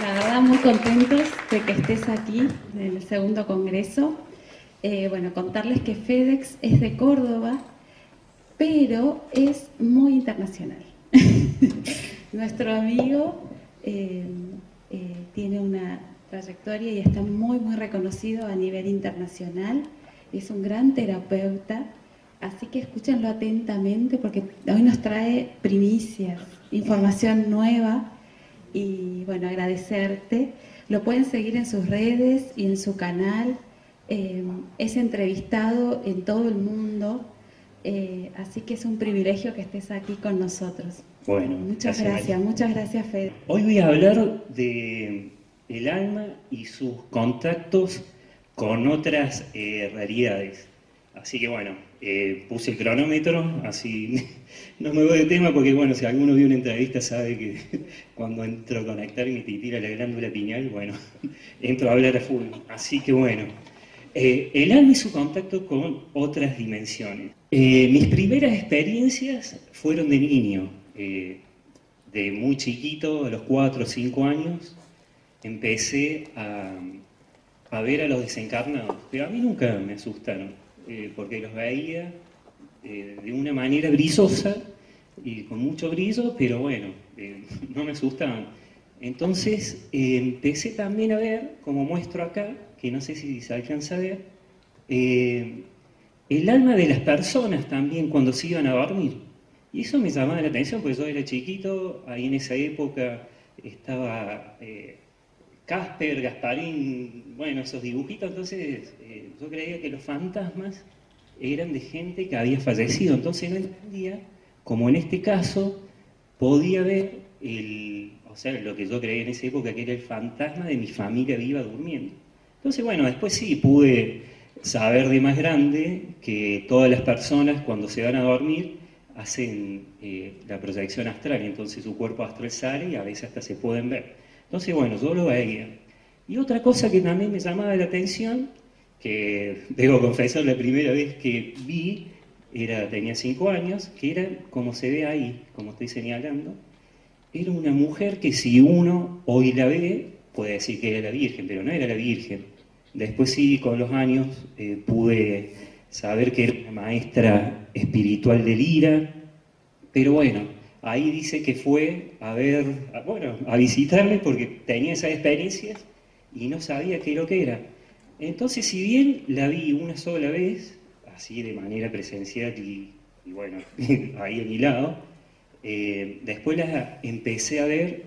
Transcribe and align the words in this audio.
La 0.00 0.12
verdad, 0.12 0.40
muy 0.42 0.58
contentos 0.58 1.22
de 1.50 1.60
que 1.62 1.72
estés 1.72 2.08
aquí 2.08 2.46
en 2.78 2.96
el 2.96 3.02
segundo 3.02 3.46
congreso. 3.48 4.14
Eh, 4.84 5.08
bueno, 5.08 5.34
contarles 5.34 5.80
que 5.80 5.96
FedEx 5.96 6.56
es 6.62 6.80
de 6.80 6.96
Córdoba, 6.96 7.58
pero 8.56 9.24
es 9.32 9.70
muy 9.80 10.12
internacional. 10.12 10.78
Nuestro 12.32 12.72
amigo 12.72 13.42
eh, 13.82 14.24
eh, 14.92 15.16
tiene 15.34 15.58
una 15.58 15.98
trayectoria 16.30 16.92
y 16.92 16.98
está 17.00 17.20
muy, 17.20 17.58
muy 17.58 17.74
reconocido 17.74 18.46
a 18.46 18.54
nivel 18.54 18.86
internacional. 18.86 19.82
Es 20.32 20.50
un 20.50 20.62
gran 20.62 20.94
terapeuta, 20.94 21.86
así 22.40 22.66
que 22.66 22.78
escúchenlo 22.78 23.26
atentamente 23.26 24.16
porque 24.16 24.44
hoy 24.72 24.82
nos 24.82 24.98
trae 24.98 25.50
primicias, 25.60 26.40
información 26.70 27.50
nueva 27.50 28.12
y 28.72 29.24
bueno, 29.24 29.48
agradecerte. 29.48 30.52
Lo 30.88 31.02
pueden 31.02 31.24
seguir 31.24 31.56
en 31.56 31.66
sus 31.66 31.88
redes 31.88 32.52
y 32.56 32.66
en 32.66 32.76
su 32.76 32.96
canal. 32.96 33.58
Eh, 34.08 34.42
es 34.78 34.96
entrevistado 34.96 36.02
en 36.04 36.22
todo 36.22 36.48
el 36.48 36.54
mundo, 36.54 37.26
eh, 37.84 38.30
así 38.36 38.62
que 38.62 38.74
es 38.74 38.86
un 38.86 38.96
privilegio 38.96 39.54
que 39.54 39.60
estés 39.60 39.90
aquí 39.90 40.14
con 40.14 40.40
nosotros. 40.40 41.02
Bueno, 41.26 41.58
muchas 41.58 42.00
gracias, 42.00 42.40
muchas 42.40 42.72
gracias 42.72 43.06
Fede. 43.06 43.32
Hoy 43.48 43.64
voy 43.64 43.78
a 43.80 43.88
hablar 43.88 44.46
de 44.48 45.30
el 45.68 45.88
alma 45.88 46.26
y 46.50 46.64
sus 46.64 47.02
contactos 47.10 48.02
con 48.54 48.88
otras 48.88 49.44
eh, 49.52 49.90
realidades. 49.92 50.66
Así 51.14 51.38
que 51.38 51.48
bueno, 51.48 51.72
eh, 52.00 52.44
puse 52.48 52.70
el 52.70 52.78
cronómetro, 52.78 53.60
así 53.64 54.24
no 54.78 54.94
me 54.94 55.04
voy 55.04 55.18
de 55.18 55.24
tema 55.24 55.52
porque 55.52 55.74
bueno, 55.74 55.94
si 55.96 56.06
alguno 56.06 56.32
vio 56.34 56.46
una 56.46 56.54
entrevista 56.54 57.00
sabe 57.00 57.36
que 57.36 57.56
cuando 58.14 58.44
entro 58.44 58.80
a 58.80 58.86
conectar 58.86 59.26
y 59.26 59.32
me 59.32 59.40
tira 59.40 59.80
la 59.80 59.88
glándula 59.90 60.30
pineal, 60.30 60.68
bueno, 60.68 60.94
entro 61.60 61.88
a 61.88 61.92
hablar 61.94 62.16
a 62.16 62.20
full. 62.20 62.44
Así 62.68 63.00
que 63.00 63.12
bueno, 63.12 63.46
eh, 64.14 64.50
el 64.54 64.70
alma 64.70 64.92
y 64.92 64.94
su 64.94 65.10
contacto 65.10 65.66
con 65.66 66.04
otras 66.12 66.56
dimensiones. 66.56 67.32
Eh, 67.50 67.88
mis 67.90 68.06
primeras 68.06 68.52
experiencias 68.52 69.58
fueron 69.72 70.08
de 70.08 70.18
niño, 70.18 70.70
de 70.94 72.32
muy 72.32 72.56
chiquito, 72.56 73.24
a 73.24 73.30
los 73.30 73.42
4 73.42 73.82
o 73.82 73.86
5 73.86 74.24
años, 74.24 74.76
empecé 75.42 76.24
a 76.34 77.80
ver 77.80 78.02
a 78.02 78.08
los 78.08 78.20
desencarnados, 78.20 78.96
pero 79.10 79.26
a 79.26 79.28
mí 79.28 79.38
nunca 79.38 79.78
me 79.78 79.94
asustaron 79.94 80.52
eh, 80.88 81.12
porque 81.14 81.40
los 81.40 81.54
veía 81.54 82.14
eh, 82.82 83.16
de 83.22 83.32
una 83.32 83.52
manera 83.52 83.90
brisosa 83.90 84.56
y 85.22 85.42
con 85.42 85.58
mucho 85.58 85.90
brillo, 85.90 86.34
pero 86.38 86.60
bueno, 86.60 86.88
eh, 87.16 87.42
no 87.74 87.84
me 87.84 87.92
asustaban. 87.92 88.46
Entonces 89.00 89.86
empecé 89.92 90.70
también 90.70 91.12
a 91.12 91.18
ver, 91.18 91.56
como 91.62 91.84
muestro 91.84 92.22
acá, 92.24 92.56
que 92.80 92.90
no 92.90 93.00
sé 93.00 93.14
si 93.14 93.40
se 93.40 93.54
alcanza 93.54 93.96
a 93.96 93.98
ver, 93.98 94.24
el 94.88 96.48
alma 96.48 96.74
de 96.74 96.88
las 96.88 97.00
personas 97.00 97.68
también 97.68 98.08
cuando 98.08 98.32
se 98.32 98.48
iban 98.48 98.66
a 98.66 98.72
dormir. 98.72 99.18
Y 99.72 99.82
eso 99.82 99.98
me 99.98 100.10
llamaba 100.10 100.40
la 100.40 100.48
atención, 100.48 100.80
porque 100.82 100.96
yo 100.96 101.06
era 101.06 101.24
chiquito, 101.24 102.02
ahí 102.08 102.26
en 102.26 102.34
esa 102.34 102.54
época 102.54 103.28
estaba 103.62 104.56
Casper, 105.68 106.22
Gasparín, 106.22 107.34
bueno, 107.36 107.60
esos 107.60 107.82
dibujitos, 107.82 108.30
entonces 108.30 108.94
eh, 109.02 109.28
yo 109.38 109.50
creía 109.50 109.82
que 109.82 109.90
los 109.90 110.02
fantasmas 110.02 110.82
eran 111.38 111.74
de 111.74 111.80
gente 111.80 112.26
que 112.26 112.36
había 112.36 112.58
fallecido, 112.58 113.14
entonces 113.14 113.50
no 113.50 113.56
entendía 113.56 114.18
como 114.64 114.88
en 114.88 114.96
este 114.96 115.20
caso 115.20 115.78
podía 116.38 116.80
ver 116.82 117.18
el, 117.42 118.12
o 118.30 118.34
sea, 118.34 118.52
lo 118.52 118.74
que 118.76 118.88
yo 118.88 118.98
creía 118.98 119.22
en 119.22 119.28
esa 119.28 119.46
época 119.46 119.74
que 119.74 119.82
era 119.82 119.92
el 119.92 120.00
fantasma 120.00 120.64
de 120.64 120.78
mi 120.78 120.86
familia 120.86 121.36
viva 121.36 121.60
durmiendo. 121.60 122.14
Entonces, 122.56 122.82
bueno, 122.82 123.04
después 123.04 123.34
sí 123.34 123.56
pude 123.56 124.22
saber 124.62 125.10
de 125.10 125.20
más 125.20 125.36
grande 125.36 126.14
que 126.22 126.64
todas 126.66 126.90
las 126.90 127.02
personas 127.02 127.60
cuando 127.60 127.88
se 127.90 128.02
van 128.04 128.16
a 128.16 128.22
dormir 128.22 128.78
hacen 129.16 129.84
eh, 130.00 130.32
la 130.48 130.58
proyección 130.60 131.08
astral, 131.08 131.42
entonces 131.42 131.84
su 131.84 131.94
cuerpo 131.94 132.22
astral 132.24 132.50
sale 132.50 132.88
y 132.88 132.94
a 132.96 133.02
veces 133.02 133.24
hasta 133.24 133.42
se 133.42 133.54
pueden 133.54 133.90
ver. 133.90 134.27
Entonces, 134.48 134.74
bueno, 134.74 134.98
yo 135.00 135.12
lo 135.14 135.26
veía. 135.26 135.68
Y 136.26 136.38
otra 136.38 136.62
cosa 136.62 136.90
que 136.90 137.02
también 137.02 137.30
me 137.30 137.38
llamaba 137.38 137.76
la 137.76 137.84
atención, 137.84 138.48
que 139.00 139.62
debo 139.68 140.00
confesar 140.00 140.44
la 140.44 140.56
primera 140.56 140.92
vez 140.92 141.16
que 141.16 141.54
vi, 141.66 142.08
era, 142.52 142.88
tenía 142.88 143.14
cinco 143.14 143.50
años, 143.50 143.90
que 144.00 144.10
era 144.10 144.28
como 144.50 144.72
se 144.72 144.90
ve 144.90 145.06
ahí, 145.06 145.42
como 145.54 145.72
estoy 145.72 145.88
señalando, 145.88 146.54
era 147.34 147.52
una 147.52 147.72
mujer 147.72 148.20
que 148.20 148.32
si 148.32 148.60
uno 148.60 149.22
hoy 149.26 149.52
la 149.52 149.66
ve, 149.66 150.12
puede 150.34 150.52
decir 150.54 150.80
que 150.80 150.96
era 150.96 151.08
la 151.08 151.10
Virgen, 151.10 151.46
pero 151.46 151.62
no 151.62 151.70
era 151.70 151.86
la 151.86 151.94
Virgen. 151.94 152.46
Después 152.94 153.32
sí, 153.32 153.58
con 153.58 153.78
los 153.78 153.92
años, 153.92 154.28
eh, 154.56 154.78
pude 154.84 155.52
saber 155.90 156.32
que 156.32 156.44
era 156.44 156.54
una 156.62 156.70
maestra 156.70 157.68
espiritual 157.74 158.44
de 158.44 158.56
Lira, 158.56 159.14
pero 159.92 160.14
bueno, 160.14 160.40
ahí 160.82 161.10
dice 161.10 161.42
que 161.42 161.54
fue 161.54 162.12
a 162.20 162.34
ver, 162.34 162.64
bueno, 163.06 163.36
a 163.46 163.56
visitarme 163.56 164.18
porque 164.18 164.60
tenía 164.66 164.92
esas 164.92 165.10
experiencias 165.10 165.84
y 166.34 166.48
no 166.48 166.60
sabía 166.60 167.00
qué 167.00 167.14
lo 167.14 167.26
que 167.26 167.42
era. 167.42 167.60
Entonces, 168.18 168.66
si 168.66 168.82
bien 168.82 169.22
la 169.28 169.48
vi 169.48 169.72
una 169.72 169.96
sola 169.96 170.30
vez, 170.30 170.78
así 171.14 171.42
de 171.42 171.52
manera 171.52 171.90
presencial 171.90 172.58
y, 172.58 172.92
bueno, 173.26 173.58
ahí 174.20 174.40
en 174.40 174.48
mi 174.48 174.58
lado, 174.58 174.96
eh, 175.62 176.20
después 176.22 176.58
la 176.58 177.00
empecé 177.02 177.60
a 177.60 177.64
ver 177.64 178.02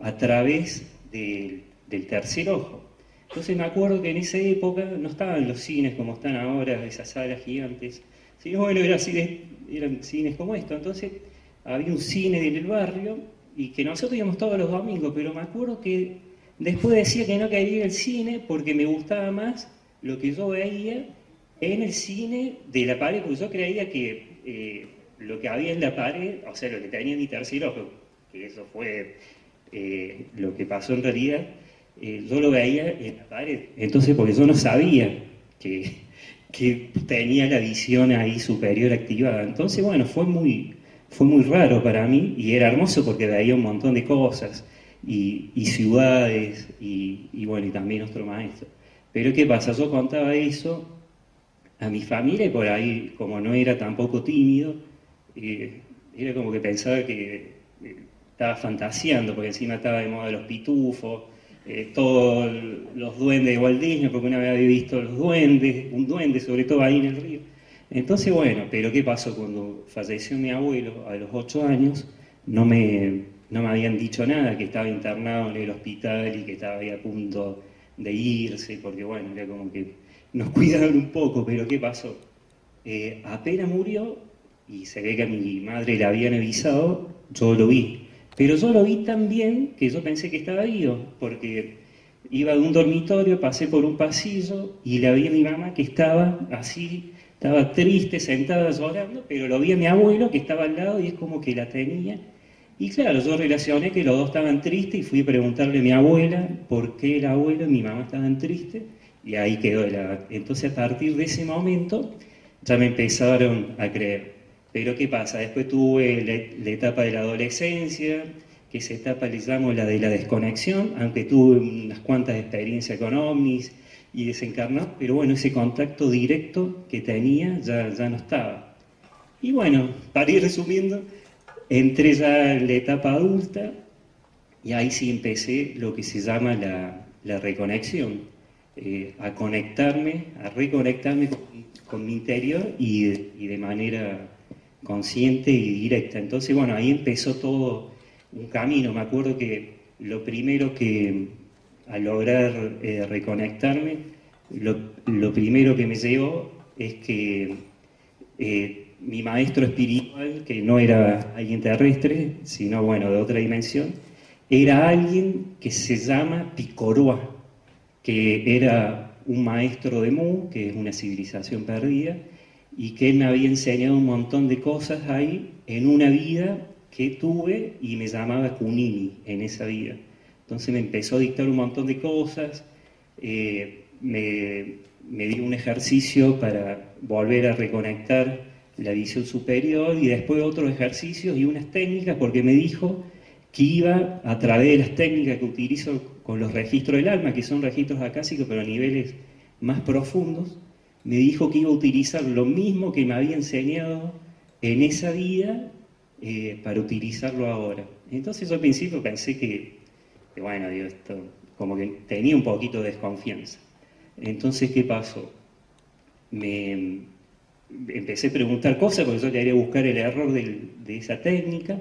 a 0.00 0.16
través 0.16 0.86
del, 1.10 1.62
tercer 2.08 2.48
ojo. 2.50 2.82
Entonces 3.28 3.56
me 3.56 3.64
acuerdo 3.64 4.02
que 4.02 4.10
en 4.10 4.18
esa 4.18 4.38
época 4.38 4.84
no 4.84 5.08
estaban 5.08 5.48
los 5.48 5.60
cines 5.60 5.94
como 5.94 6.14
están 6.14 6.36
ahora, 6.36 6.84
esas 6.84 7.10
salas 7.10 7.42
gigantes, 7.42 8.02
sino 8.38 8.60
bueno, 8.60 8.80
era 8.80 8.96
así 8.96 9.42
eran 9.70 10.02
cines 10.02 10.36
como 10.36 10.54
esto. 10.54 10.74
Entonces 10.74 11.12
había 11.64 11.92
un 11.92 11.98
cine 11.98 12.46
en 12.46 12.56
el 12.56 12.66
barrio 12.66 13.18
y 13.56 13.68
que 13.68 13.84
nosotros 13.84 14.16
íbamos 14.16 14.38
todos 14.38 14.58
los 14.58 14.70
domingos, 14.70 15.12
pero 15.14 15.32
me 15.32 15.40
acuerdo 15.40 15.80
que 15.80 16.18
después 16.58 16.94
decía 16.94 17.26
que 17.26 17.38
no 17.38 17.48
quería 17.48 17.84
al 17.84 17.90
cine 17.90 18.40
porque 18.46 18.74
me 18.74 18.84
gustaba 18.84 19.30
más 19.30 19.68
lo 20.02 20.18
que 20.18 20.32
yo 20.32 20.48
veía 20.48 21.06
en 21.60 21.82
el 21.82 21.92
cine 21.92 22.58
de 22.70 22.86
la 22.86 22.98
pared, 22.98 23.22
porque 23.22 23.36
yo 23.36 23.50
creía 23.50 23.88
que 23.88 24.26
eh, 24.44 24.86
lo 25.18 25.40
que 25.40 25.48
había 25.48 25.72
en 25.72 25.80
la 25.80 25.94
pared, 25.94 26.40
o 26.46 26.54
sea, 26.54 26.70
lo 26.70 26.80
que 26.80 26.88
tenía 26.88 27.16
mi 27.16 27.26
tercer 27.26 27.64
ojo, 27.64 27.90
que 28.30 28.46
eso 28.46 28.66
fue 28.72 29.16
eh, 29.72 30.26
lo 30.36 30.56
que 30.56 30.66
pasó 30.66 30.94
en 30.94 31.02
realidad, 31.02 31.46
eh, 32.00 32.24
yo 32.28 32.40
lo 32.40 32.50
veía 32.50 32.90
en 32.90 33.16
la 33.16 33.24
pared. 33.24 33.60
Entonces, 33.76 34.14
porque 34.14 34.34
yo 34.34 34.46
no 34.46 34.54
sabía 34.54 35.24
que, 35.58 35.92
que 36.52 36.90
tenía 37.06 37.48
la 37.48 37.58
visión 37.58 38.12
ahí 38.12 38.38
superior 38.38 38.92
activada. 38.92 39.42
Entonces, 39.42 39.82
bueno, 39.82 40.04
fue 40.04 40.24
muy, 40.24 40.73
fue 41.14 41.26
muy 41.26 41.44
raro 41.44 41.82
para 41.82 42.06
mí 42.06 42.34
y 42.36 42.54
era 42.54 42.68
hermoso 42.68 43.04
porque 43.04 43.26
veía 43.28 43.54
un 43.54 43.62
montón 43.62 43.94
de 43.94 44.04
cosas 44.04 44.64
y, 45.06 45.50
ciudades 45.66 46.68
y, 46.80 47.46
bueno, 47.46 47.68
y 47.68 47.70
también 47.70 48.00
nuestro 48.00 48.26
maestro. 48.26 48.66
Pero 49.12 49.32
¿qué 49.32 49.46
pasa? 49.46 49.72
Yo 49.72 49.90
contaba 49.90 50.34
eso 50.34 50.88
a 51.78 51.88
mi 51.88 52.02
familia 52.02 52.46
y 52.46 52.50
por 52.50 52.66
ahí, 52.66 53.14
como 53.16 53.40
no 53.40 53.54
era 53.54 53.78
tampoco 53.78 54.24
tímido, 54.24 54.74
eh, 55.36 55.80
era 56.16 56.34
como 56.34 56.50
que 56.50 56.60
pensaba 56.60 57.04
que 57.04 57.52
eh, 57.84 57.96
estaba 58.32 58.56
fantaseando, 58.56 59.34
porque 59.34 59.48
encima 59.48 59.74
estaba 59.74 60.00
de 60.00 60.08
moda 60.08 60.32
los 60.32 60.46
pitufos, 60.46 61.22
eh, 61.66 61.92
todos 61.94 62.52
los 62.96 63.18
duendes 63.18 63.54
de 63.54 63.62
Walt 63.62 63.80
Disney, 63.80 64.08
porque 64.08 64.26
una 64.26 64.38
vez 64.38 64.50
había 64.50 64.68
visto 64.68 65.00
los 65.00 65.16
duendes, 65.16 65.92
un 65.92 66.06
duende 66.08 66.40
sobre 66.40 66.64
todo 66.64 66.82
ahí 66.82 66.98
en 66.98 67.06
el 67.06 67.16
río. 67.16 67.40
Entonces, 67.90 68.32
bueno, 68.32 68.64
pero 68.70 68.90
¿qué 68.92 69.02
pasó 69.02 69.36
cuando 69.36 69.84
falleció 69.88 70.36
mi 70.36 70.50
abuelo 70.50 71.06
a 71.08 71.14
los 71.16 71.30
ocho 71.32 71.66
años? 71.66 72.06
No 72.46 72.64
me, 72.64 73.24
no 73.50 73.62
me 73.62 73.68
habían 73.68 73.98
dicho 73.98 74.26
nada, 74.26 74.56
que 74.56 74.64
estaba 74.64 74.88
internado 74.88 75.50
en 75.50 75.56
el 75.56 75.70
hospital 75.70 76.36
y 76.36 76.44
que 76.44 76.52
estaba 76.52 76.78
ahí 76.78 76.90
a 76.90 77.00
punto 77.02 77.62
de 77.96 78.12
irse, 78.12 78.78
porque 78.82 79.04
bueno, 79.04 79.30
era 79.34 79.46
como 79.46 79.70
que 79.70 79.94
nos 80.32 80.50
cuidaron 80.50 80.96
un 80.96 81.08
poco, 81.10 81.44
pero 81.44 81.66
¿qué 81.68 81.78
pasó? 81.78 82.18
Eh, 82.84 83.20
apenas 83.24 83.68
murió, 83.68 84.18
y 84.68 84.86
se 84.86 85.02
ve 85.02 85.16
que 85.16 85.26
mi 85.26 85.60
madre 85.60 85.96
le 85.96 86.04
habían 86.04 86.34
avisado, 86.34 87.08
yo 87.32 87.54
lo 87.54 87.68
vi. 87.68 88.08
Pero 88.36 88.56
yo 88.56 88.72
lo 88.72 88.82
vi 88.82 89.04
tan 89.04 89.28
bien 89.28 89.74
que 89.78 89.88
yo 89.90 90.02
pensé 90.02 90.30
que 90.30 90.38
estaba 90.38 90.64
vivo, 90.64 90.98
porque 91.20 91.76
iba 92.30 92.52
de 92.52 92.58
un 92.58 92.72
dormitorio, 92.72 93.40
pasé 93.40 93.68
por 93.68 93.84
un 93.84 93.96
pasillo 93.96 94.72
y 94.84 94.98
la 94.98 95.12
vi 95.12 95.28
a 95.28 95.30
mi 95.30 95.44
mamá 95.44 95.74
que 95.74 95.82
estaba 95.82 96.40
así 96.50 97.12
estaba 97.34 97.72
triste, 97.72 98.20
sentada 98.20 98.70
llorando, 98.70 99.24
pero 99.28 99.48
lo 99.48 99.60
vi 99.60 99.72
a 99.72 99.76
mi 99.76 99.86
abuelo 99.86 100.30
que 100.30 100.38
estaba 100.38 100.64
al 100.64 100.76
lado 100.76 101.00
y 101.00 101.08
es 101.08 101.14
como 101.14 101.40
que 101.40 101.54
la 101.54 101.68
tenía. 101.68 102.18
Y 102.78 102.90
claro, 102.90 103.20
yo 103.20 103.36
relacioné 103.36 103.92
que 103.92 104.02
los 104.02 104.16
dos 104.16 104.28
estaban 104.28 104.60
tristes 104.60 105.00
y 105.00 105.02
fui 105.02 105.20
a 105.20 105.26
preguntarle 105.26 105.78
a 105.78 105.82
mi 105.82 105.92
abuela 105.92 106.48
por 106.68 106.96
qué 106.96 107.18
el 107.18 107.26
abuelo 107.26 107.64
y 107.64 107.68
mi 107.68 107.82
mamá 107.82 108.02
estaban 108.02 108.38
tristes 108.38 108.82
y 109.24 109.36
ahí 109.36 109.58
quedó 109.58 109.86
la... 109.86 110.20
Entonces 110.30 110.72
a 110.72 110.74
partir 110.74 111.16
de 111.16 111.24
ese 111.24 111.44
momento 111.44 112.14
ya 112.62 112.76
me 112.76 112.86
empezaron 112.86 113.74
a 113.78 113.90
creer. 113.90 114.34
Pero 114.72 114.96
¿qué 114.96 115.06
pasa? 115.06 115.38
Después 115.38 115.68
tuve 115.68 116.24
la, 116.64 116.70
etapa 116.70 117.02
de 117.02 117.12
la 117.12 117.20
adolescencia, 117.20 118.24
que 118.72 118.78
esa 118.78 118.94
etapa 118.94 119.26
le 119.26 119.38
llamo 119.38 119.72
la 119.72 119.84
de 119.84 120.00
la 120.00 120.08
desconexión, 120.08 120.94
aunque 120.98 121.24
tuve 121.24 121.58
unas 121.58 122.00
cuantas 122.00 122.36
experiencias 122.36 122.98
con 122.98 123.14
ovnis 123.14 123.72
y 124.14 124.26
desencarnado, 124.26 124.94
pero 124.98 125.16
bueno, 125.16 125.34
ese 125.34 125.52
contacto 125.52 126.10
directo 126.10 126.84
que 126.88 127.00
tenía 127.00 127.58
ya, 127.60 127.88
ya 127.90 128.08
no 128.08 128.16
estaba. 128.16 128.74
Y 129.42 129.52
bueno, 129.52 129.90
para 130.12 130.30
ir 130.30 130.42
resumiendo, 130.42 131.02
entré 131.68 132.14
ya 132.14 132.54
en 132.54 132.66
la 132.66 132.72
etapa 132.74 133.12
adulta 133.12 133.72
y 134.62 134.72
ahí 134.72 134.90
sí 134.90 135.10
empecé 135.10 135.74
lo 135.76 135.94
que 135.94 136.02
se 136.02 136.20
llama 136.20 136.54
la, 136.54 137.40
reconexión, 137.40 138.20
eh, 138.76 139.14
a 139.18 139.34
conectarme, 139.34 140.26
a 140.42 140.50
reconectarme 140.50 141.28
con, 141.86 142.06
mi 142.06 142.12
interior 142.12 142.72
y 142.78 143.46
de 143.46 143.58
manera 143.58 144.28
consciente 144.84 145.50
y 145.50 145.80
directa. 145.80 146.18
Entonces, 146.18 146.54
bueno, 146.54 146.74
ahí 146.74 146.90
empezó 146.90 147.34
todo 147.34 147.90
un 148.32 148.46
camino. 148.46 148.92
Me 148.92 149.00
acuerdo 149.00 149.36
que 149.36 149.74
lo 149.98 150.22
primero 150.24 150.74
que, 150.74 151.28
al 151.88 152.04
lograr 152.04 152.78
eh, 152.82 153.06
reconectarme, 153.08 153.96
lo, 154.50 155.32
primero 155.32 155.76
que 155.76 155.86
me 155.86 155.94
llegó 155.94 156.52
es 156.78 156.94
que 156.94 157.54
eh, 158.38 158.84
mi 159.00 159.22
maestro 159.22 159.66
espiritual, 159.66 160.44
que 160.44 160.62
no 160.62 160.78
era 160.78 161.32
alguien 161.36 161.60
terrestre, 161.60 162.36
sino, 162.44 162.82
bueno, 162.82 163.10
de 163.10 163.18
otra 163.18 163.38
dimensión, 163.38 163.94
era 164.50 164.88
alguien 164.88 165.56
que 165.60 165.70
se 165.70 165.96
llama 165.96 166.52
Picoroa, 166.56 167.30
que 168.02 168.56
era 168.56 169.16
un 169.26 169.44
maestro 169.44 170.02
de 170.02 170.10
Mu, 170.10 170.50
que 170.50 170.68
es 170.68 170.76
una 170.76 170.92
civilización 170.92 171.64
perdida, 171.64 172.16
y 172.76 172.90
que 172.94 173.10
él 173.10 173.16
me 173.16 173.26
había 173.26 173.48
enseñado 173.48 173.96
un 173.96 174.06
montón 174.06 174.48
de 174.48 174.60
cosas 174.60 175.08
ahí 175.08 175.52
en 175.66 175.86
una 175.86 176.10
vida 176.10 176.66
que 176.90 177.10
tuve 177.10 177.74
y 177.80 177.96
me 177.96 178.06
llamaba 178.06 178.54
Kunini 178.56 179.18
en 179.26 179.42
esa 179.42 179.66
vida. 179.66 179.96
Entonces 180.44 180.72
me 180.72 180.80
empezó 180.80 181.16
a 181.16 181.20
dictar 181.20 181.48
un 181.48 181.56
montón 181.56 181.86
de 181.86 181.98
cosas, 181.98 182.64
eh, 183.18 183.84
me, 184.00 184.76
me 185.08 185.26
dio 185.26 185.44
un 185.44 185.54
ejercicio 185.54 186.38
para 186.38 186.94
volver 187.00 187.46
a 187.46 187.52
reconectar 187.56 188.40
la 188.76 188.92
visión 188.92 189.24
superior 189.24 189.96
y 190.00 190.08
después 190.08 190.42
otros 190.42 190.70
ejercicios 190.70 191.36
y 191.36 191.44
unas 191.44 191.70
técnicas 191.70 192.16
porque 192.16 192.42
me 192.42 192.52
dijo 192.52 193.04
que 193.52 193.62
iba 193.62 194.20
a 194.24 194.38
través 194.38 194.68
de 194.68 194.78
las 194.78 194.94
técnicas 194.96 195.38
que 195.38 195.44
utilizo 195.44 196.02
con 196.24 196.40
los 196.40 196.52
registros 196.52 196.96
del 196.96 197.08
alma, 197.08 197.32
que 197.32 197.42
son 197.42 197.62
registros 197.62 198.00
acásicos 198.02 198.46
pero 198.48 198.62
a 198.62 198.64
niveles 198.64 199.14
más 199.60 199.80
profundos, 199.80 200.58
me 201.04 201.16
dijo 201.16 201.50
que 201.50 201.58
iba 201.58 201.70
a 201.70 201.72
utilizar 201.72 202.22
lo 202.22 202.44
mismo 202.44 202.90
que 202.90 203.04
me 203.04 203.14
había 203.14 203.36
enseñado 203.36 204.12
en 204.60 204.82
esa 204.82 205.12
vida 205.12 205.70
eh, 206.20 206.58
para 206.64 206.80
utilizarlo 206.80 207.46
ahora. 207.46 207.86
Entonces 208.10 208.48
yo 208.48 208.54
al 208.54 208.60
principio 208.60 209.02
pensé 209.02 209.38
que, 209.38 209.83
bueno, 210.40 210.68
esto, 210.68 211.16
como 211.56 211.76
que 211.76 211.86
tenía 212.08 212.36
un 212.36 212.42
poquito 212.42 212.82
de 212.82 212.90
desconfianza. 212.90 213.58
Entonces, 214.16 214.70
¿qué 214.70 214.84
pasó? 214.84 215.32
Me 216.30 217.00
empecé 217.88 218.28
a 218.28 218.32
preguntar 218.32 218.78
cosas 218.78 219.04
porque 219.04 219.20
yo 219.20 219.32
quería 219.32 219.54
buscar 219.54 219.86
el 219.86 219.96
error 219.96 220.32
de, 220.32 220.68
esa 220.88 221.20
técnica. 221.20 221.80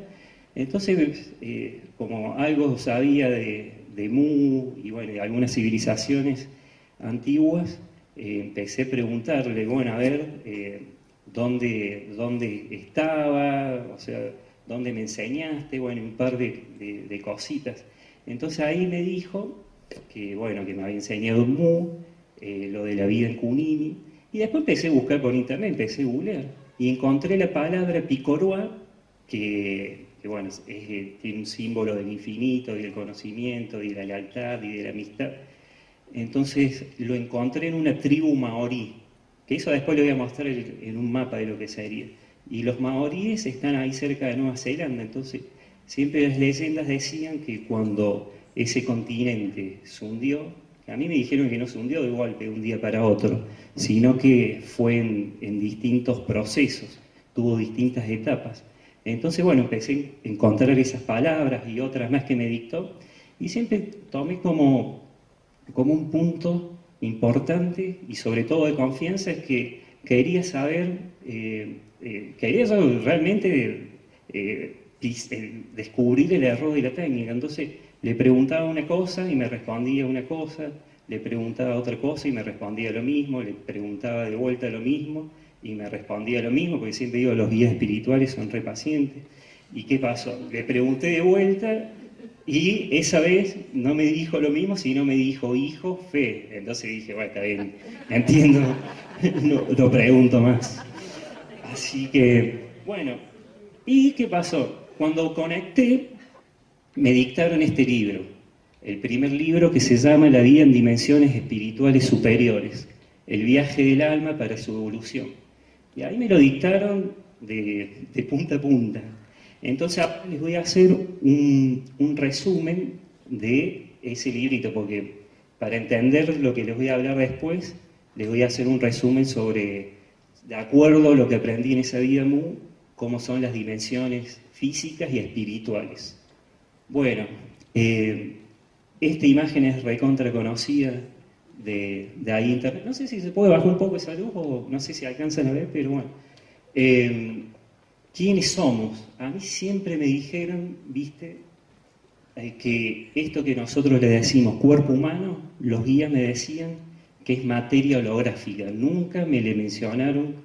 Entonces, 0.55 1.33
eh, 1.41 1.81
como 1.97 2.33
algo 2.35 2.77
sabía 2.77 3.29
de, 3.29 3.73
de 3.95 4.09
Mu 4.09 4.73
y 4.83 4.91
bueno, 4.91 5.13
de 5.13 5.21
algunas 5.21 5.53
civilizaciones 5.53 6.47
antiguas, 6.99 7.79
eh, 8.15 8.41
empecé 8.41 8.83
a 8.83 8.89
preguntarle, 8.89 9.65
bueno, 9.65 9.93
a 9.93 9.97
ver, 9.97 10.41
eh, 10.45 10.81
¿dónde, 11.25 12.09
¿dónde 12.15 12.67
estaba? 12.71 13.87
O 13.95 13.99
sea, 13.99 14.19
¿dónde 14.67 14.93
me 14.93 15.01
enseñaste? 15.01 15.79
Bueno, 15.79 16.01
un 16.03 16.13
par 16.13 16.37
de, 16.37 17.21
cositas. 17.23 17.83
Entonces 18.25 18.59
ahí 18.61 18.85
me 18.87 19.01
dijo 19.01 19.63
que, 20.13 20.35
bueno, 20.35 20.65
que 20.65 20.73
me 20.73 20.83
había 20.83 20.95
enseñado 20.95 21.45
Mu, 21.45 21.89
eh, 22.41 22.69
lo 22.71 22.83
de 22.83 22.95
la 22.95 23.05
vida 23.05 23.27
en 23.29 23.35
Kunini, 23.37 23.97
y 24.31 24.39
después 24.39 24.61
empecé 24.61 24.87
a 24.87 24.91
buscar 24.91 25.21
por 25.21 25.35
internet, 25.35 25.71
empecé 25.71 26.03
a 26.03 26.05
googlear, 26.05 26.45
y 26.79 26.89
encontré 26.89 27.37
la 27.37 27.51
palabra 27.53 28.01
Picoroa, 28.01 28.77
que, 29.27 30.05
bueno, 30.23 30.49
tiene 30.65 31.39
un 31.39 31.45
símbolo 31.45 31.95
del 31.95 32.11
infinito, 32.11 32.75
y 32.77 32.81
del 32.81 32.93
conocimiento, 32.93 33.83
y 33.83 33.89
de 33.89 33.95
la 33.95 34.05
lealtad, 34.05 34.63
y 34.63 34.77
de 34.77 34.83
la 34.83 34.89
amistad. 34.89 35.31
Entonces 36.13 36.85
lo 36.99 37.15
encontré 37.15 37.67
en 37.67 37.73
una 37.73 37.97
tribu 37.97 38.35
maorí, 38.35 38.93
que 39.47 39.55
eso 39.55 39.71
después 39.71 39.97
le 39.97 40.03
voy 40.03 40.11
a 40.11 40.15
mostrar 40.15 40.47
en 40.47 40.97
un 40.97 41.11
mapa 41.11 41.37
de 41.37 41.45
lo 41.45 41.57
que 41.57 41.67
sería. 41.67 42.07
Y 42.49 42.63
los 42.63 42.79
maoríes 42.79 43.45
están 43.45 43.75
ahí 43.75 43.93
cerca 43.93 44.27
de 44.27 44.37
Nueva 44.37 44.57
Zelanda, 44.57 45.01
entonces 45.01 45.41
siempre 45.85 46.27
las 46.27 46.37
leyendas 46.37 46.87
decían 46.87 47.39
que 47.39 47.63
cuando 47.63 48.33
ese 48.55 48.83
continente 48.83 49.79
se 49.83 50.05
hundió, 50.05 50.51
a 50.87 50.97
mí 50.97 51.07
me 51.07 51.15
dijeron 51.15 51.49
que 51.49 51.57
no 51.57 51.67
se 51.67 51.77
hundió 51.77 52.03
de 52.03 52.09
golpe 52.09 52.49
un 52.49 52.61
día 52.61 52.79
para 52.79 53.05
otro, 53.05 53.45
sino 53.75 54.17
que 54.17 54.61
fue 54.63 54.97
en, 54.97 55.59
distintos 55.59 56.19
procesos, 56.21 56.99
tuvo 57.33 57.57
distintas 57.57 58.09
etapas. 58.09 58.63
Entonces, 59.05 59.43
bueno, 59.43 59.63
empecé 59.63 60.11
a 60.23 60.27
encontrar 60.27 60.77
esas 60.77 61.01
palabras 61.01 61.67
y 61.67 61.79
otras 61.79 62.11
más 62.11 62.23
que 62.25 62.35
me 62.35 62.47
dictó, 62.47 62.97
y 63.39 63.49
siempre 63.49 63.79
tomé 64.11 64.39
como 64.39 65.03
como 65.71 65.93
un 65.93 66.11
punto 66.11 66.73
importante 67.01 67.99
y 68.07 68.15
sobre 68.15 68.43
todo 68.43 68.65
de 68.65 68.75
confianza 68.75 69.31
es 69.31 69.45
que 69.45 69.81
quería 70.03 70.43
saber, 70.43 70.99
eh, 71.25 71.77
eh, 72.01 72.33
quería 72.37 72.65
realmente 72.65 73.87
eh, 74.33 74.75
descubrir 75.75 76.33
el 76.33 76.43
error 76.43 76.73
de 76.73 76.81
la 76.81 76.91
técnica. 76.91 77.31
Entonces 77.31 77.69
le 78.01 78.15
preguntaba 78.15 78.69
una 78.69 78.85
cosa 78.87 79.29
y 79.29 79.35
me 79.35 79.47
respondía 79.47 80.05
una 80.05 80.23
cosa, 80.23 80.71
le 81.07 81.19
preguntaba 81.19 81.75
otra 81.75 81.97
cosa 81.97 82.27
y 82.27 82.31
me 82.31 82.43
respondía 82.43 82.91
lo 82.91 83.01
mismo, 83.01 83.41
le 83.41 83.53
preguntaba 83.53 84.25
de 84.25 84.35
vuelta 84.35 84.69
lo 84.69 84.79
mismo 84.79 85.29
y 85.61 85.75
me 85.75 85.89
respondía 85.89 86.41
lo 86.41 86.51
mismo, 86.51 86.79
porque 86.79 86.93
siempre 86.93 87.21
digo, 87.21 87.33
los 87.33 87.49
guías 87.49 87.71
espirituales 87.71 88.31
son 88.31 88.49
repacientes. 88.49 89.23
¿Y 89.73 89.83
qué 89.83 89.97
pasó? 89.97 90.37
Le 90.51 90.63
pregunté 90.63 91.07
de 91.07 91.21
vuelta 91.21 91.89
y 92.45 92.89
esa 92.91 93.21
vez 93.21 93.55
no 93.71 93.95
me 93.95 94.03
dijo 94.03 94.39
lo 94.39 94.49
mismo, 94.49 94.75
sino 94.75 95.05
me 95.05 95.15
dijo 95.15 95.55
hijo, 95.55 95.97
fe. 96.11 96.49
Entonces 96.51 96.89
dije, 96.89 97.13
bueno, 97.13 97.29
está 97.29 97.41
bien, 97.41 97.71
entiendo, 98.09 98.59
no 99.41 99.65
lo 99.77 99.89
pregunto 99.89 100.41
más. 100.41 100.83
Así 101.71 102.07
que, 102.07 102.59
bueno, 102.85 103.15
¿y 103.85 104.11
qué 104.11 104.27
pasó? 104.27 104.82
Cuando 105.03 105.33
conecté, 105.33 106.11
me 106.95 107.11
dictaron 107.11 107.61
este 107.61 107.83
libro, 107.83 108.21
el 108.81 108.99
primer 108.99 109.33
libro 109.33 109.69
que 109.69 109.81
se 109.81 109.97
llama 109.97 110.29
La 110.29 110.39
vida 110.39 110.63
en 110.63 110.71
dimensiones 110.71 111.35
espirituales 111.35 112.05
superiores, 112.05 112.87
el 113.27 113.43
viaje 113.43 113.83
del 113.83 114.01
alma 114.01 114.37
para 114.37 114.55
su 114.55 114.71
evolución. 114.71 115.27
Y 115.93 116.03
ahí 116.03 116.17
me 116.17 116.29
lo 116.29 116.37
dictaron 116.37 117.11
de, 117.41 118.07
punta 118.29 118.55
a 118.55 118.61
punta. 118.61 119.01
Entonces 119.61 120.05
les 120.29 120.39
voy 120.39 120.55
a 120.55 120.61
hacer 120.61 120.95
un, 121.21 121.83
resumen 122.15 122.93
de 123.27 123.87
ese 124.03 124.31
librito, 124.31 124.73
porque 124.73 125.15
para 125.59 125.75
entender 125.75 126.37
lo 126.37 126.53
que 126.53 126.63
les 126.63 126.77
voy 126.77 126.87
a 126.87 126.95
hablar 126.95 127.17
después, 127.17 127.75
les 128.15 128.29
voy 128.29 128.41
a 128.43 128.47
hacer 128.47 128.69
un 128.69 128.79
resumen 128.79 129.25
sobre, 129.25 129.95
de 130.47 130.55
acuerdo 130.55 131.11
a 131.11 131.15
lo 131.17 131.27
que 131.27 131.35
aprendí 131.35 131.73
en 131.73 131.79
esa 131.79 131.99
vida 131.99 132.23
cómo 133.03 133.19
son 133.19 133.41
las 133.41 133.51
dimensiones 133.51 134.39
físicas 134.53 135.11
y 135.11 135.19
espirituales. 135.19 136.17
Bueno, 136.87 137.25
eh, 137.73 138.37
esta 139.01 139.27
imagen 139.27 139.65
es 139.65 139.83
recontra 139.83 140.31
conocida 140.31 140.93
de, 141.61 142.11
ahí 142.31 142.53
internet. 142.53 142.83
No 142.85 142.93
sé 142.93 143.07
si 143.07 143.19
se 143.19 143.31
puede 143.31 143.51
bajar 143.51 143.67
un 143.67 143.77
poco 143.77 143.97
esa 143.97 144.13
luz 144.13 144.31
o 144.35 144.65
no 144.69 144.79
sé 144.79 144.93
si 144.93 145.05
alcanzan 145.05 145.47
a 145.47 145.51
ver, 145.51 145.67
pero 145.73 145.89
bueno. 145.89 146.07
Eh, 146.73 147.43
¿Quiénes 148.15 148.51
somos? 148.51 149.05
A 149.19 149.29
mí 149.29 149.41
siempre 149.41 149.97
me 149.97 150.05
dijeron, 150.05 150.77
viste, 150.87 151.39
eh, 152.37 152.53
que 152.57 153.11
esto 153.15 153.43
que 153.43 153.53
nosotros 153.53 153.99
le 153.99 154.07
decimos 154.07 154.61
cuerpo 154.61 154.93
humano, 154.93 155.39
los 155.59 155.83
guías 155.83 156.09
me 156.09 156.21
decían 156.21 156.75
que 157.25 157.33
es 157.33 157.43
materia 157.43 157.97
holográfica. 157.97 158.71
Nunca 158.71 159.25
me 159.25 159.41
le 159.41 159.55
mencionaron 159.55 160.42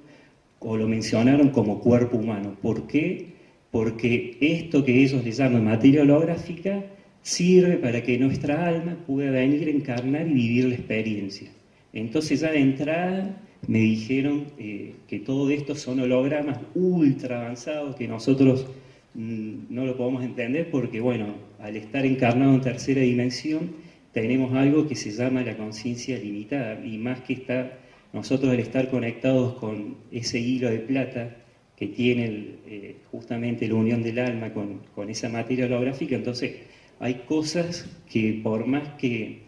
o 0.59 0.77
lo 0.77 0.87
mencionaron 0.87 1.49
como 1.49 1.79
cuerpo 1.79 2.17
humano. 2.17 2.55
¿Por 2.61 2.87
qué? 2.87 3.33
Porque 3.71 4.37
esto 4.41 4.83
que 4.83 5.03
ellos 5.03 5.23
le 5.23 5.31
llaman 5.31 5.65
materia 5.65 6.01
holográfica 6.01 6.83
sirve 7.21 7.77
para 7.77 8.01
que 8.03 8.17
nuestra 8.17 8.67
alma 8.67 8.97
pueda 9.05 9.31
venir 9.31 9.67
a 9.67 9.71
encarnar 9.71 10.27
y 10.27 10.33
vivir 10.33 10.65
la 10.65 10.75
experiencia. 10.75 11.49
Entonces 11.93 12.39
ya 12.41 12.51
de 12.51 12.59
entrada 12.59 13.41
me 13.67 13.79
dijeron 13.79 14.45
eh, 14.57 14.95
que 15.07 15.19
todo 15.19 15.49
esto 15.49 15.75
son 15.75 15.99
hologramas 15.99 16.59
ultra 16.75 17.41
avanzados 17.41 17.95
que 17.95 18.07
nosotros 18.07 18.65
mm, 19.13 19.53
no 19.69 19.85
lo 19.85 19.97
podemos 19.97 20.23
entender 20.23 20.69
porque, 20.71 20.99
bueno, 20.99 21.35
al 21.59 21.75
estar 21.75 22.05
encarnado 22.05 22.53
en 22.53 22.61
tercera 22.61 23.01
dimensión, 23.01 23.71
tenemos 24.13 24.53
algo 24.53 24.87
que 24.87 24.95
se 24.95 25.11
llama 25.11 25.43
la 25.43 25.55
conciencia 25.57 26.17
limitada 26.17 26.83
y 26.85 26.97
más 26.97 27.21
que 27.21 27.33
estar 27.33 27.78
nosotros 28.13 28.51
al 28.51 28.59
estar 28.59 28.89
conectados 28.89 29.55
con 29.55 29.97
ese 30.11 30.39
hilo 30.39 30.69
de 30.69 30.79
plata 30.79 31.37
que 31.75 31.87
tiene 31.87 32.55
eh, 32.67 32.95
justamente 33.11 33.67
la 33.67 33.75
unión 33.75 34.03
del 34.03 34.19
alma 34.19 34.53
con, 34.53 34.81
con, 34.93 35.09
esa 35.09 35.29
materia 35.29 35.65
holográfica, 35.65 36.15
entonces 36.15 36.55
hay 36.99 37.13
cosas 37.27 37.89
que 38.11 38.41
por 38.43 38.65
más 38.65 38.87
que 38.95 39.43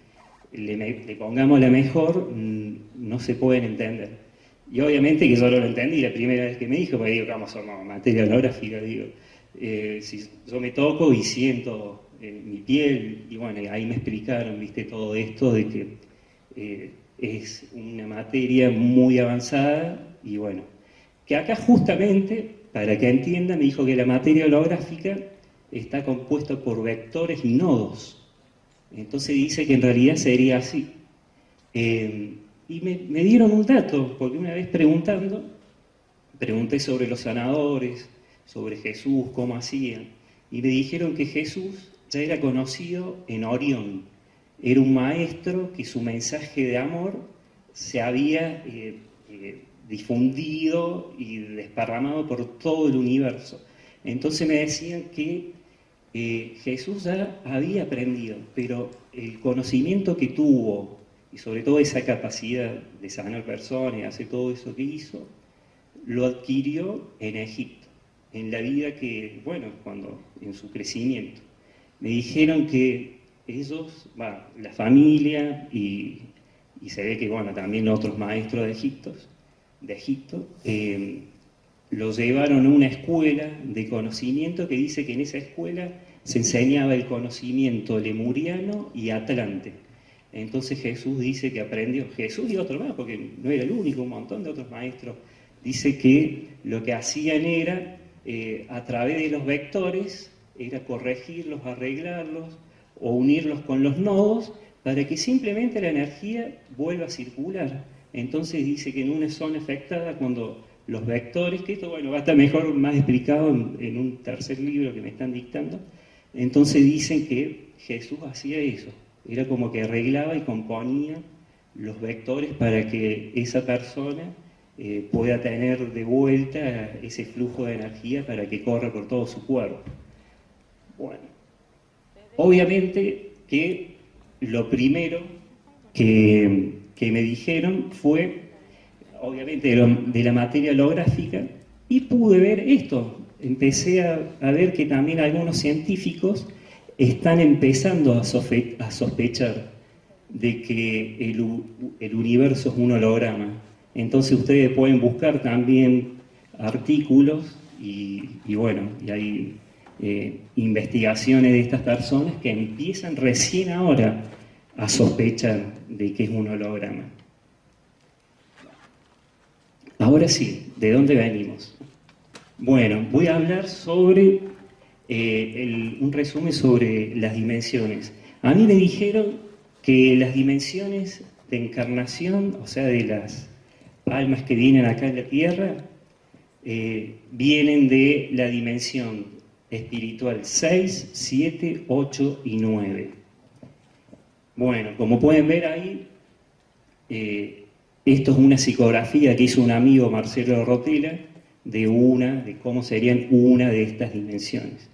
le, 0.54 1.16
pongamos 1.18 1.60
la 1.60 1.70
mejor, 1.70 2.32
mm, 2.32 2.76
no 2.96 3.20
se 3.20 3.36
pueden 3.36 3.66
entender. 3.66 4.10
Y 4.72 4.80
obviamente 4.80 5.28
que 5.28 5.36
yo 5.36 5.50
lo 5.50 5.66
entendí 5.66 6.02
la 6.02 6.14
primera 6.14 6.46
vez 6.46 6.58
que 6.58 6.68
me 6.68 6.78
dijo, 6.78 6.98
porque 6.98 7.12
digo, 7.12 7.28
¿cómo 7.32 7.48
somos 7.48 7.86
materia 7.86 8.24
holográfica? 8.24 8.80
Digo, 8.80 9.06
eh, 9.60 10.00
si 10.02 10.30
yo 10.48 10.62
me 10.62 10.72
toco 10.72 11.12
y 11.12 11.24
siento 11.24 12.10
eh, 12.22 12.32
mi 12.32 12.60
piel, 12.60 13.26
y 13.30 13.36
bueno, 13.36 13.60
ahí 13.70 13.86
me 13.86 13.96
explicaron, 13.96 14.60
viste, 14.60 14.86
todo 14.86 15.16
esto 15.16 15.52
de 15.52 15.68
que 15.68 16.92
es 17.22 17.66
una 17.74 18.08
materia 18.08 18.70
muy 18.70 19.20
avanzada, 19.20 20.18
y 20.24 20.38
bueno, 20.38 20.64
que 21.26 21.36
acá 21.36 21.56
justamente, 21.56 22.56
para 22.74 22.98
que 22.98 23.10
entiendan, 23.10 23.60
me 23.60 23.66
dijo 23.66 23.86
que 23.86 23.96
la 23.96 24.06
materia 24.06 24.46
holográfica 24.46 25.18
está 25.72 26.04
compuesta 26.04 26.60
por 26.60 26.84
vectores 26.84 27.46
y 27.46 27.54
nodos. 27.54 28.18
Entonces 28.96 29.36
dice 29.36 29.66
que 29.66 29.76
en 29.76 29.82
realidad 29.82 30.16
sería 30.16 30.58
así. 30.58 30.92
Y 31.74 32.80
me, 32.82 33.24
dieron 33.24 33.52
un 33.52 33.66
dato, 33.66 34.16
porque 34.18 34.38
una 34.38 34.54
vez 34.54 34.68
preguntando, 34.68 35.44
pregunté 36.40 36.80
sobre 36.80 37.08
los 37.08 37.22
sanadores, 37.22 38.10
sobre 38.46 38.78
Jesús, 38.78 39.28
cómo 39.34 39.56
hacían, 39.56 40.08
y 40.50 40.62
me 40.62 40.70
dijeron 40.70 41.14
que 41.14 41.26
Jesús 41.26 41.92
ya 42.10 42.20
era 42.22 42.40
conocido 42.40 43.18
en 43.28 43.46
Orión. 43.46 44.04
Era 44.62 44.80
un 44.80 44.94
maestro 44.94 45.74
que 45.74 45.84
su 45.86 46.02
mensaje 46.02 46.64
de 46.66 46.78
amor 46.78 47.14
se 47.74 48.02
había 48.02 48.64
eh, 48.66 48.96
eh, 49.30 49.62
difundido 49.90 51.14
y 51.18 51.38
desparramado 51.38 52.28
por 52.28 52.60
todo 52.60 52.88
el 52.88 52.96
universo. 52.96 53.60
Entonces 54.04 54.48
me 54.48 54.56
decían 54.56 55.06
que 55.16 55.54
eh, 56.14 56.58
Jesús 56.64 57.04
ya 57.04 57.42
había 57.44 57.84
aprendido, 57.84 58.38
pero 58.54 58.92
el 59.14 59.40
conocimiento 59.40 60.16
que 60.16 60.28
tuvo 60.28 61.00
y 61.34 61.38
sobre 61.38 61.64
todo 61.64 61.80
esa 61.80 62.04
capacidad 62.04 62.74
de 63.02 63.10
sanar 63.10 63.44
personas 63.44 64.00
y 64.00 64.04
hacer 64.04 64.28
todo 64.28 64.52
eso 64.52 64.76
que 64.76 64.84
hizo, 64.84 65.28
lo 66.06 66.26
adquirió 66.26 67.08
en 67.20 67.38
Egipto, 67.38 67.88
en 68.34 68.52
la 68.52 68.60
vida 68.60 68.94
que, 68.96 69.40
bueno, 69.46 69.68
cuando 69.84 70.22
en 70.42 70.54
su 70.54 70.70
crecimiento. 70.72 71.42
Me 72.00 72.10
dijeron 72.10 72.68
que 72.68 73.21
ellos, 73.48 74.08
la 74.18 74.72
familia 74.74 75.68
y, 75.72 76.22
se 76.88 77.04
ve 77.04 77.18
que, 77.18 77.30
bueno, 77.30 77.54
también 77.54 77.88
otros 77.88 78.18
maestros 78.18 78.66
de 78.66 78.72
Egipto, 78.72 79.14
de 79.82 79.94
Egipto 79.94 80.48
eh, 80.64 81.22
lo 81.92 82.12
llevaron 82.12 82.66
a 82.66 82.70
una 82.70 82.88
escuela 82.88 83.50
de 83.64 83.90
conocimiento 83.90 84.68
que 84.68 84.76
dice 84.76 85.06
que 85.06 85.14
en 85.14 85.22
esa 85.22 85.38
escuela 85.38 85.92
se 86.24 86.40
enseñaba 86.40 86.96
el 86.96 87.06
conocimiento 87.06 88.00
lemuriano 88.00 88.92
y 88.94 89.10
atlante. 89.10 89.74
Entonces 90.34 90.80
Jesús 90.82 91.20
dice 91.20 91.52
que 91.52 91.60
aprendió, 91.60 92.06
Jesús 92.16 92.50
y 92.50 92.58
otro 92.58 92.80
más, 92.80 92.94
porque 92.94 93.32
no 93.42 93.52
era 93.52 93.64
el 93.64 93.72
único, 93.72 94.04
un 94.04 94.10
montón 94.10 94.44
de 94.44 94.52
otros 94.52 94.70
maestros, 94.72 95.16
dice 95.64 95.98
que 95.98 96.48
lo 96.64 96.84
que 96.84 96.94
hacían 96.94 97.46
era, 97.46 97.98
eh, 98.26 98.66
a 98.70 98.86
través 98.86 99.18
de 99.18 99.30
los 99.30 99.46
vectores, 99.46 100.32
era 100.58 100.86
corregirlos, 100.86 101.66
arreglarlos 101.66 102.58
o 103.02 103.12
unirlos 103.12 103.62
con 103.62 103.84
los 103.84 103.98
nodos 103.98 104.54
para 104.84 105.06
que 105.08 105.18
simplemente 105.18 105.82
la 105.82 105.90
energía 105.90 106.60
vuelva 106.78 107.06
a 107.06 107.10
circular. 107.10 107.84
Entonces 108.14 108.66
dice 108.66 108.94
que 108.94 109.02
en 109.02 109.12
una 109.12 109.30
zona 109.30 109.60
afectada, 109.60 110.18
cuando 110.18 110.66
los 110.88 111.06
vectores, 111.06 111.62
que 111.62 111.74
esto 111.74 111.90
bueno, 111.90 112.12
va 112.12 112.18
a 112.18 112.20
estar 112.20 112.36
mejor, 112.36 112.74
más 112.74 112.96
explicado 112.96 113.50
en 113.50 113.98
un 113.98 114.18
tercer 114.24 114.60
libro 114.60 114.94
que 114.94 115.02
me 115.02 115.10
están 115.10 115.34
dictando, 115.34 115.80
entonces 116.34 116.84
dicen 116.84 117.28
que 117.28 117.72
Jesús 117.80 118.20
hacía 118.24 118.60
eso, 118.60 118.90
era 119.28 119.48
como 119.48 119.72
que 119.72 119.84
arreglaba 119.84 120.36
y 120.36 120.42
componía 120.42 121.22
los 121.76 122.00
vectores 122.02 122.54
para 122.54 122.90
que 122.90 123.32
esa 123.36 123.66
persona 123.66 124.24
eh, 124.78 125.08
pueda 125.12 125.42
tener 125.42 125.94
de 125.94 126.04
vuelta 126.04 126.60
ese 127.02 127.26
flujo 127.26 127.66
de 127.66 127.76
energía 127.76 128.26
para 128.26 128.48
que 128.50 128.64
corra 128.64 128.92
por 128.92 129.08
todo 129.08 129.28
su 129.28 129.46
cuerpo. 129.46 129.80
Bueno, 130.98 131.31
obviamente 132.38 133.32
que 133.48 133.96
lo 134.40 134.70
primero 134.70 135.22
que, 135.94 136.80
me 137.00 137.22
dijeron 137.22 137.88
fue, 137.92 138.42
obviamente, 139.22 139.76
de, 139.76 140.24
la 140.24 140.32
materia 140.32 140.72
holográfica 140.72 141.44
y 141.90 142.02
pude 142.02 142.40
ver 142.40 142.60
esto. 142.60 143.18
Empecé 143.40 144.02
a 144.04 144.52
ver 144.52 144.74
que 144.74 144.86
también 144.86 145.20
algunos 145.20 145.58
científicos 145.58 146.48
están 146.98 147.40
empezando 147.40 148.14
a, 148.14 148.24
sospechar 148.24 149.72
de 150.30 150.62
que 150.62 151.32
el, 151.32 152.16
universo 152.16 152.70
es 152.70 152.78
un 152.78 152.92
holograma. 152.92 153.48
Entonces 153.96 154.38
ustedes 154.38 154.70
pueden 154.70 155.02
buscar 155.02 155.42
también 155.42 156.14
artículos 156.60 157.58
y, 157.82 158.30
bueno, 158.54 158.84
y 159.04 159.10
hay 159.10 159.56
eh, 160.02 160.40
investigaciones 160.56 161.52
de 161.52 161.60
estas 161.60 161.82
personas 161.82 162.34
que 162.42 162.52
empiezan 162.52 163.16
recién 163.16 163.70
ahora 163.70 164.24
a 164.78 164.90
sospechar 164.90 165.64
de 165.90 166.14
que 166.14 166.24
es 166.24 166.30
un 166.30 166.48
holograma. 166.48 167.04
Ahora 170.00 170.28
sí, 170.28 170.72
¿de 170.78 170.92
dónde 170.92 171.14
venimos? 171.14 171.78
Bueno, 172.58 173.06
voy 173.12 173.28
a 173.28 173.36
hablar 173.36 173.68
sobre 173.68 174.40
eh, 175.08 175.98
un 176.00 176.12
resumen 176.12 176.54
sobre 176.54 177.16
las 177.16 177.36
dimensiones. 177.36 178.12
A 178.42 178.54
mí 178.54 178.66
me 178.66 178.76
dijeron 178.76 179.40
que 179.84 180.16
las 180.16 180.34
dimensiones 180.34 181.24
de 181.50 181.58
encarnación, 181.66 182.58
o 182.62 182.66
sea, 182.66 182.86
de 182.86 183.04
las 183.04 183.50
almas 184.06 184.44
que 184.44 184.56
vienen 184.56 184.86
acá 184.86 185.08
en 185.08 185.18
la 185.18 185.24
Tierra, 185.24 185.76
eh, 186.64 187.16
vienen 187.32 187.88
de 187.88 188.30
la 188.34 188.48
dimensión 188.48 189.41
espiritual 189.72 190.40
6, 190.44 191.10
7, 191.14 191.86
8 191.88 192.42
y 192.44 192.58
9. 192.58 193.12
Bueno, 194.58 194.92
como 194.98 195.20
pueden 195.20 195.48
ver 195.48 195.66
ahí, 195.66 196.08
eh, 197.10 197.64
esto 198.06 198.32
es 198.32 198.38
una 198.38 198.58
psicografía 198.58 199.36
que 199.36 199.44
hizo 199.44 199.62
un 199.62 199.72
amigo 199.72 200.12
Marcelo 200.12 200.66
Rotela 200.66 201.18
de 201.64 201.88
una, 201.88 202.42
de 202.42 202.58
cómo 202.58 202.84
serían 202.84 203.28
una 203.32 203.70
de 203.70 203.84
estas 203.84 204.14
dimensiones. 204.14 204.90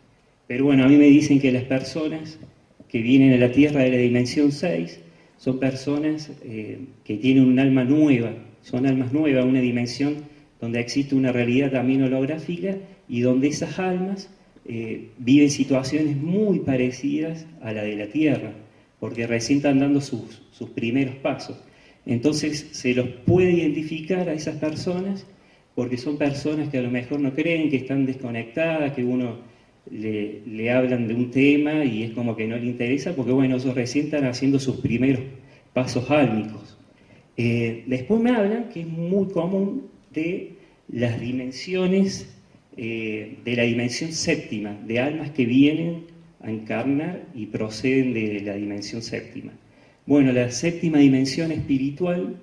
Pero 0.48 0.66
bueno, 0.66 0.84
a 0.84 0.88
mí 0.88 0.96
me 0.96 1.06
dicen 1.06 1.40
que 1.40 1.52
las 1.52 1.64
personas 1.64 2.40
que 2.88 3.02
vienen 3.02 3.34
a 3.34 3.38
la 3.38 3.52
Tierra 3.52 3.82
de 3.82 3.92
la 3.92 3.98
dimensión 3.98 4.52
6 4.52 5.00
son 5.38 5.60
personas 5.60 6.32
eh, 6.44 6.80
que 7.04 7.18
tienen 7.18 7.46
un 7.46 7.60
alma 7.60 7.84
nueva, 7.84 8.34
son 8.62 8.86
almas 8.86 9.12
nuevas, 9.12 9.46
una 9.46 9.62
dimensión 9.62 10.16
donde 10.62 10.80
existe 10.80 11.16
una 11.16 11.32
realidad 11.32 11.72
también 11.72 12.04
holográfica 12.04 12.76
y 13.08 13.22
donde 13.22 13.48
esas 13.48 13.80
almas 13.80 14.30
eh, 14.68 15.10
viven 15.18 15.50
situaciones 15.50 16.18
muy 16.18 16.60
parecidas 16.60 17.46
a 17.62 17.72
la 17.72 17.84
de 17.84 17.96
la 17.96 18.08
Tierra, 18.08 18.54
porque 19.00 19.28
recién 19.28 19.58
están 19.58 19.80
dando 19.80 20.02
sus, 20.02 20.42
sus 20.52 20.70
primeros 20.70 21.16
pasos. 21.16 21.58
Entonces 22.06 22.70
se 22.72 22.94
los 22.94 23.08
puede 23.26 23.52
identificar 23.52 24.30
a 24.30 24.34
esas 24.34 24.56
personas 24.56 25.26
porque 25.76 25.98
son 25.98 26.18
personas 26.18 26.70
que 26.70 26.80
a 26.80 26.82
lo 26.82 26.90
mejor 26.90 27.20
no 27.20 27.34
creen, 27.36 27.70
que 27.70 27.76
están 27.78 28.06
desconectadas, 28.08 28.94
que 28.94 29.04
uno 29.04 29.38
le, 29.92 30.72
hablan 30.72 31.08
de 31.08 31.14
un 31.14 31.30
tema 31.30 31.86
y 31.86 32.04
es 32.04 32.12
como 32.12 32.36
que 32.36 32.48
no 32.48 32.58
le 32.58 32.66
interesa 32.66 33.16
porque, 33.16 33.32
bueno, 33.32 33.58
ellos 33.58 33.76
recién 33.76 34.06
están 34.06 34.26
haciendo 34.26 34.60
sus 34.60 34.78
primeros 34.78 35.22
pasos 35.74 36.10
álmicos. 36.10 36.78
Eh, 37.38 37.84
después 37.86 38.20
me 38.20 38.32
hablan 38.32 38.70
que 38.70 38.82
es 38.82 38.88
muy 38.88 39.28
común 39.28 39.84
de 40.12 40.54
las 40.92 41.22
dimensiones, 41.22 42.37
eh, 42.78 43.40
de 43.44 43.56
la 43.56 43.64
dimensión 43.64 44.12
séptima, 44.12 44.78
de 44.86 45.00
almas 45.00 45.32
que 45.32 45.46
vienen 45.46 46.06
a 46.42 46.52
encarnar 46.52 47.26
y 47.34 47.48
proceden 47.48 48.14
de 48.14 48.42
la 48.42 48.54
dimensión 48.54 49.02
séptima. 49.02 49.54
Bueno, 50.06 50.32
la 50.32 50.52
séptima 50.52 51.00
dimensión 51.00 51.52
espiritual 51.52 52.38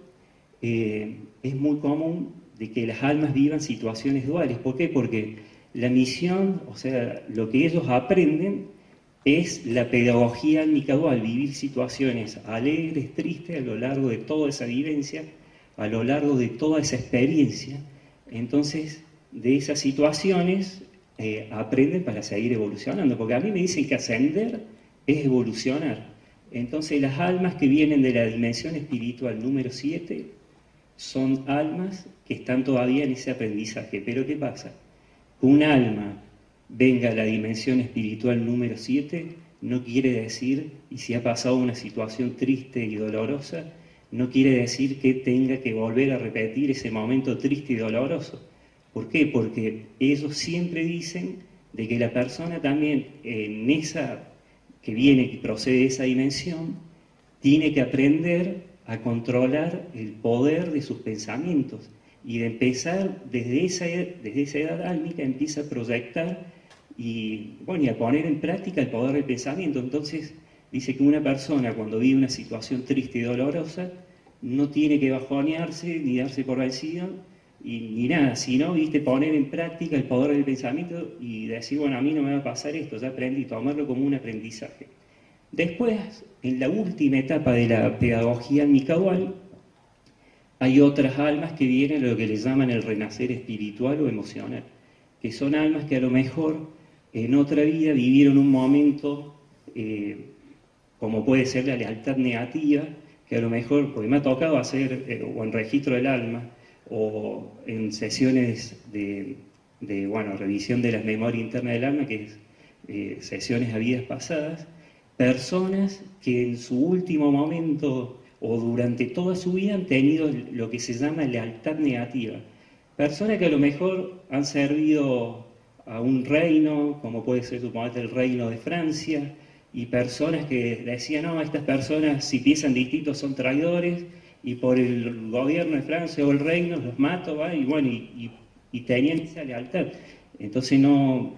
eh, 0.61 1.19
es 1.43 1.55
muy 1.55 1.79
común 1.79 2.33
de 2.59 2.73
que 2.73 2.87
las 2.87 3.03
almas 3.03 3.33
vivan 3.33 3.61
situaciones 3.61 4.27
duales. 4.27 4.59
¿Por 4.59 4.77
qué? 4.77 4.89
Porque 4.89 5.37
la 5.73 5.89
misión, 5.89 6.63
o 6.69 6.77
sea, 6.77 7.23
lo 7.29 7.49
que 7.49 7.67
ellos 7.67 7.89
aprenden 7.89 8.67
es 9.25 9.65
la 9.65 9.89
pedagogía 9.89 10.63
álmica 10.63 10.95
dual, 10.95 11.21
vivir 11.21 11.55
situaciones 11.55 12.39
alegres, 12.47 13.15
tristes 13.15 13.63
a 13.63 13.65
lo 13.65 13.77
largo 13.77 14.09
de 14.09 14.19
toda 14.19 14.49
esa 14.49 14.67
vivencia, 14.67 15.23
a 15.77 15.87
lo 15.87 16.03
largo 16.03 16.37
de 16.37 16.49
toda 16.49 16.81
esa 16.81 16.97
experiencia. 16.97 17.81
Entonces, 18.31 19.04
de 19.35 19.57
esas 19.57 19.81
situaciones 19.81 20.83
eh, 21.19 21.49
aprenden 21.51 22.05
para 22.05 22.23
seguir 22.23 22.55
evolucionando, 22.55 23.19
porque 23.19 23.35
a 23.35 23.41
mí 23.41 23.51
me 23.51 23.61
dicen 23.61 23.87
que 23.87 23.97
ascender 23.97 24.63
es 25.07 25.27
evolucionar. 25.27 26.15
Entonces, 26.51 27.01
las 27.03 27.19
almas 27.19 27.57
que 27.57 27.69
vienen 27.69 28.01
de 28.01 28.15
la 28.15 28.25
dimensión 28.25 28.75
espiritual 28.77 29.43
número 29.43 29.71
7 29.71 30.31
son 30.97 31.45
almas 31.47 32.07
que 32.27 32.35
están 32.35 32.65
todavía 32.65 33.05
en 33.05 33.13
ese 33.13 33.33
aprendizaje. 33.33 34.01
Pero 34.01 34.25
¿qué 34.25 34.37
pasa? 34.37 34.73
un 35.41 35.63
alma 35.63 36.23
venga 36.71 37.11
a 37.11 37.15
la 37.15 37.25
dimensión 37.25 37.81
espiritual 37.81 38.47
número 38.47 38.79
7 38.79 39.27
no 39.61 39.83
quiere 39.83 40.13
decir, 40.13 40.73
y 40.91 40.99
si 40.99 41.15
ha 41.15 41.23
pasado 41.23 41.57
una 41.57 41.75
situación 41.75 42.37
triste 42.37 42.85
y 42.85 42.97
dolorosa, 42.97 43.73
no 44.11 44.31
quiere 44.31 44.59
decir 44.59 45.01
que 45.01 45.15
tenga 45.15 45.59
que 45.59 45.73
volver 45.73 46.13
a 46.13 46.19
repetir 46.19 46.71
ese 46.71 46.91
momento 46.91 47.39
triste 47.39 47.73
y 47.73 47.77
doloroso. 47.77 48.47
¿Por 48.95 49.09
qué? 49.09 49.27
Porque 49.27 49.87
ellos 49.99 50.37
siempre 50.37 50.85
dicen 50.85 51.39
de 51.73 51.89
que 51.89 51.99
la 51.99 52.13
persona 52.13 52.63
también 52.63 53.09
en 53.25 53.69
esa 53.69 54.29
que 54.83 54.95
viene, 54.95 55.31
que 55.31 55.39
procede 55.39 55.79
de 55.79 55.87
esa 55.87 56.05
dimensión, 56.05 56.77
tiene 57.41 57.73
que 57.73 57.81
aprender 57.81 58.63
a 58.87 59.01
controlar 59.01 59.89
el 59.95 60.13
poder 60.13 60.71
de 60.71 60.81
sus 60.81 60.99
pensamientos 60.99 61.91
y 62.25 62.39
de 62.39 62.47
empezar 62.47 63.25
desde 63.31 63.65
esa, 63.65 63.87
desde 63.87 64.43
esa 64.43 64.59
edad 64.59 64.83
álmica, 64.87 65.23
empieza 65.23 65.63
a 65.63 65.65
proyectar 65.65 66.47
y, 66.97 67.55
bueno, 67.67 67.85
y 67.85 67.89
a 67.89 67.99
poner 67.99 68.27
en 68.27 68.41
práctica 68.41 68.81
el 68.81 68.89
poder 68.89 69.15
del 69.15 69.25
pensamiento. 69.25 69.81
Entonces, 69.81 70.35
dice 70.71 70.95
que 70.95 71.03
una 71.03 71.23
persona 71.23 71.75
cuando 71.75 71.99
vive 71.99 72.19
una 72.19 72.29
situación 72.29 72.85
triste 72.85 73.19
y 73.19 73.23
dolorosa, 73.23 73.91
no 74.41 74.69
tiene 74.69 75.01
que 75.01 75.11
bajonearse 75.11 75.99
ni 75.99 76.19
darse 76.19 76.45
por 76.45 76.59
vencido 76.59 77.09
y, 77.65 77.81
ni 77.81 78.09
nada, 78.09 78.37
sino, 78.37 78.75
viste, 78.75 79.01
poner 79.01 79.35
en 79.35 79.47
práctica 79.47 79.97
el 79.97 80.05
poder 80.05 80.33
del 80.33 80.45
pensamiento 80.45 81.15
y 81.19 81.47
decir, 81.47 81.79
bueno, 81.79 81.97
a 81.97 82.03
mí 82.03 82.13
no 82.13 82.23
me 82.23 82.33
va 82.33 82.39
a 82.39 82.45
pasar 82.45 82.77
esto, 82.77 82.99
ya 82.99 83.09
aprendí, 83.09 83.47
tomarlo 83.47 83.87
como 83.87 84.05
un 84.05 84.15
aprendizaje. 84.15 84.87
Después, 85.51 86.25
en 86.43 86.61
la 86.61 86.69
última 86.69 87.19
etapa 87.19 87.53
de 87.53 87.69
la 87.69 87.99
pedagogía 87.99 88.67
micadual, 88.67 89.35
hay 90.59 90.81
otras 90.81 91.19
almas 91.19 91.53
que 91.53 91.67
vienen 91.67 92.05
a 92.05 92.09
lo 92.09 92.17
que 92.17 92.27
le 92.27 92.37
llaman 92.37 92.71
el 92.71 92.83
renacer 92.83 93.33
espiritual 93.33 94.01
o 94.03 94.09
emocional, 94.09 94.65
que 95.23 95.33
son 95.33 95.55
almas 95.55 95.87
que 95.87 95.97
a 95.97 96.01
lo 96.01 96.11
mejor 96.11 96.69
en 97.15 97.35
otra 97.35 97.63
vida 97.63 97.93
vivieron 97.93 98.37
un 98.37 98.51
momento, 98.51 99.35
eh, 99.75 100.19
como 100.99 101.25
puede 101.25 101.47
ser 101.47 101.67
la 101.67 101.77
lealtad 101.77 102.17
negativa, 102.17 102.83
que 103.27 103.37
a 103.37 103.41
lo 103.41 103.49
mejor, 103.49 103.95
porque 103.95 104.09
me 104.09 104.19
ha 104.19 104.23
tocado 104.23 104.59
hacer, 104.59 105.05
eh, 105.09 105.25
o 105.35 105.45
en 105.45 105.53
registro 105.53 105.95
del 105.95 106.07
alma, 106.07 106.51
o 106.91 107.51
en 107.67 107.93
sesiones 107.93 108.77
de, 108.93 109.37
bueno, 110.07 110.37
revisión 110.37 110.83
de 110.83 110.93
la 110.93 111.01
memoria 111.01 111.41
interna 111.41 111.73
del 111.73 111.85
alma, 111.85 112.07
que 112.07 112.25
es 112.25 112.39
eh, 112.89 113.19
sesiones 113.21 113.75
a 113.75 113.79
vidas 113.79 114.03
pasadas, 114.03 114.67
personas 115.17 116.03
que 116.23 116.43
en 116.43 116.59
su 116.59 116.79
último 116.79 117.31
momento 117.31 118.21
o 118.41 118.59
durante 118.59 119.07
toda 119.07 119.37
su 119.37 119.55
vida 119.55 119.75
han 119.75 119.87
tenido 119.87 120.31
lo 120.53 120.71
que 120.71 120.79
se 120.79 120.93
llama 120.93 121.25
lealtad 121.25 121.77
negativa. 121.77 122.37
Personas 122.97 123.39
que 123.39 123.47
a 123.47 123.51
lo 123.51 123.59
mejor 123.59 124.23
han 124.31 124.45
servido 124.45 125.47
a 125.87 126.01
un 126.01 126.25
reino, 126.25 126.99
como 127.01 127.25
puede 127.25 127.43
ser 127.43 127.61
suponete 127.61 128.01
el 128.01 128.11
reino 128.11 128.51
de 128.51 128.57
Francia, 128.57 129.35
y 129.73 129.87
personas 129.87 130.47
que 130.47 130.77
decían, 130.85 131.25
no, 131.25 131.41
estas 131.41 131.63
personas 131.63 132.25
si 132.25 132.39
piensan 132.39 132.75
distintos 132.75 133.19
son 133.19 133.35
traidores, 133.35 134.05
y 134.45 134.57
por 134.57 134.79
el 134.79 135.31
gobierno 135.31 135.77
de 135.77 135.83
Francia 135.83 136.25
o 136.25 136.31
el 136.31 136.39
reino 136.39 136.77
los 136.77 136.99
mato, 136.99 137.37
¿va? 137.37 137.55
y 137.55 137.65
bueno, 137.65 137.89
y, 137.89 138.31
tenían 138.87 139.21
esa 139.21 139.43
lealtad. 139.45 139.87
Entonces 140.39 140.79
no, 140.79 141.33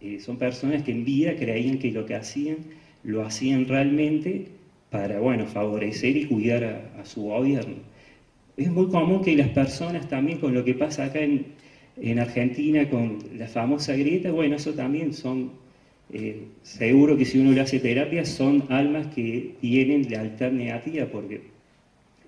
eh, 0.00 0.18
son 0.20 0.38
personas 0.38 0.82
que 0.82 0.92
en 0.92 1.04
vida 1.04 1.36
creían 1.36 1.78
que 1.78 1.90
lo 1.92 2.06
que 2.06 2.14
hacían, 2.14 2.58
lo 3.04 3.22
hacían 3.22 3.66
realmente 3.66 4.46
para, 4.90 5.18
bueno, 5.18 5.46
favorecer 5.46 6.16
y 6.16 6.26
cuidar 6.26 6.92
a, 6.98 7.04
su 7.04 7.24
gobierno. 7.24 7.76
Es 8.56 8.70
muy 8.70 8.88
común 8.88 9.22
que 9.22 9.36
las 9.36 9.48
personas 9.48 10.08
también, 10.08 10.38
con 10.38 10.54
lo 10.54 10.64
que 10.64 10.74
pasa 10.74 11.04
acá 11.04 11.20
en, 11.20 11.44
en 12.00 12.18
Argentina 12.18 12.88
con 12.88 13.18
la 13.36 13.48
famosa 13.48 13.94
grieta, 13.94 14.30
bueno, 14.30 14.56
eso 14.56 14.72
también 14.72 15.12
son, 15.12 15.50
eh, 16.12 16.44
seguro 16.62 17.16
que 17.18 17.24
si 17.26 17.38
uno 17.38 17.52
le 17.52 17.60
hace 17.60 17.80
terapia, 17.80 18.24
son 18.24 18.64
almas 18.70 19.08
que 19.08 19.56
tienen 19.60 20.08
lealtad 20.08 20.52
negativa, 20.52 21.06
porque 21.06 21.55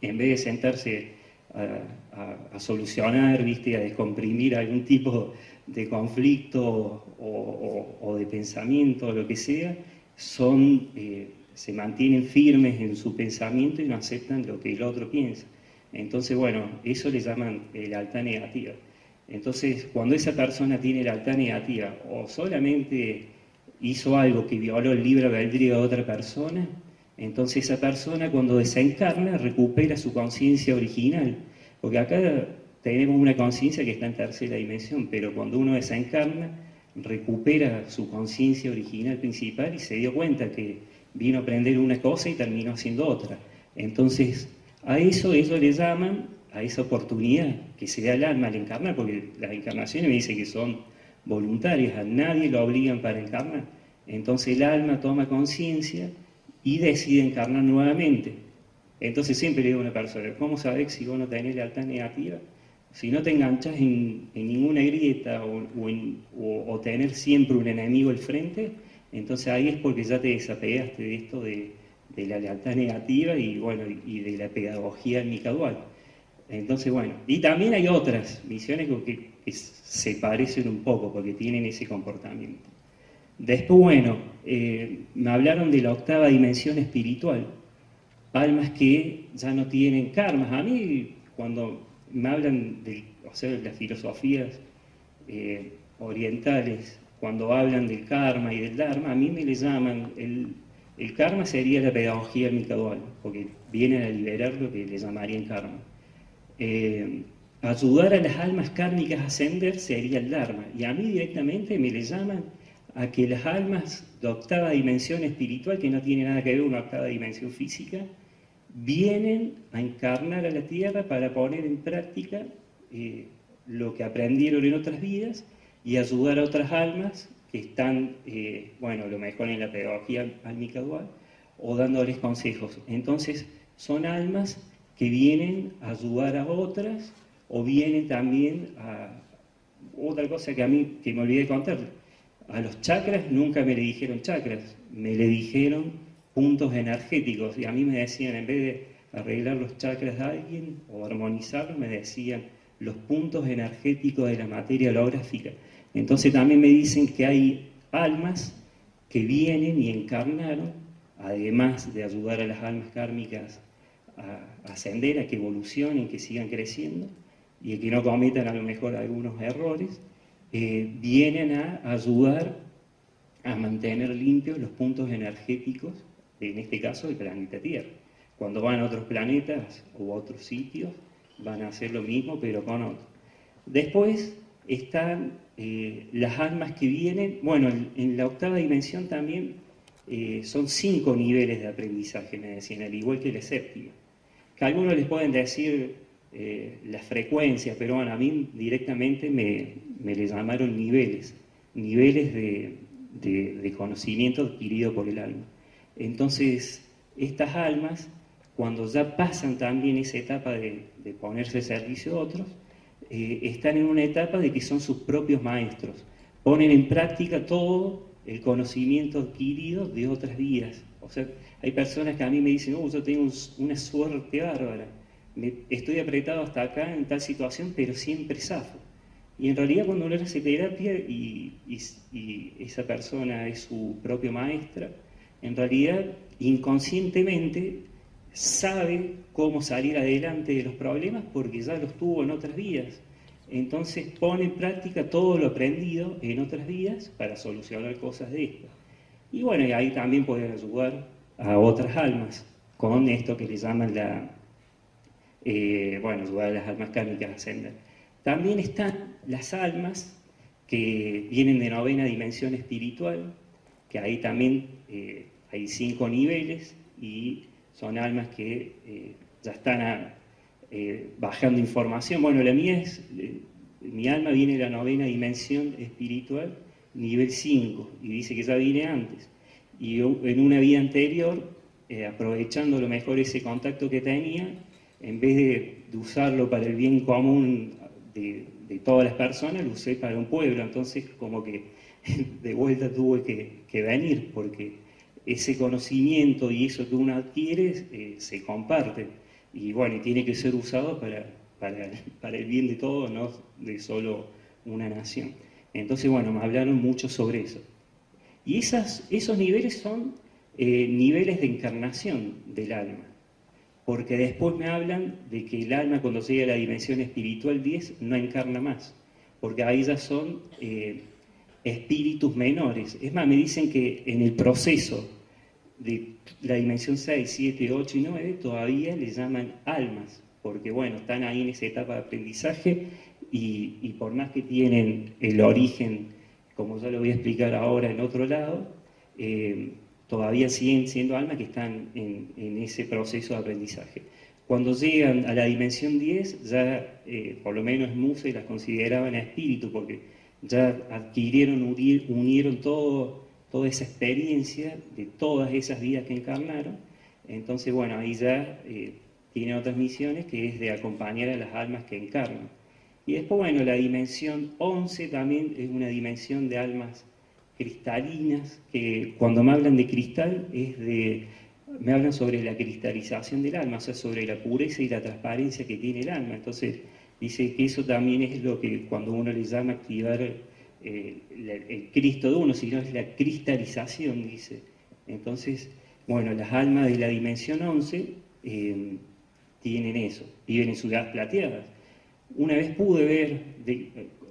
en 0.01 0.19
vez 0.19 0.29
de 0.31 0.37
sentarse 0.37 1.09
a, 1.55 2.59
solucionar, 2.59 3.43
¿viste? 3.43 3.77
a 3.77 3.81
descomprimir 3.81 4.57
algún 4.57 4.85
tipo 4.85 5.33
de 5.67 5.89
conflicto 5.89 7.05
o, 7.19 8.17
de 8.19 8.27
pensamiento 8.27 9.09
o 9.09 9.13
lo 9.13 9.27
que 9.27 9.37
sea, 9.37 9.77
son, 10.17 10.89
eh, 10.97 11.29
se 11.55 11.73
mantienen 11.73 12.25
firmes 12.25 12.81
en 12.81 12.97
su 12.97 13.15
pensamiento 13.15 13.83
y 13.83 13.87
no 13.87 13.97
aceptan 13.97 14.47
lo 14.47 14.59
que 14.61 14.73
el 14.73 14.83
otro 14.83 15.11
piensa. 15.11 15.47
Entonces, 15.93 16.37
bueno, 16.37 16.69
eso 16.85 17.09
le 17.09 17.21
llaman 17.21 17.63
lealtad 17.73 18.23
negativa. 18.23 18.73
Entonces, 19.29 19.89
cuando 19.93 20.15
esa 20.15 20.33
persona 20.33 20.81
tiene 20.81 21.05
la 21.05 21.13
alta 21.13 21.35
negativa 21.35 21.95
o 22.11 22.27
solamente 22.27 23.27
hizo 23.81 24.17
algo 24.17 24.47
que 24.47 24.59
violó 24.59 24.93
el 24.93 25.03
libre 25.03 25.27
albedrío 25.27 25.77
de 25.77 25.87
otra 25.87 26.07
persona, 26.07 26.67
entonces 27.19 27.65
esa 27.65 27.81
persona 27.81 28.31
cuando 28.31 28.57
desencarna 28.57 29.37
recupera 29.37 29.97
su 29.97 30.13
conciencia 30.13 30.75
original. 30.75 31.37
Porque 31.81 31.99
acá 31.99 32.47
tenemos 32.83 33.21
una 33.21 33.37
conciencia 33.37 33.85
que 33.85 33.91
está 33.91 34.07
en 34.07 34.15
tercera 34.15 34.57
dimensión, 34.57 35.09
pero 35.11 35.35
cuando 35.35 35.59
uno 35.59 35.75
desencarna 35.75 36.51
recupera 36.95 37.91
su 37.91 38.09
conciencia 38.09 38.71
original 38.71 39.19
principal 39.19 39.75
y 39.75 39.79
se 39.81 39.97
dio 39.97 40.15
cuenta 40.15 40.51
que 40.51 40.79
vino 41.15 41.39
a 41.39 41.43
aprender 41.43 41.79
una 41.79 42.01
cosa 42.01 42.29
y 42.29 42.35
terminó 42.35 42.73
haciendo 42.73 43.07
otra. 43.07 43.39
Entonces, 43.75 44.49
a 44.85 44.99
eso 44.99 45.33
ellos 45.33 45.59
le 45.61 45.73
llaman 45.73 46.27
a 46.53 46.63
esa 46.63 46.83
oportunidad 46.83 47.55
que 47.77 47.89
se 47.89 48.03
da 48.03 48.15
el 48.15 48.25
alma 48.25 48.47
al 48.47 48.55
encarnar, 48.55 48.95
porque 48.95 49.31
las 49.41 49.51
encarnaciones 49.53 50.09
me 50.09 50.15
dicen 50.15 50.37
que 50.37 50.47
son 50.47 50.79
voluntarias, 51.25 51.97
a 51.99 52.05
nadie 52.05 52.49
lo 52.49 52.65
obligan 52.65 53.01
para 53.01 53.21
encarnar. 53.21 53.65
Entonces 54.07 54.57
el 54.57 54.63
alma 54.63 55.01
toma 55.01 55.29
conciencia 55.29 56.11
y 56.65 56.79
decide 56.79 57.27
encarnar 57.27 57.63
nuevamente. 57.63 58.35
Entonces 59.01 59.39
siempre 59.39 59.63
le 59.63 59.69
digo 59.71 59.81
a 59.81 59.85
una 59.85 59.93
persona, 59.93 60.35
¿cómo 60.39 60.57
sabes 60.57 60.93
si 60.93 61.07
vos 61.07 61.19
no 61.19 61.27
tenés 61.29 61.55
lealtad 61.55 61.85
negativa? 61.85 62.39
Si 62.93 63.11
no 63.11 63.23
te 63.23 63.31
enganchas 63.31 63.77
en, 63.77 64.31
ninguna 64.35 64.83
grieta 64.83 65.45
o, 65.45 66.81
tener 66.81 67.15
siempre 67.15 67.57
un 67.57 67.69
enemigo 67.69 68.11
al 68.11 68.19
frente, 68.19 68.73
entonces 69.13 69.49
ahí 69.49 69.69
es 69.69 69.77
porque 69.77 70.05
ya 70.05 70.21
te 70.21 70.29
desapegaste 70.29 71.03
de 71.03 71.15
esto 71.15 71.43
de, 71.43 71.71
la 72.17 72.39
lealtad 72.39 72.75
negativa 72.75 73.37
y, 73.37 73.59
bueno, 73.59 73.85
y 74.05 74.21
de 74.21 74.39
la 74.39 74.49
pedagogía 74.49 75.23
micadual. 75.23 75.79
Entonces, 76.49 76.93
bueno, 76.93 77.13
y 77.27 77.39
también 77.39 77.75
hay 77.75 77.89
otras 77.89 78.43
misiones 78.49 78.89
que, 79.05 79.31
se 79.53 80.15
parecen 80.17 80.69
un 80.69 80.83
poco 80.83 81.13
porque 81.13 81.33
tienen 81.33 81.65
ese 81.67 81.87
comportamiento. 81.87 82.69
Después, 83.39 83.79
bueno, 83.79 84.19
eh, 84.45 85.01
me 85.15 85.31
hablaron 85.31 85.71
de 85.71 85.83
la 85.83 85.93
octava 85.93 86.29
dimensión 86.29 86.79
espiritual, 86.79 87.47
almas 88.33 88.71
que 88.71 89.27
ya 89.35 89.53
no 89.53 89.67
tienen 89.69 90.11
karmas. 90.11 90.53
A 90.53 90.63
mí, 90.63 91.15
cuando 91.37 91.87
me 92.13 92.29
hablan 92.29 92.85
de, 92.85 93.05
o 93.31 93.35
sea, 93.35 93.51
las 93.63 93.77
filosofías 93.77 94.59
eh, 95.29 95.73
orientales, 95.99 96.99
cuando 97.21 97.53
hablan 97.53 97.87
del 97.87 98.05
karma 98.07 98.53
y 98.53 98.61
del 98.61 98.77
dharma, 98.77 99.13
a 99.13 99.15
mí 99.15 99.31
me 99.31 99.45
le 99.45 99.55
llaman, 99.55 100.13
el, 100.17 100.55
karma 101.15 101.47
sería 101.47 101.81
la 101.81 101.93
pedagogía 101.93 102.51
micadual, 102.51 102.99
porque 103.23 103.49
vienen 103.73 104.03
a 104.03 104.09
liberar 104.09 104.55
lo 104.55 104.73
que 104.73 104.87
le 104.87 104.99
llamarían 104.99 105.45
karma. 105.45 105.79
Eh, 106.59 107.23
ayudar 107.63 108.15
a 108.15 108.21
las 108.21 108.37
almas 108.37 108.71
kármicas 108.71 109.21
a 109.21 109.27
ascender 109.27 109.79
sería 109.79 110.19
el 110.19 110.31
Dharma. 110.31 110.65
Y 110.77 110.85
a 110.85 110.95
mí 110.95 111.05
directamente 111.13 111.79
me 111.79 111.91
le 111.91 112.03
llaman 112.03 112.45
a 112.99 113.13
que 113.13 113.29
las 113.29 113.47
almas 113.47 114.05
de 114.21 114.27
octava 114.27 114.71
dimensión 114.71 115.23
espiritual, 115.23 115.79
que 115.79 115.89
no 115.89 116.03
tiene 116.03 116.25
nada 116.25 116.43
que 116.43 116.51
ver 116.51 116.59
con 116.59 116.71
una 116.71 116.81
octava 116.81 117.07
dimensión 117.07 117.53
física, 117.53 117.99
vienen 118.75 119.55
a 119.71 119.81
encarnar 119.81 120.45
a 120.45 120.51
la 120.51 120.63
tierra 120.63 121.05
para 121.05 121.33
poner 121.33 121.65
en 121.65 121.77
práctica 121.77 122.43
eh, 122.91 123.29
lo 123.69 123.95
que 123.95 124.03
aprendieron 124.03 124.65
en 124.65 124.75
otras 124.75 125.01
vidas 125.01 125.45
y 125.85 125.97
ayudar 125.97 126.41
a 126.41 126.43
otras 126.43 126.73
almas 126.73 127.29
que 127.53 127.59
están, 127.59 128.17
eh, 128.27 128.73
bueno, 128.81 129.07
lo 129.07 129.19
mejor 129.21 129.49
en 129.49 129.61
la 129.61 129.71
pedagogía 129.71 130.27
álmica 130.43 130.81
dual, 130.81 131.07
o 131.57 131.77
dándoles 131.77 132.19
consejos. 132.19 132.81
Entonces, 132.89 133.47
son 133.77 134.07
almas 134.07 134.59
que 134.97 135.09
vienen 135.09 135.73
a 135.81 135.91
ayudar 135.91 136.37
a 136.37 136.47
otras 136.47 137.13
o 137.49 137.63
vienen 137.63 138.09
también 138.09 138.71
a 138.77 139.23
otra 139.97 140.29
cosa 140.29 140.53
que 140.53 140.65
a 140.65 140.67
mí 140.69 140.99
que 141.05 141.13
me 141.13 141.23
olvidé 141.23 141.47
contar. 141.47 141.79
A 142.49 142.61
los 142.61 142.81
chakras 142.81 143.31
nunca 143.31 143.63
me 143.63 143.75
le 143.75 143.83
dijeron 143.83 144.23
chakras, 144.23 144.77
me 144.91 145.15
le 145.15 145.29
dijeron 145.29 145.93
puntos 146.35 146.75
energéticos 146.75 147.59
y 147.59 147.67
a 147.67 147.73
mí 147.73 147.85
me 147.85 147.99
decían 147.99 148.37
en 148.37 148.47
vez 148.47 148.63
de 148.63 148.87
arreglar 149.13 149.57
los 149.57 149.77
chakras 149.77 150.19
de 150.19 150.25
alguien 150.25 150.81
o 150.89 151.05
armonizarlos, 151.05 151.79
me 151.79 151.89
decían 151.89 152.43
los 152.81 152.95
puntos 152.95 153.47
energéticos 153.47 154.29
de 154.29 154.37
la 154.37 154.47
materia 154.47 154.91
holográfica. 154.91 155.51
Entonces 155.93 156.33
también 156.33 156.61
me 156.61 156.69
dicen 156.69 157.07
que 157.07 157.27
hay 157.27 157.69
almas 157.93 158.55
que 159.09 159.25
vienen 159.25 159.83
y 159.83 159.91
encarnaron, 159.91 160.73
además 161.19 161.93
de 161.93 162.05
ayudar 162.05 162.41
a 162.41 162.47
las 162.47 162.63
almas 162.63 162.89
kármicas 162.95 163.61
a, 164.17 164.39
ascender, 164.65 165.19
a 165.19 165.27
que 165.27 165.37
evolucionen, 165.37 166.09
que 166.09 166.19
sigan 166.19 166.49
creciendo 166.49 167.09
y 167.63 167.77
que 167.77 167.91
no 167.91 168.03
cometan 168.03 168.49
a 168.49 168.55
lo 168.55 168.63
mejor 168.63 168.95
algunos 168.95 169.41
errores, 169.41 170.01
eh, 170.53 170.91
vienen 171.01 171.53
a 171.53 171.81
ayudar 171.93 172.57
a 173.45 173.55
mantener 173.55 174.11
limpios 174.11 174.59
los 174.59 174.71
puntos 174.71 175.11
energéticos, 175.11 175.93
en 176.41 176.59
este 176.59 176.81
caso 176.81 177.09
el 177.09 177.17
planeta 177.17 177.59
Tierra. 177.59 177.89
Cuando 178.39 178.63
van 178.63 178.81
a 178.81 178.85
otros 178.85 179.05
planetas 179.05 179.85
o 179.99 180.13
a 180.13 180.17
otros 180.17 180.45
sitios, 180.45 180.91
van 181.39 181.63
a 181.63 181.69
hacer 181.69 181.93
lo 181.93 182.03
mismo, 182.03 182.39
pero 182.41 182.65
con 182.65 182.83
otros. 182.83 183.07
Después 183.67 184.37
están 184.67 185.33
eh, 185.57 186.07
las 186.13 186.39
almas 186.39 186.73
que 186.73 186.87
vienen, 186.87 187.41
bueno, 187.43 187.69
en, 187.97 188.17
la 188.17 188.27
octava 188.27 188.57
dimensión 188.57 189.09
también 189.09 189.55
eh, 190.07 190.43
son 190.45 190.69
cinco 190.69 191.17
niveles 191.17 191.61
de 191.61 191.69
aprendizaje 191.69 192.39
medicinal, 192.39 192.95
igual 192.95 193.21
que 193.21 193.33
la 193.33 193.43
séptima. 193.43 193.91
Que 194.57 194.65
algunos 194.65 194.95
les 194.95 195.07
pueden 195.07 195.33
decir 195.33 195.97
eh, 196.33 196.79
la 196.85 196.99
frecuencia, 196.99 197.75
pero 197.79 197.95
bueno, 197.97 198.13
a 198.13 198.17
mí 198.17 198.51
directamente 198.53 199.31
me, 199.31 199.75
me 199.99 200.15
le 200.15 200.27
llamaron 200.27 200.77
niveles, 200.77 201.35
niveles 201.75 202.35
de, 202.35 202.79
de, 203.21 203.73
conocimiento 203.77 204.43
adquirido 204.43 204.95
por 204.95 205.09
el 205.09 205.19
alma. 205.19 205.45
Entonces, 205.97 206.85
estas 207.17 207.55
almas, 207.55 208.09
cuando 208.57 208.87
ya 208.87 209.17
pasan 209.17 209.59
también 209.59 209.97
esa 209.97 210.19
etapa 210.19 210.53
de, 210.53 210.85
ponerse 211.21 211.59
al 211.59 211.65
servicio 211.65 212.13
de 212.13 212.19
otros, 212.19 212.47
eh, 213.11 213.41
están 213.43 213.77
en 213.77 213.85
una 213.85 214.03
etapa 214.03 214.39
de 214.39 214.53
que 214.53 214.61
son 214.61 214.81
sus 214.81 214.99
propios 214.99 215.43
maestros. 215.43 216.05
Ponen 216.43 216.71
en 216.71 216.89
práctica 216.89 217.45
todo 217.47 218.07
el 218.27 218.41
conocimiento 218.41 219.21
adquirido 219.21 219.89
de 219.89 220.07
otras 220.07 220.37
vidas. 220.37 220.85
O 221.01 221.09
sea, 221.09 221.27
hay 221.63 221.71
personas 221.73 222.17
que 222.17 222.25
a 222.25 222.31
mí 222.31 222.41
me 222.41 222.51
dicen, 222.51 222.75
oh, 222.75 222.89
yo 222.91 223.03
tengo 223.03 223.31
una 223.59 223.77
suerte 223.77 224.43
bárbara, 224.43 224.87
estoy 225.71 226.01
apretado 226.01 226.43
hasta 226.43 226.63
acá 226.63 226.95
en 226.95 227.05
tal 227.05 227.21
situación, 227.21 227.73
pero 227.77 227.95
siempre 227.95 228.41
zafo. 228.41 228.79
Y 229.39 229.49
en 229.49 229.57
realidad 229.57 229.87
cuando 229.87 230.07
uno 230.07 230.17
hace 230.17 230.41
terapia 230.41 230.93
y, 230.95 231.55
esa 232.59 232.83
persona 232.83 233.47
es 233.47 233.61
su 233.61 233.97
propio 234.03 234.33
maestra, 234.33 234.91
en 235.43 235.55
realidad 235.55 236.05
inconscientemente 236.41 237.83
sabe 238.33 239.15
cómo 239.33 239.63
salir 239.63 239.97
adelante 239.97 240.55
de 240.55 240.65
los 240.65 240.75
problemas 240.75 241.23
porque 241.33 241.63
ya 241.63 241.75
los 241.75 241.95
tuvo 241.95 242.25
en 242.25 242.33
otras 242.33 242.57
vías. 242.57 243.01
Entonces 243.51 244.13
pone 244.19 244.45
en 244.45 244.51
práctica 244.53 245.09
todo 245.09 245.39
lo 245.39 245.47
aprendido 245.47 246.17
en 246.21 246.41
otras 246.41 246.67
vías 246.67 247.11
para 247.17 247.37
solucionar 247.37 247.95
cosas 247.97 248.31
de 248.33 248.45
esto. 248.45 248.67
Y 249.33 249.43
bueno, 249.43 249.67
y 249.67 249.73
ahí 249.73 249.93
también 249.93 250.27
pueden 250.27 250.53
ayudar 250.53 251.07
a 251.39 251.59
otras 251.59 251.97
almas 251.97 252.45
con 252.77 253.09
esto 253.09 253.37
que 253.37 253.47
le 253.47 253.57
llaman 253.57 253.95
la, 253.95 254.31
eh, 255.51 255.99
bueno, 256.03 256.25
a 256.43 256.51
las 256.51 256.69
almas 256.69 256.91
kármicas 256.91 257.31
a 257.31 257.35
ascender. 257.35 257.73
También 258.23 258.59
están 258.59 259.17
las 259.27 259.55
almas 259.55 260.15
que 260.67 261.27
vienen 261.31 261.59
de 261.59 261.71
novena 261.71 262.05
dimensión 262.05 262.55
espiritual, 262.55 263.33
que 263.89 263.99
ahí 263.99 264.19
también 264.19 264.67
eh, 264.91 265.29
hay 265.51 265.67
cinco 265.67 266.07
niveles 266.07 266.77
y 267.01 267.45
son 267.73 267.97
almas 267.97 268.29
que 268.29 268.75
eh, 268.87 269.15
ya 269.43 269.53
están 269.53 270.13
eh, 270.71 271.09
bajando 271.19 271.59
información. 271.59 272.21
Bueno, 272.21 272.43
la 272.43 272.53
mía 272.53 272.83
es, 272.83 273.03
mi 273.81 274.07
alma 274.07 274.29
viene 274.31 274.59
de 274.59 274.65
la 274.65 274.71
novena 274.71 275.07
dimensión 275.07 275.75
espiritual, 275.79 276.59
nivel 276.93 277.31
5, 277.31 277.91
y 278.03 278.09
dice 278.09 278.35
que 278.35 278.43
ya 278.43 278.57
vine 278.57 278.85
antes. 278.85 279.31
Y 279.81 280.01
en 280.01 280.41
una 280.41 280.61
vida 280.61 280.81
anterior, 280.81 281.57
aprovechando 282.07 282.79
lo 282.81 282.89
mejor 282.89 283.19
ese 283.19 283.43
contacto 283.43 283.89
que 283.89 284.03
tenía, 284.03 284.53
en 285.01 285.21
vez 285.21 285.37
de, 285.37 285.79
usarlo 285.95 286.51
para 286.51 286.67
el 286.67 286.75
bien 286.75 287.01
común 287.01 287.73
de, 288.15 288.47
todas 288.85 289.05
las 289.05 289.15
personas, 289.15 289.65
lo 289.65 289.73
usé 289.73 289.95
para 289.97 290.17
un 290.17 290.27
pueblo, 290.27 290.63
entonces 290.63 291.09
como 291.19 291.43
que 291.43 291.65
de 292.43 292.55
vuelta 292.55 292.93
tuve 292.93 293.23
que, 293.67 293.83
venir, 293.83 294.31
porque 294.33 294.77
ese 295.25 295.57
conocimiento 295.57 296.51
y 296.51 296.67
eso 296.67 296.89
que 296.89 296.95
uno 296.95 297.15
adquiere 297.15 297.87
eh, 297.93 298.15
se 298.19 298.43
comparte, 298.43 299.07
y 299.53 299.73
bueno, 299.73 299.97
y 299.97 300.01
tiene 300.01 300.25
que 300.25 300.35
ser 300.35 300.55
usado 300.55 301.01
para, 301.01 301.27
para, 302.21 302.37
el 302.37 302.45
bien 302.45 302.69
de 302.69 302.75
todos, 302.75 303.11
no 303.11 303.31
de 303.59 303.79
solo 303.79 304.27
una 304.65 304.89
nación. 304.89 305.35
Entonces, 305.75 306.11
bueno, 306.11 306.33
me 306.33 306.41
hablaron 306.41 306.77
mucho 306.77 307.09
sobre 307.09 307.41
eso. 307.41 307.61
Y 308.45 308.59
esas, 308.59 309.07
esos 309.11 309.39
niveles 309.39 309.79
son 309.79 310.15
eh, 310.57 310.89
niveles 310.89 311.41
de 311.41 311.47
encarnación 311.47 312.35
del 312.47 312.73
alma 312.73 313.08
porque 313.89 314.19
después 314.19 314.55
me 314.55 314.67
hablan 314.67 315.15
de 315.31 315.47
que 315.47 315.63
el 315.63 315.73
alma 315.73 316.03
cuando 316.03 316.21
llega 316.21 316.45
a 316.45 316.47
la 316.49 316.55
dimensión 316.57 317.01
espiritual 317.01 317.63
10 317.63 318.03
no 318.03 318.17
encarna 318.17 318.61
más, 318.61 318.95
porque 319.41 319.65
ahí 319.65 319.83
ya 319.83 319.97
son 319.97 320.43
eh, 320.61 321.05
espíritus 321.65 322.37
menores. 322.37 322.99
Es 323.01 323.15
más, 323.15 323.27
me 323.27 323.37
dicen 323.37 323.73
que 323.73 324.03
en 324.05 324.21
el 324.21 324.33
proceso 324.33 325.09
de 325.79 326.17
la 326.43 326.57
dimensión 326.57 326.99
6, 326.99 327.31
7, 327.31 327.73
8 327.73 327.97
y 327.97 328.01
9 328.03 328.33
todavía 328.43 328.95
le 328.95 329.11
llaman 329.11 329.55
almas, 329.65 330.23
porque 330.43 330.71
bueno, 330.71 330.97
están 330.97 331.25
ahí 331.25 331.41
en 331.41 331.49
esa 331.49 331.65
etapa 331.65 331.95
de 331.95 332.01
aprendizaje 332.01 332.89
y, 333.33 333.95
por 333.99 334.13
más 334.13 334.33
que 334.33 334.43
tienen 334.43 335.15
el 335.21 335.41
origen, 335.41 336.09
como 336.55 336.79
ya 336.79 336.91
lo 336.91 336.99
voy 336.99 337.09
a 337.09 337.15
explicar 337.15 337.55
ahora 337.55 337.91
en 337.91 338.01
otro 338.01 338.27
lado, 338.27 338.69
eh, 339.17 339.71
todavía 340.09 340.49
siguen 340.49 340.89
siendo 340.89 341.17
almas 341.17 341.37
que 341.37 341.45
están 341.45 341.91
en, 341.95 342.59
ese 342.63 342.85
proceso 342.85 343.35
de 343.35 343.41
aprendizaje. 343.41 344.03
Cuando 344.47 344.73
llegan 344.73 345.27
a 345.27 345.35
la 345.35 345.45
dimensión 345.45 345.99
10, 345.99 346.51
ya 346.51 347.01
eh, 347.07 347.39
por 347.43 347.55
lo 347.55 347.63
menos 347.63 347.95
Muse 347.95 348.33
las 348.33 348.45
consideraban 348.45 349.15
espíritu, 349.15 349.71
porque 349.71 350.01
ya 350.43 350.77
adquirieron, 350.91 351.63
unieron 351.63 352.61
todo, 352.61 353.27
toda 353.51 353.69
esa 353.69 353.85
experiencia 353.85 354.79
de 354.97 355.07
todas 355.07 355.53
esas 355.53 355.81
vidas 355.81 356.07
que 356.07 356.15
encarnaron. 356.15 356.79
Entonces, 357.29 357.75
bueno, 357.75 357.99
ahí 357.99 358.15
ya 358.15 358.59
eh, 358.67 358.95
tiene 359.35 359.55
otras 359.55 359.77
misiones 359.77 360.25
que 360.25 360.47
es 360.49 360.59
de 360.59 360.71
acompañar 360.71 361.29
a 361.29 361.37
las 361.37 361.55
almas 361.55 361.85
que 361.85 361.99
encarnan. 361.99 362.49
Y 363.07 363.13
después, 363.13 363.39
bueno, 363.39 363.65
la 363.65 363.75
dimensión 363.75 364.53
11 364.59 365.09
también 365.09 365.55
es 365.59 365.69
una 365.69 365.89
dimensión 365.89 366.49
de 366.49 366.59
almas 366.59 367.05
cristalinas, 367.59 368.61
que 368.73 369.15
cuando 369.19 369.43
me 369.43 369.53
hablan 369.53 369.77
de 369.77 369.87
cristal 369.87 370.47
es 370.53 370.79
de, 370.79 371.27
me 371.81 371.93
hablan 371.93 372.13
sobre 372.13 372.43
la 372.43 372.57
cristalización 372.57 373.43
del 373.43 373.57
alma, 373.57 373.79
o 373.79 373.81
sea, 373.81 373.95
sobre 373.95 374.25
la 374.27 374.37
pureza 374.37 374.83
y 374.83 374.89
la 374.89 375.03
transparencia 375.03 375.67
que 375.67 375.77
tiene 375.77 376.01
el 376.01 376.11
alma. 376.11 376.35
Entonces, 376.37 376.79
dice 377.21 377.53
que 377.55 377.65
eso 377.65 377.85
también 377.85 378.23
es 378.23 378.43
lo 378.43 378.61
que 378.61 378.85
cuando 378.85 379.13
uno 379.13 379.33
le 379.33 379.45
llama 379.45 379.73
activar 379.73 380.21
eh, 380.83 381.19
el 381.31 381.89
Cristo 381.93 382.31
de 382.31 382.37
uno, 382.37 382.55
sino 382.55 382.79
es 382.79 382.93
la 382.93 383.05
cristalización, 383.17 384.23
dice. 384.23 384.63
Entonces, 385.07 385.69
bueno, 386.07 386.33
las 386.35 386.53
almas 386.53 386.87
de 386.87 386.97
la 386.97 387.09
dimensión 387.09 387.63
11 387.63 388.15
eh, 388.45 388.97
tienen 389.61 389.97
eso, 389.97 390.25
viven 390.47 390.69
en 390.71 390.77
ciudades 390.77 391.11
plateadas. 391.11 391.67
Una 392.37 392.55
vez 392.55 392.71
pude 392.71 393.05
ver 393.05 393.41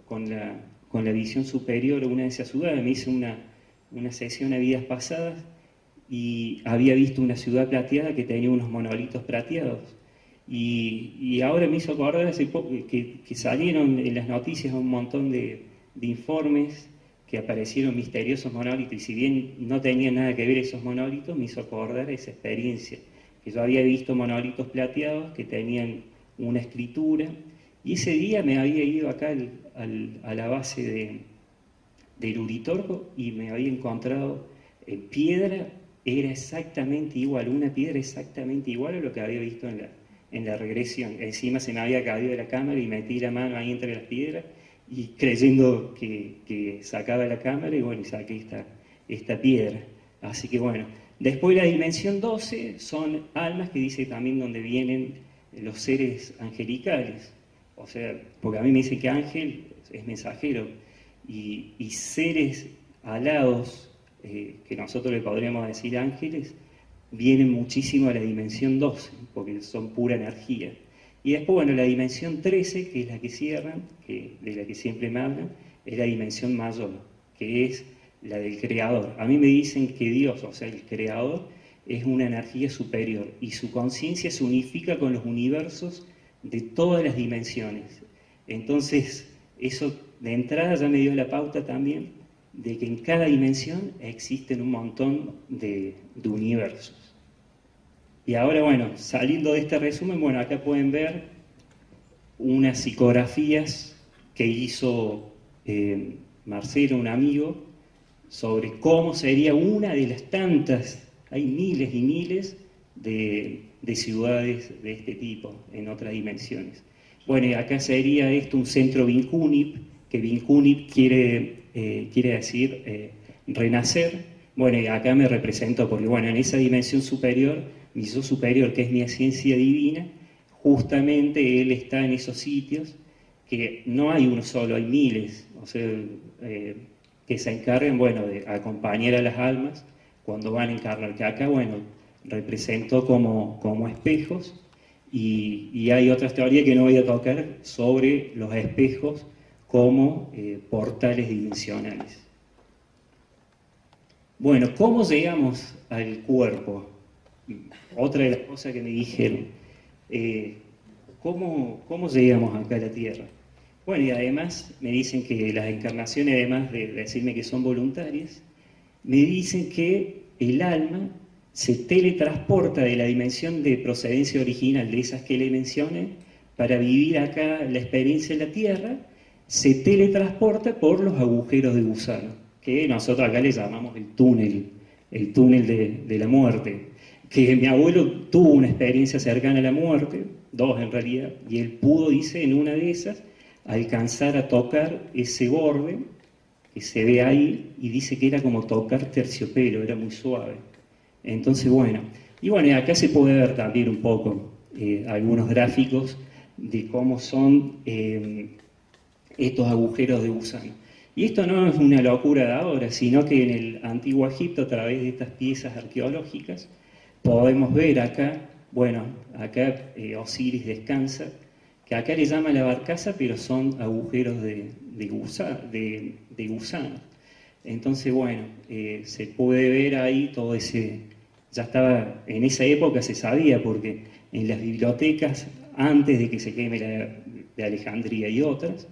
con 0.05 0.29
la 0.29 0.55
con 0.89 1.05
la 1.05 1.11
visión 1.11 1.45
superior 1.45 2.05
una 2.05 2.23
de 2.23 2.29
esas 2.29 2.49
ciudades. 2.49 2.83
Me 2.83 2.91
hice 2.91 3.09
una, 3.09 3.37
una 3.91 4.11
sesión 4.11 4.53
a 4.53 4.57
vidas 4.57 4.83
pasadas 4.83 5.43
y 6.09 6.61
había 6.65 6.95
visto 6.95 7.21
una 7.21 7.35
ciudad 7.35 7.69
plateada 7.69 8.15
que 8.15 8.23
tenía 8.23 8.49
unos 8.49 8.69
monolitos 8.69 9.23
plateados. 9.23 9.95
Y, 10.49 11.41
ahora 11.41 11.67
me 11.67 11.77
hizo 11.77 11.91
acordar 11.91 12.33
que, 12.33 13.19
que, 13.27 13.35
salieron 13.35 13.99
en 13.99 14.15
las 14.15 14.29
noticias 14.29 14.73
un 14.73 14.87
montón 14.87 15.29
de, 15.31 15.65
informes 16.01 16.89
que 17.27 17.37
aparecieron 17.37 17.95
misteriosos 17.95 18.53
monolitos 18.53 18.93
y 18.93 18.99
si 18.99 19.13
bien 19.13 19.55
no 19.59 19.81
tenían 19.81 20.15
nada 20.15 20.33
que 20.35 20.47
ver 20.47 20.57
esos 20.59 20.81
monolitos, 20.83 21.35
me 21.37 21.45
hizo 21.45 21.59
acordar 21.59 22.09
esa 22.09 22.31
experiencia, 22.31 22.99
que 23.43 23.51
yo 23.51 23.61
había 23.61 23.81
visto 23.81 24.15
monolitos 24.15 24.67
plateados 24.67 25.33
que 25.33 25.43
tenían 25.43 26.03
una 26.37 26.59
escritura 26.59 27.29
y 27.83 27.93
ese 27.93 28.11
día 28.11 28.43
me 28.43 28.57
había 28.59 28.83
ido 28.83 29.09
acá 29.09 29.35
a 29.75 30.35
la 30.35 30.47
base 30.47 30.83
de, 30.83 31.21
del 32.19 32.39
Uritorco 32.39 33.09
y 33.15 33.31
me 33.31 33.51
había 33.51 33.69
encontrado 33.69 34.47
en 34.85 35.01
piedra, 35.01 35.67
era 36.05 36.31
exactamente 36.31 37.19
igual, 37.19 37.49
una 37.49 37.73
piedra 37.73 37.99
exactamente 37.99 38.71
igual 38.71 38.95
a 38.95 38.99
lo 38.99 39.11
que 39.11 39.21
había 39.21 39.39
visto 39.39 39.67
en 39.67 39.79
la, 39.79 39.89
en 40.31 40.45
la 40.45 40.57
regresión. 40.57 41.21
Encima 41.21 41.59
se 41.59 41.73
me 41.73 41.79
había 41.79 42.03
caído 42.03 42.31
de 42.31 42.37
la 42.37 42.47
cámara 42.47 42.79
y 42.79 42.87
metí 42.87 43.19
la 43.19 43.31
mano 43.31 43.57
ahí 43.57 43.71
entre 43.71 43.93
las 43.93 44.03
piedras 44.03 44.45
y 44.89 45.07
creyendo 45.17 45.93
que, 45.93 46.79
sacaba 46.81 47.25
la 47.25 47.39
cámara 47.39 47.75
y 47.75 47.81
bueno, 47.81 48.01
y 48.01 48.05
saqué 48.05 48.37
esta, 48.37 48.65
esta 49.07 49.39
piedra. 49.41 49.79
Así 50.21 50.47
que 50.47 50.59
bueno, 50.59 50.87
después 51.19 51.55
la 51.55 51.63
dimensión 51.63 52.21
12 52.21 52.79
son 52.79 53.27
almas 53.33 53.69
que 53.69 53.79
dice 53.79 54.05
también 54.05 54.39
donde 54.39 54.61
vienen 54.61 55.15
los 55.61 55.79
seres 55.79 56.33
angelicales. 56.39 57.33
O 57.77 57.87
sea, 57.87 58.19
porque 58.41 58.59
a 58.59 58.63
mí 58.63 58.71
me 58.71 58.79
dicen 58.79 58.99
que 58.99 59.07
ángel 59.07 59.67
es 59.91 60.05
mensajero 60.05 60.67
y, 61.27 61.89
seres 61.91 62.67
alados, 63.03 63.89
eh, 64.23 64.55
que 64.67 64.75
nosotros 64.75 65.13
le 65.13 65.21
podríamos 65.21 65.67
decir 65.67 65.97
ángeles, 65.97 66.55
vienen 67.11 67.51
muchísimo 67.51 68.09
a 68.09 68.13
la 68.13 68.19
dimensión 68.19 68.79
12, 68.79 69.11
porque 69.33 69.61
son 69.61 69.91
pura 69.91 70.15
energía. 70.15 70.73
Y 71.23 71.33
después, 71.33 71.55
bueno, 71.55 71.73
la 71.73 71.83
dimensión 71.83 72.41
13, 72.41 72.89
que 72.89 73.01
es 73.01 73.07
la 73.07 73.19
que 73.19 73.29
cierran, 73.29 73.83
que, 74.05 74.37
de 74.41 74.55
la 74.55 74.65
que 74.65 74.75
siempre 74.75 75.09
me 75.09 75.19
hablan, 75.19 75.51
es 75.85 75.97
la 75.97 76.05
dimensión 76.05 76.55
mayor, 76.57 76.91
que 77.37 77.65
es 77.65 77.85
la 78.21 78.39
del 78.39 78.59
creador. 78.59 79.15
A 79.19 79.25
mí 79.25 79.37
me 79.37 79.47
dicen 79.47 79.89
que 79.89 80.09
Dios, 80.09 80.43
o 80.43 80.53
sea, 80.53 80.67
el 80.67 80.81
creador, 80.81 81.47
es 81.85 82.03
una 82.05 82.25
energía 82.25 82.69
superior 82.69 83.27
y 83.39 83.51
su 83.51 83.71
conciencia 83.71 84.31
se 84.31 84.43
unifica 84.43 84.97
con 84.99 85.13
los 85.13 85.25
universos 85.25 86.06
de 86.43 86.61
todas 86.61 87.03
las 87.03 87.15
dimensiones. 87.15 88.01
Entonces, 88.47 89.29
eso 89.59 89.93
de 90.19 90.33
entrada 90.33 90.75
ya 90.75 90.87
me 90.87 90.97
dio 90.97 91.13
la 91.15 91.29
pauta 91.29 91.65
también 91.65 92.11
de 92.53 92.77
que 92.77 92.85
en 92.85 92.97
cada 92.97 93.25
dimensión 93.25 93.93
existen 93.99 94.61
un 94.61 94.71
montón 94.71 95.35
de, 95.47 95.95
universos. 96.25 96.95
Y 98.25 98.33
ahora, 98.33 98.63
bueno, 98.63 98.91
saliendo 98.95 99.53
de 99.53 99.59
este 99.59 99.79
resumen, 99.79 100.19
bueno, 100.19 100.39
acá 100.39 100.61
pueden 100.61 100.91
ver 100.91 101.25
unas 102.39 102.79
psicografías 102.79 103.95
que 104.33 104.45
hizo 104.45 105.31
eh, 105.65 106.15
Marcelo, 106.45 106.97
un 106.97 107.07
amigo, 107.07 107.63
sobre 108.27 108.79
cómo 108.79 109.13
sería 109.13 109.53
una 109.53 109.93
de 109.93 110.07
las 110.07 110.23
tantas, 110.23 111.07
hay 111.29 111.45
miles 111.45 111.93
y 111.93 112.01
miles 112.01 112.57
de, 112.95 113.66
ciudades 113.95 114.71
de 114.83 114.93
este 114.93 115.15
tipo 115.15 115.55
en 115.73 115.87
otras 115.87 116.13
dimensiones. 116.13 116.83
Bueno, 117.25 117.57
acá 117.57 117.79
sería 117.79 118.31
esto 118.31 118.57
un 118.57 118.65
centro 118.65 119.05
Vincunip, 119.05 119.77
que 120.09 120.19
Vincunip 120.19 120.89
quiere, 120.89 121.63
eh, 121.73 122.09
quiere 122.13 122.33
decir 122.33 122.83
eh, 122.85 123.11
renacer. 123.47 124.37
Bueno, 124.55 124.79
y 124.79 124.87
acá 124.87 125.13
me 125.13 125.27
represento 125.27 125.89
porque, 125.89 126.07
bueno, 126.07 126.27
en 126.27 126.37
esa 126.37 126.57
dimensión 126.57 127.01
superior, 127.01 127.63
mi 127.93 128.03
yo 128.03 128.23
superior, 128.23 128.73
que 128.73 128.83
es 128.83 128.91
mi 128.91 129.01
esencia 129.01 129.55
divina, 129.55 130.07
justamente 130.49 131.61
él 131.61 131.71
está 131.71 132.03
en 132.03 132.13
esos 132.13 132.37
sitios 132.37 132.95
que 133.49 133.83
no 133.85 134.11
hay 134.11 134.27
uno 134.27 134.43
solo, 134.43 134.75
hay 134.75 134.83
miles. 134.83 135.47
O 135.61 135.65
sea, 135.65 135.87
eh, 136.41 136.75
que 137.27 137.37
se 137.37 137.51
encarguen, 137.51 137.97
bueno, 137.97 138.25
de 138.25 138.45
acompañar 138.47 139.15
a 139.15 139.21
las 139.21 139.37
almas 139.37 139.85
cuando 140.23 140.51
van 140.51 140.69
a 140.69 140.73
encarnar, 140.73 141.15
que 141.15 141.23
acá, 141.23 141.47
bueno, 141.47 141.75
represento 142.25 143.05
como, 143.05 143.59
como 143.61 143.87
espejos 143.87 144.53
y, 145.11 145.89
hay 145.91 146.09
otras 146.09 146.33
teorías 146.33 146.65
que 146.65 146.75
no 146.75 146.83
voy 146.83 146.97
a 146.97 147.05
tocar 147.05 147.47
sobre 147.61 148.33
los 148.35 148.53
espejos 148.53 149.25
como 149.67 150.29
eh, 150.33 150.59
portales 150.69 151.29
dimensionales. 151.29 152.19
Bueno, 154.39 154.69
¿cómo 154.77 155.03
llegamos 155.03 155.73
al 155.89 156.19
cuerpo? 156.19 156.89
Otra 157.95 158.23
de 158.23 158.29
las 158.31 158.39
cosas 158.39 158.73
que 158.73 158.81
me 158.81 158.89
dijeron, 158.89 159.47
eh, 160.09 160.57
¿cómo, 161.23 161.81
¿cómo 161.87 162.09
llegamos 162.09 162.55
acá 162.55 162.75
a 162.75 162.79
la 162.79 162.91
Tierra? 162.91 163.25
Bueno, 163.85 164.03
y 164.03 164.11
además 164.11 164.73
me 164.81 164.91
dicen 164.91 165.23
que 165.23 165.53
las 165.53 165.65
encarnaciones, 165.67 166.35
además 166.35 166.71
de 166.71 166.87
decirme 166.87 167.33
que 167.33 167.43
son 167.43 167.63
voluntarias, 167.63 168.43
me 169.03 169.17
dicen 169.17 169.69
que 169.69 170.23
el 170.39 170.61
alma 170.61 171.09
se 171.57 171.73
teletransporta 171.73 172.81
de 172.81 172.95
la 172.95 173.05
dimensión 173.05 173.63
de 173.63 173.77
procedencia 173.77 174.39
original 174.39 174.91
de 174.91 174.99
esas 174.99 175.23
que 175.23 175.39
le 175.39 175.49
mencioné 175.49 176.09
para 176.55 176.77
vivir 176.77 177.17
acá 177.17 177.65
la 177.67 177.79
experiencia 177.79 178.33
en 178.33 178.39
la 178.41 178.51
Tierra, 178.51 178.99
se 179.47 179.73
teletransporta 179.73 180.79
por 180.79 180.99
los 180.99 181.19
agujeros 181.19 181.73
de 181.73 181.81
gusano, 181.81 182.29
que 182.61 182.87
nosotros 182.87 183.27
acá 183.27 183.41
le 183.41 183.51
llamamos 183.51 183.95
el 183.95 184.05
túnel, 184.09 184.67
el 185.09 185.33
túnel 185.33 185.65
de, 185.65 186.03
de 186.07 186.19
la 186.19 186.27
muerte, 186.27 186.89
que 187.27 187.55
mi 187.55 187.65
abuelo 187.65 188.07
tuvo 188.29 188.51
una 188.51 188.67
experiencia 188.67 189.19
cercana 189.19 189.57
a 189.57 189.63
la 189.63 189.71
muerte, 189.71 190.25
dos 190.51 190.79
en 190.79 190.91
realidad, 190.91 191.33
y 191.49 191.57
él 191.57 191.71
pudo, 191.81 192.11
dice, 192.11 192.43
en 192.43 192.53
una 192.53 192.73
de 192.73 192.91
esas, 192.91 193.23
alcanzar 193.65 194.37
a 194.37 194.47
tocar 194.47 195.09
ese 195.15 195.49
borde 195.49 195.97
que 196.75 196.81
se 196.81 197.03
ve 197.03 197.23
ahí 197.23 197.71
y 197.81 197.89
dice 197.89 198.19
que 198.19 198.27
era 198.27 198.43
como 198.43 198.67
tocar 198.67 199.09
terciopelo, 199.09 199.81
era 199.81 199.95
muy 199.95 200.11
suave. 200.11 200.67
Entonces, 201.27 201.69
bueno, 201.69 201.99
y 202.41 202.49
bueno, 202.49 202.75
acá 202.77 202.95
se 202.95 203.09
puede 203.09 203.35
ver 203.35 203.55
también 203.55 203.89
un 203.89 203.97
poco 203.97 204.53
eh, 204.77 205.05
algunos 205.09 205.49
gráficos 205.49 206.17
de 206.55 206.87
cómo 206.87 207.19
son 207.19 207.77
eh, 207.85 208.47
estos 209.37 209.67
agujeros 209.67 210.23
de 210.23 210.29
gusano. 210.29 210.71
Y 211.15 211.25
esto 211.25 211.45
no 211.45 211.67
es 211.67 211.75
una 211.75 212.01
locura 212.01 212.45
de 212.45 212.53
ahora, 212.53 212.91
sino 212.91 213.25
que 213.25 213.43
en 213.43 213.49
el 213.49 213.79
antiguo 213.83 214.25
Egipto, 214.27 214.61
a 214.61 214.67
través 214.67 215.01
de 215.01 215.09
estas 215.09 215.29
piezas 215.31 215.75
arqueológicas, 215.75 216.69
podemos 217.23 217.73
ver 217.73 217.99
acá, 217.99 218.39
bueno, 218.71 219.03
acá 219.37 219.91
eh, 219.97 220.15
Osiris 220.15 220.65
descansa, 220.65 221.25
que 221.85 221.95
acá 221.95 222.15
le 222.15 222.25
llama 222.25 222.51
la 222.51 222.63
barcaza, 222.63 223.15
pero 223.17 223.35
son 223.35 223.81
agujeros 223.81 224.41
de, 224.41 224.71
de, 224.95 226.47
gusano. 226.47 226.95
Entonces, 227.65 228.13
bueno, 228.13 228.43
se 229.03 229.27
puede 229.27 229.69
ver 229.69 229.95
ahí 229.95 230.31
todo 230.33 230.53
ese, 230.53 230.99
ya 231.57 231.63
estaba, 231.63 232.23
en 232.27 232.43
esa 232.43 232.63
época 232.65 233.01
se 233.01 233.15
sabía, 233.15 233.61
porque 233.63 234.03
en 234.31 234.47
las 234.47 234.61
bibliotecas, 234.61 235.47
antes 235.75 236.19
de 236.19 236.29
que 236.29 236.39
se 236.39 236.53
queme 236.53 236.77
la 236.79 237.09
de 237.57 237.63
Alejandría 237.63 238.29
y 238.29 238.41
otras, 238.41 238.87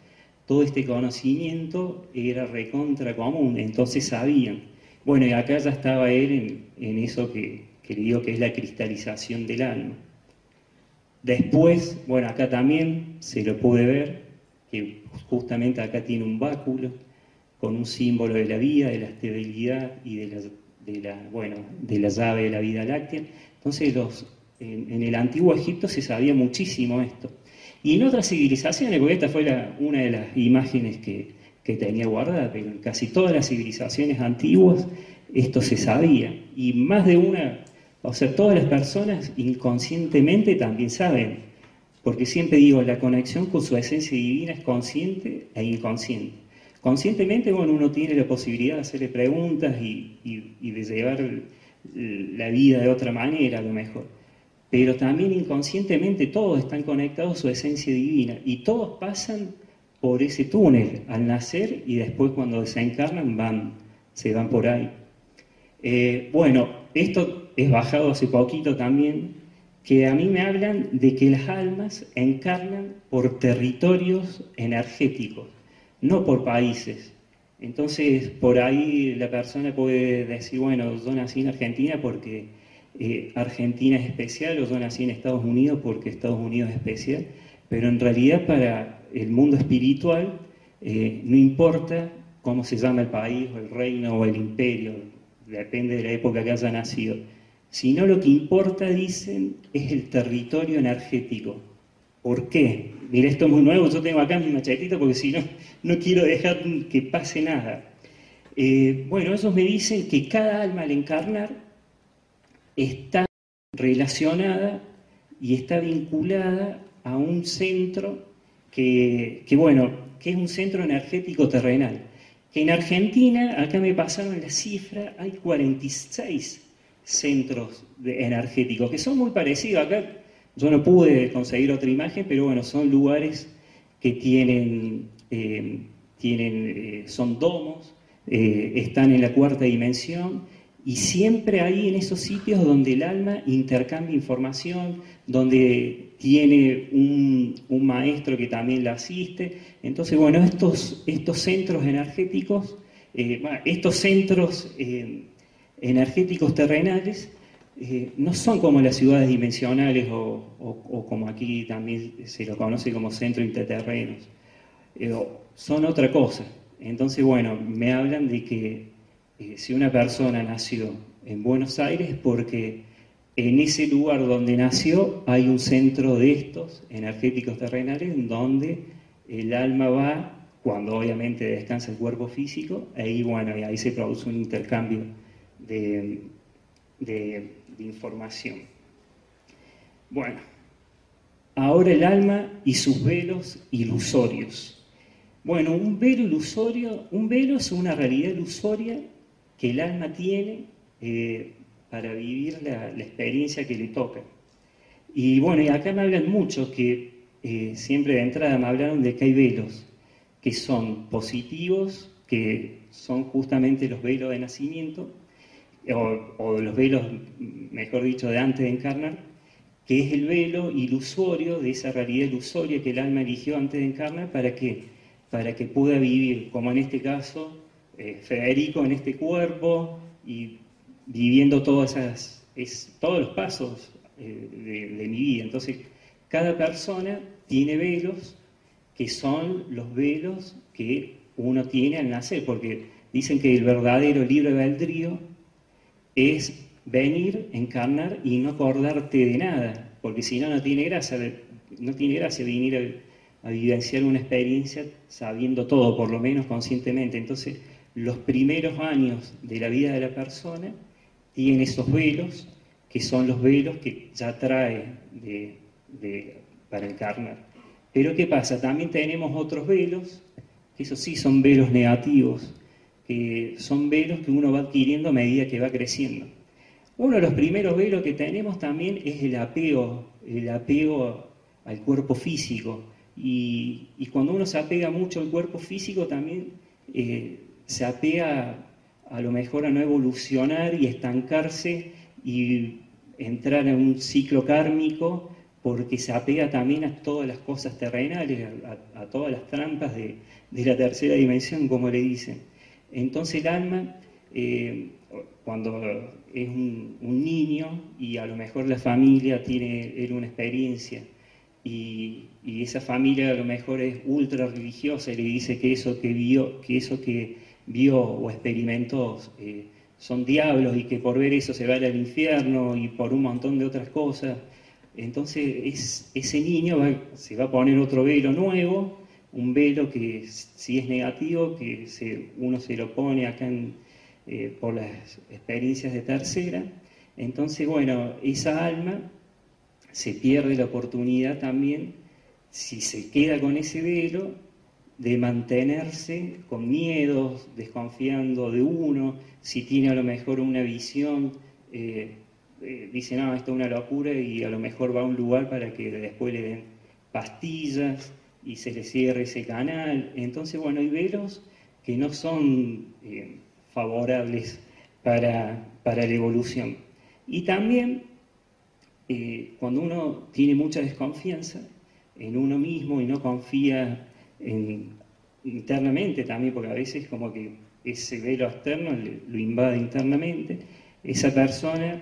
todo 0.48 0.64
este 0.64 0.84
conocimiento 0.86 2.08
era 2.14 2.46
recontra 2.48 3.16
común, 3.16 3.58
entonces 3.60 4.08
sabían. 4.08 4.64
Bueno, 5.06 5.28
y 5.28 5.34
acá 5.34 5.58
ya 5.60 5.70
estaba 5.70 6.12
él 6.12 6.62
en, 6.80 6.98
eso 6.98 7.32
que, 7.32 7.66
que 7.84 7.94
le 7.94 8.02
digo 8.02 8.22
que 8.24 8.34
es 8.34 8.40
la 8.40 8.52
cristalización 8.52 9.46
del 9.46 9.62
alma. 9.62 9.96
Después, 11.22 12.00
bueno, 12.08 12.28
acá 12.28 12.50
también 12.50 13.18
se 13.20 13.44
lo 13.44 13.60
puede 13.60 13.86
ver, 13.86 14.22
que 14.72 15.04
justamente 15.30 15.82
acá 15.82 16.04
tiene 16.04 16.24
un 16.24 16.40
báculo 16.40 16.92
con 17.60 17.76
un 17.76 17.86
símbolo 17.86 18.34
de 18.34 18.46
la 18.46 18.58
vida, 18.58 18.90
de 18.90 19.00
la 19.00 19.10
estabilidad 19.10 19.92
y 20.04 20.18
de 20.18 20.28
la, 20.28 20.42
bueno, 21.32 21.58
de 21.82 22.00
la 22.00 22.10
llave 22.10 22.44
de 22.44 22.50
la 22.50 22.60
vida 22.60 22.84
láctea. 22.84 23.24
Entonces, 23.58 23.96
los, 23.96 24.26
en, 24.60 25.02
el 25.02 25.16
antiguo 25.16 25.54
Egipto 25.54 25.88
se 25.88 26.02
sabía 26.02 26.34
muchísimo 26.34 27.02
esto. 27.02 27.32
Y 27.84 27.96
en 27.96 28.04
otras 28.04 28.30
civilizaciones, 28.30 29.00
porque 29.00 29.14
esta 29.14 29.30
fue 29.30 29.46
una 29.80 30.00
de 30.00 30.12
las 30.12 30.38
imágenes 30.38 30.98
que, 30.98 31.34
que 31.64 31.76
tenía 31.76 32.08
guardada, 32.08 32.52
pero 32.52 32.68
en 32.68 32.80
casi 32.80 33.08
todas 33.08 33.32
las 33.32 33.48
civilizaciones 33.50 34.20
antiguas 34.20 34.88
esto 35.34 35.62
se 35.62 35.78
sabía. 35.78 36.34
Y 36.56 36.74
más 36.74 37.06
de 37.06 37.18
una 37.18 37.60
o 38.08 38.14
sea, 38.14 38.36
todas 38.36 38.56
las 38.56 38.66
personas 38.66 39.32
inconscientemente 39.36 40.54
también 40.56 40.92
saben, 40.92 41.40
porque 42.04 42.28
siempre 42.28 42.60
digo, 42.60 42.84
la 42.84 43.00
conexión 43.00 43.48
con 43.48 43.64
su 43.64 43.76
esencia 43.78 44.16
divina 44.16 44.54
es 44.54 44.60
consciente 44.60 45.48
e 45.56 45.64
inconsciente. 45.64 46.45
Conscientemente, 46.86 47.52
bueno, 47.52 47.74
uno 47.74 47.90
tiene 47.90 48.14
la 48.14 48.28
posibilidad 48.28 48.76
de 48.76 48.82
hacerle 48.82 49.08
preguntas 49.08 49.76
y, 49.82 50.20
de 50.62 50.84
llevar 50.84 51.20
la 51.96 52.50
vida 52.50 52.80
de 52.80 52.90
otra 52.90 53.12
manera, 53.12 53.58
a 53.58 53.64
lo 53.64 53.74
mejor. 53.74 54.06
Pero 54.70 54.94
también 54.94 55.32
inconscientemente 55.32 56.28
todos 56.28 56.60
están 56.60 56.84
conectados 56.84 57.40
a 57.40 57.42
su 57.42 57.50
esencia 57.50 57.92
divina 57.92 58.38
y 58.46 58.58
todos 58.58 59.00
pasan 59.00 59.56
por 60.00 60.22
ese 60.22 60.46
túnel 60.46 61.02
al 61.08 61.26
nacer 61.26 61.82
y 61.88 61.96
después 61.96 62.34
cuando 62.34 62.62
desencarnan 62.62 63.36
van, 63.36 63.74
se 64.14 64.32
van 64.34 64.52
por 64.52 64.68
ahí. 64.68 64.92
Eh, 65.82 66.30
bueno, 66.32 66.70
esto 66.94 67.50
es 67.58 67.72
bajado 67.72 68.12
hace 68.12 68.28
poquito 68.28 68.76
también, 68.76 69.38
que 69.84 70.06
a 70.06 70.14
mí 70.14 70.26
me 70.26 70.42
hablan 70.42 70.90
de 70.92 71.16
que 71.16 71.32
las 71.32 71.50
almas 71.50 72.06
encarnan 72.14 72.94
por 73.10 73.40
territorios 73.40 74.44
energéticos, 74.56 75.48
no 76.08 76.24
por 76.26 76.44
países. 76.44 77.14
Entonces, 77.60 78.30
por 78.30 78.60
ahí 78.60 79.16
la 79.16 79.30
persona 79.30 79.74
puede 79.74 80.26
decir, 80.26 80.60
bueno, 80.60 80.96
yo 81.04 81.14
nací 81.14 81.42
en 81.42 81.48
Argentina 81.48 82.00
porque 82.02 82.50
eh, 83.00 83.32
Argentina 83.36 83.98
es 83.98 84.06
especial, 84.06 84.60
o 84.60 84.68
yo 84.68 84.80
nací 84.80 85.04
en 85.04 85.10
Estados 85.12 85.44
Unidos 85.44 85.80
porque 85.82 86.10
Estados 86.10 86.40
Unidos 86.40 86.70
es 86.70 86.76
especial, 86.76 87.26
pero 87.70 87.88
en 87.88 88.00
realidad 88.00 88.46
para 88.46 89.02
el 89.14 89.30
mundo 89.30 89.58
espiritual 89.58 90.40
eh, 90.82 91.22
no 91.24 91.38
importa 91.38 92.12
cómo 92.42 92.64
se 92.64 92.78
llama 92.78 93.02
el 93.02 93.08
país, 93.08 93.50
o 93.54 93.58
el 93.58 93.70
reino, 93.70 94.18
o 94.18 94.26
el 94.26 94.36
imperio, 94.36 94.94
depende 95.48 95.96
de 95.96 96.04
la 96.04 96.12
época 96.12 96.44
que 96.44 96.52
haya 96.52 96.72
nacido 96.72 97.16
sino 97.76 98.06
lo 98.06 98.22
que 98.22 98.30
importa, 98.30 98.88
dicen, 98.88 99.58
es 99.74 99.92
el 99.92 100.10
territorio 100.10 100.80
energético. 100.80 101.58
¿Por 102.26 102.50
qué? 102.50 102.90
Mira, 103.12 103.30
esto 103.30 103.46
es 103.46 103.52
muy 103.52 103.62
nuevo, 103.62 103.88
yo 103.88 104.02
tengo 104.02 104.20
acá 104.20 104.40
mi 104.40 104.52
machetito 104.52 104.98
porque 104.98 105.14
si 105.14 105.32
no, 105.32 105.44
no 105.84 106.00
quiero 106.00 106.24
dejar 106.24 106.60
que 106.90 107.04
pase 107.04 107.44
nada. 107.44 107.86
Eh, 108.56 109.06
bueno, 109.08 109.36
ellos 109.36 109.54
me 109.54 109.62
dicen 109.62 110.08
que 110.08 110.28
cada 110.28 110.64
alma 110.64 110.82
al 110.82 110.90
encarnar 110.90 111.52
está 112.76 113.28
relacionada 113.74 114.82
y 115.40 115.54
está 115.54 115.80
vinculada 115.80 116.82
a 117.04 117.16
un 117.16 117.46
centro 117.46 118.26
que, 118.72 119.44
que, 119.46 119.56
bueno, 119.56 119.92
que 120.20 120.32
es 120.32 120.36
un 120.36 120.48
centro 120.48 120.84
energético 120.84 121.48
terrenal. 121.48 122.02
Que 122.52 122.64
en 122.64 122.72
Argentina, 122.72 123.62
acá 123.62 123.78
me 123.78 123.94
pasaron 123.94 124.42
la 124.42 124.50
cifra, 124.50 125.14
hay 125.20 125.30
46 125.30 126.60
centros 127.04 127.86
energéticos, 128.04 128.90
que 128.90 128.98
son 128.98 129.16
muy 129.16 129.30
parecidos. 129.30 129.86
Acá 129.86 130.25
yo 130.56 130.72
no 130.72 130.84
pude 130.84 131.32
conseguir 131.32 131.72
otra 131.72 131.90
imagen, 131.90 132.26
pero 132.28 132.46
bueno, 132.46 132.64
son 132.64 132.90
lugares 132.90 133.50
que 134.00 134.14
tienen, 134.14 135.10
eh, 135.32 135.80
tienen, 136.18 137.04
son 137.08 137.40
domos, 137.40 137.94
están 138.28 139.12
en 139.12 139.22
la 139.22 139.34
cuarta 139.34 139.66
dimensión 139.66 140.44
y 140.86 140.98
siempre 140.98 141.62
ahí 141.62 141.90
en 141.90 141.96
esos 141.96 142.20
sitios 142.20 142.64
donde 142.64 142.94
el 142.94 143.02
alma 143.02 143.42
intercambia 143.48 144.16
información, 144.16 145.02
donde 145.26 146.12
tiene 146.20 146.90
un, 146.92 147.56
maestro 147.86 148.38
que 148.38 148.46
también 148.46 148.84
la 148.84 148.94
asiste. 148.94 149.60
Entonces, 149.82 150.18
bueno, 150.18 150.44
estos, 150.44 151.04
estos 151.08 151.40
centros 151.40 151.84
energéticos, 151.84 152.78
eh, 153.16 153.42
estos 153.66 153.96
centros 153.96 154.74
eh, 154.78 155.24
energéticos 155.82 156.54
terrenales 156.54 157.32
eh, 157.80 158.14
no 158.18 158.34
son 158.34 158.60
como 158.60 158.80
las 158.82 158.96
ciudades 158.96 159.28
dimensionales 159.28 160.08
o, 160.10 161.06
como 161.10 161.28
aquí 161.28 161.66
también 161.66 162.14
se 162.26 162.46
lo 162.46 162.58
conoce 162.58 162.94
como 162.94 163.12
centros 163.12 163.46
interterrenos, 163.46 164.28
son 165.56 165.86
otra 165.86 166.12
cosa. 166.12 166.46
Entonces, 166.80 167.24
bueno, 167.24 167.56
me 167.56 167.94
hablan 167.94 168.28
de 168.28 168.44
que 168.44 168.90
eh, 169.40 169.56
si 169.58 169.74
una 169.74 169.92
persona 169.92 170.44
nació 170.44 170.92
en 171.26 171.44
Buenos 171.44 171.80
Aires 171.80 172.16
porque 172.22 172.84
en 173.36 173.60
ese 173.60 173.88
lugar 173.88 174.26
donde 174.26 174.56
nació 174.56 175.24
hay 175.28 175.48
un 175.50 175.60
centro 175.60 176.16
de 176.16 176.32
estos 176.32 176.84
energéticos 176.90 177.58
terrenales 177.58 178.14
en 178.14 178.28
donde 178.28 178.86
el 179.28 179.54
alma 179.54 179.90
va 179.90 180.48
cuando 180.64 180.98
obviamente 180.98 181.46
descansa 181.46 181.92
el 181.92 181.98
cuerpo 181.98 182.28
físico, 182.28 182.88
ahí 182.96 183.22
bueno, 183.24 183.54
ahí 183.68 183.78
se 183.78 183.92
produce 183.92 184.30
un 184.30 184.36
intercambio 184.36 185.02
de, 185.60 186.22
de 187.00 187.52
información. 187.80 188.62
Bueno, 190.10 190.40
ahora 191.56 191.92
el 191.92 192.04
alma 192.04 192.52
y 192.64 192.74
sus 192.76 193.04
velos 193.04 193.60
ilusorios. 193.72 194.84
Bueno, 195.44 195.74
un 195.74 196.00
velo 196.00 196.24
ilusorio, 196.24 197.08
un 197.12 197.30
velo 197.30 197.58
es 197.58 197.72
una 197.72 197.96
realidad 197.96 198.32
ilusoria 198.32 199.00
que 199.58 199.70
el 199.70 199.80
alma 199.80 200.12
tiene 200.12 200.66
eh, 201.02 201.54
para 201.90 202.14
vivir 202.14 202.60
la, 202.64 202.90
experiencia 202.90 203.66
que 203.68 203.76
le 203.76 203.88
toca. 203.90 204.22
Y 205.14 205.40
bueno, 205.40 205.62
y 205.62 205.70
acá 205.70 205.94
me 205.94 206.02
hablan 206.02 206.30
mucho 206.30 206.72
que 206.72 207.26
eh, 207.44 207.74
siempre 207.76 208.16
de 208.16 208.22
entrada 208.22 208.58
me 208.58 208.68
hablaron 208.68 209.04
de 209.04 209.16
que 209.16 209.26
hay 209.26 209.34
velos 209.34 209.86
que 210.42 210.52
son 210.52 211.08
positivos, 211.10 212.12
que 212.28 212.80
son 212.92 213.26
justamente 213.26 213.88
los 213.88 214.02
velos 214.02 214.32
de 214.32 214.40
nacimiento, 214.40 215.12
o, 215.94 216.36
o 216.38 216.60
los 216.60 216.76
velos, 216.76 217.04
mejor 217.40 218.04
dicho, 218.04 218.30
de 218.30 218.38
antes 218.38 218.62
de 218.62 218.70
encarnar, 218.70 219.18
que 219.86 220.00
es 220.00 220.14
el 220.14 220.26
velo 220.26 220.72
ilusorio 220.72 221.60
de 221.60 221.70
esa 221.72 221.92
realidad 221.92 222.28
ilusoria 222.28 222.82
que 222.82 222.90
el 222.90 223.00
alma 223.00 223.22
eligió 223.22 223.56
antes 223.58 223.80
de 223.80 223.86
encarnar 223.86 224.32
para 224.32 224.56
que, 224.56 224.86
para 225.30 225.56
que 225.56 225.66
pueda 225.66 226.00
vivir, 226.00 226.50
como 226.50 226.72
en 226.72 226.80
este 226.80 227.02
caso, 227.02 227.62
eh, 227.98 228.20
Federico 228.22 228.84
en 228.84 228.92
este 228.92 229.16
cuerpo 229.16 230.00
y 230.26 230.58
viviendo 231.06 231.62
todas 231.64 231.96
esas, 231.96 232.98
todos 233.00 233.20
los 233.20 233.30
pasos 233.30 233.92
eh, 234.18 234.50
de, 234.98 235.08
mi 235.08 235.18
vida. 235.18 235.44
Entonces, 235.44 235.78
cada 236.28 236.58
persona 236.58 237.20
tiene 237.48 237.78
velos 237.78 238.38
que 238.96 239.08
son 239.08 239.66
los 239.70 239.94
velos 239.94 240.58
que 240.74 241.18
uno 241.38 241.66
tiene 241.66 241.98
al 241.98 242.10
nacer, 242.10 242.44
porque 242.46 242.86
dicen 243.14 243.40
que 243.40 243.56
el 243.56 243.64
verdadero 243.64 244.24
libre 244.26 244.50
albedrío 244.50 245.20
es 246.16 246.66
venir, 246.86 247.50
encarnar 247.52 248.20
y 248.24 248.38
no 248.38 248.52
acordarte 248.52 249.18
de 249.18 249.38
nada, 249.38 249.92
porque 250.02 250.22
si 250.22 250.40
no, 250.40 250.50
no 250.50 250.62
tiene 250.62 250.84
gracia, 250.86 251.18
no 251.80 251.94
tiene 251.94 252.16
gracia 252.16 252.46
venir 252.46 253.02
a, 253.44 253.50
vivenciar 253.50 254.04
una 254.04 254.20
experiencia 254.20 254.86
sabiendo 255.08 255.68
todo, 255.68 255.96
por 255.96 256.10
lo 256.10 256.20
menos 256.20 256.48
conscientemente. 256.48 257.18
Entonces, 257.18 257.60
los 257.94 258.18
primeros 258.18 258.80
años 258.80 259.36
de 259.44 259.60
la 259.60 259.68
vida 259.68 259.94
de 259.94 260.00
la 260.00 260.16
persona 260.16 260.74
tiene 261.34 261.64
esos 261.64 261.92
velos, 261.92 262.48
que 262.90 263.02
son 263.02 263.28
los 263.28 263.42
velos 263.42 263.78
que 263.78 264.10
ya 264.16 264.40
trae 264.40 264.96
para 266.70 266.88
encarnar. 266.88 267.38
Pero 267.94 268.16
¿qué 268.16 268.26
pasa? 268.26 268.60
También 268.60 268.90
tenemos 268.90 269.32
otros 269.36 269.68
velos, 269.68 270.24
que 270.76 270.84
esos 270.84 271.00
sí 271.00 271.16
son 271.16 271.42
velos 271.42 271.72
negativos, 271.72 272.54
que 273.08 273.56
son 273.58 273.90
velos 273.90 274.20
que 274.20 274.32
uno 274.32 274.52
va 274.52 274.60
adquiriendo 274.60 275.10
a 275.10 275.14
medida 275.14 275.48
que 275.48 275.60
va 275.60 275.70
creciendo. 275.70 276.26
Uno 276.98 277.18
de 277.18 277.22
los 277.22 277.34
primeros 277.34 277.76
velos 277.76 278.04
que 278.04 278.14
tenemos 278.14 278.58
también 278.60 279.02
es 279.04 279.22
el 279.22 279.36
apego, 279.36 280.06
el 280.26 280.50
apego 280.50 281.28
al 281.66 281.80
cuerpo 281.82 282.16
físico. 282.16 282.84
Y, 283.18 283.90
cuando 284.12 284.34
uno 284.34 284.46
se 284.46 284.58
apega 284.58 284.90
mucho 284.90 285.20
al 285.20 285.30
cuerpo 285.30 285.58
físico 285.58 286.08
también 286.08 286.54
eh, 286.94 287.40
se 287.66 287.86
apega 287.86 288.66
a 289.10 289.22
lo 289.22 289.32
mejor 289.32 289.66
a 289.66 289.72
no 289.72 289.82
evolucionar 289.82 290.74
y 290.74 290.88
estancarse 290.88 291.92
y 292.24 292.80
entrar 293.18 293.68
en 293.68 293.76
un 293.76 294.02
ciclo 294.02 294.46
kármico 294.46 295.32
porque 295.62 295.98
se 295.98 296.12
apega 296.12 296.50
también 296.50 296.84
a 296.84 297.02
todas 297.02 297.28
las 297.28 297.40
cosas 297.40 297.78
terrenales, 297.78 298.48
a, 298.96 299.06
todas 299.06 299.32
las 299.32 299.48
trampas 299.48 299.96
de, 299.96 300.18
la 300.52 300.78
tercera 300.78 301.16
dimensión, 301.16 301.68
como 301.68 301.90
le 301.90 302.00
dicen. 302.00 302.42
Entonces 302.96 303.42
el 303.42 303.48
alma, 303.50 303.94
eh, 304.34 304.88
cuando 305.44 305.82
es 306.34 306.48
un, 306.48 306.96
niño 307.02 307.82
y 308.00 308.16
a 308.18 308.26
lo 308.26 308.38
mejor 308.38 308.70
la 308.70 308.78
familia 308.78 309.44
tiene 309.44 310.08
una 310.12 310.28
experiencia 310.28 311.04
y, 311.64 312.30
esa 312.46 312.80
familia 312.80 313.32
a 313.32 313.34
lo 313.34 313.44
mejor 313.44 313.82
es 313.82 313.98
ultra 314.06 314.48
religiosa 314.48 315.12
y 315.12 315.16
le 315.18 315.24
dice 315.24 315.58
que 315.60 315.74
eso 315.74 316.00
que 316.00 316.14
vio, 316.14 316.62
que 316.62 316.78
eso 316.78 317.02
que 317.02 317.36
vio 317.66 318.00
o 318.00 318.30
experimentó 318.30 319.20
eh, 319.40 319.66
son 319.98 320.24
diablos 320.24 320.78
y 320.78 320.84
que 320.84 321.00
por 321.00 321.18
ver 321.20 321.34
eso 321.34 321.54
se 321.54 321.68
va 321.68 321.76
al 321.76 321.96
infierno 321.96 322.78
y 322.78 322.88
por 322.88 323.12
un 323.12 323.24
montón 323.24 323.58
de 323.60 323.66
otras 323.66 323.90
cosas. 323.90 324.38
Entonces 324.96 326.08
ese 326.14 326.40
niño 326.42 326.82
se 327.14 327.36
va 327.36 327.46
a 327.46 327.52
poner 327.52 327.78
otro 327.78 328.04
velo 328.04 328.32
nuevo, 328.32 329.05
un 329.36 329.54
velo 329.54 329.92
que 329.92 330.28
si 330.28 330.80
es 330.80 330.88
negativo, 330.88 331.56
que 331.58 331.88
uno 332.38 332.60
se 332.60 332.78
lo 332.78 332.96
pone 332.96 333.28
acá 333.28 333.50
eh, 334.28 334.58
por 334.60 334.74
las 334.74 335.20
experiencias 335.30 335.94
de 335.94 336.02
tercera. 336.02 336.64
Entonces, 337.18 337.68
bueno, 337.68 338.14
esa 338.24 338.66
alma 338.66 339.12
se 339.92 340.14
pierde 340.14 340.56
la 340.56 340.66
oportunidad 340.66 341.40
también, 341.40 341.96
si 342.50 342.82
se 342.82 343.10
queda 343.10 343.40
con 343.40 343.58
ese 343.58 343.82
velo, 343.82 344.34
de 344.98 345.18
mantenerse 345.18 346.38
con 346.48 346.70
miedos, 346.70 347.50
desconfiando 347.58 348.50
de 348.52 348.62
uno, 348.62 349.20
si 349.42 349.64
tiene 349.64 349.90
a 349.90 349.94
lo 349.96 350.04
mejor 350.04 350.40
una 350.40 350.62
visión, 350.62 351.34
eh, 351.74 352.16
eh, 352.62 352.90
dice, 352.94 353.18
no, 353.18 353.34
esto 353.34 353.52
es 353.52 353.56
una 353.56 353.68
locura 353.68 354.14
y 354.14 354.44
a 354.44 354.50
lo 354.50 354.60
mejor 354.60 354.96
va 354.96 355.02
a 355.02 355.04
un 355.04 355.18
lugar 355.18 355.50
para 355.50 355.74
que 355.74 355.92
después 355.92 356.34
le 356.34 356.42
den 356.42 356.64
pastillas 357.12 358.14
y 358.46 358.56
se 358.58 358.72
le 358.72 358.84
cierre 358.84 359.24
ese 359.24 359.46
canal. 359.46 360.12
Entonces, 360.16 360.60
bueno, 360.60 360.80
hay 360.80 360.90
velos 360.90 361.44
que 361.84 361.98
no 361.98 362.14
son 362.14 362.94
eh, 363.04 363.38
favorables 363.74 364.60
para, 365.04 365.68
para, 365.84 366.06
la 366.06 366.14
evolución. 366.14 366.78
Y 367.28 367.42
también, 367.42 368.04
cuando 369.60 369.82
uno 369.82 370.28
tiene 370.32 370.56
mucha 370.56 370.82
desconfianza 370.82 371.62
en 372.18 372.38
uno 372.38 372.58
mismo 372.58 373.02
y 373.02 373.06
no 373.06 373.22
confía 373.22 374.08
internamente 375.44 376.24
también, 376.24 376.54
porque 376.54 376.70
a 376.70 376.74
veces 376.74 377.08
como 377.08 377.32
que 377.32 377.56
ese 377.84 378.20
velo 378.20 378.48
externo 378.48 378.92
lo 379.28 379.38
invade 379.38 379.78
internamente, 379.78 380.60
esa 381.04 381.34
persona 381.34 382.02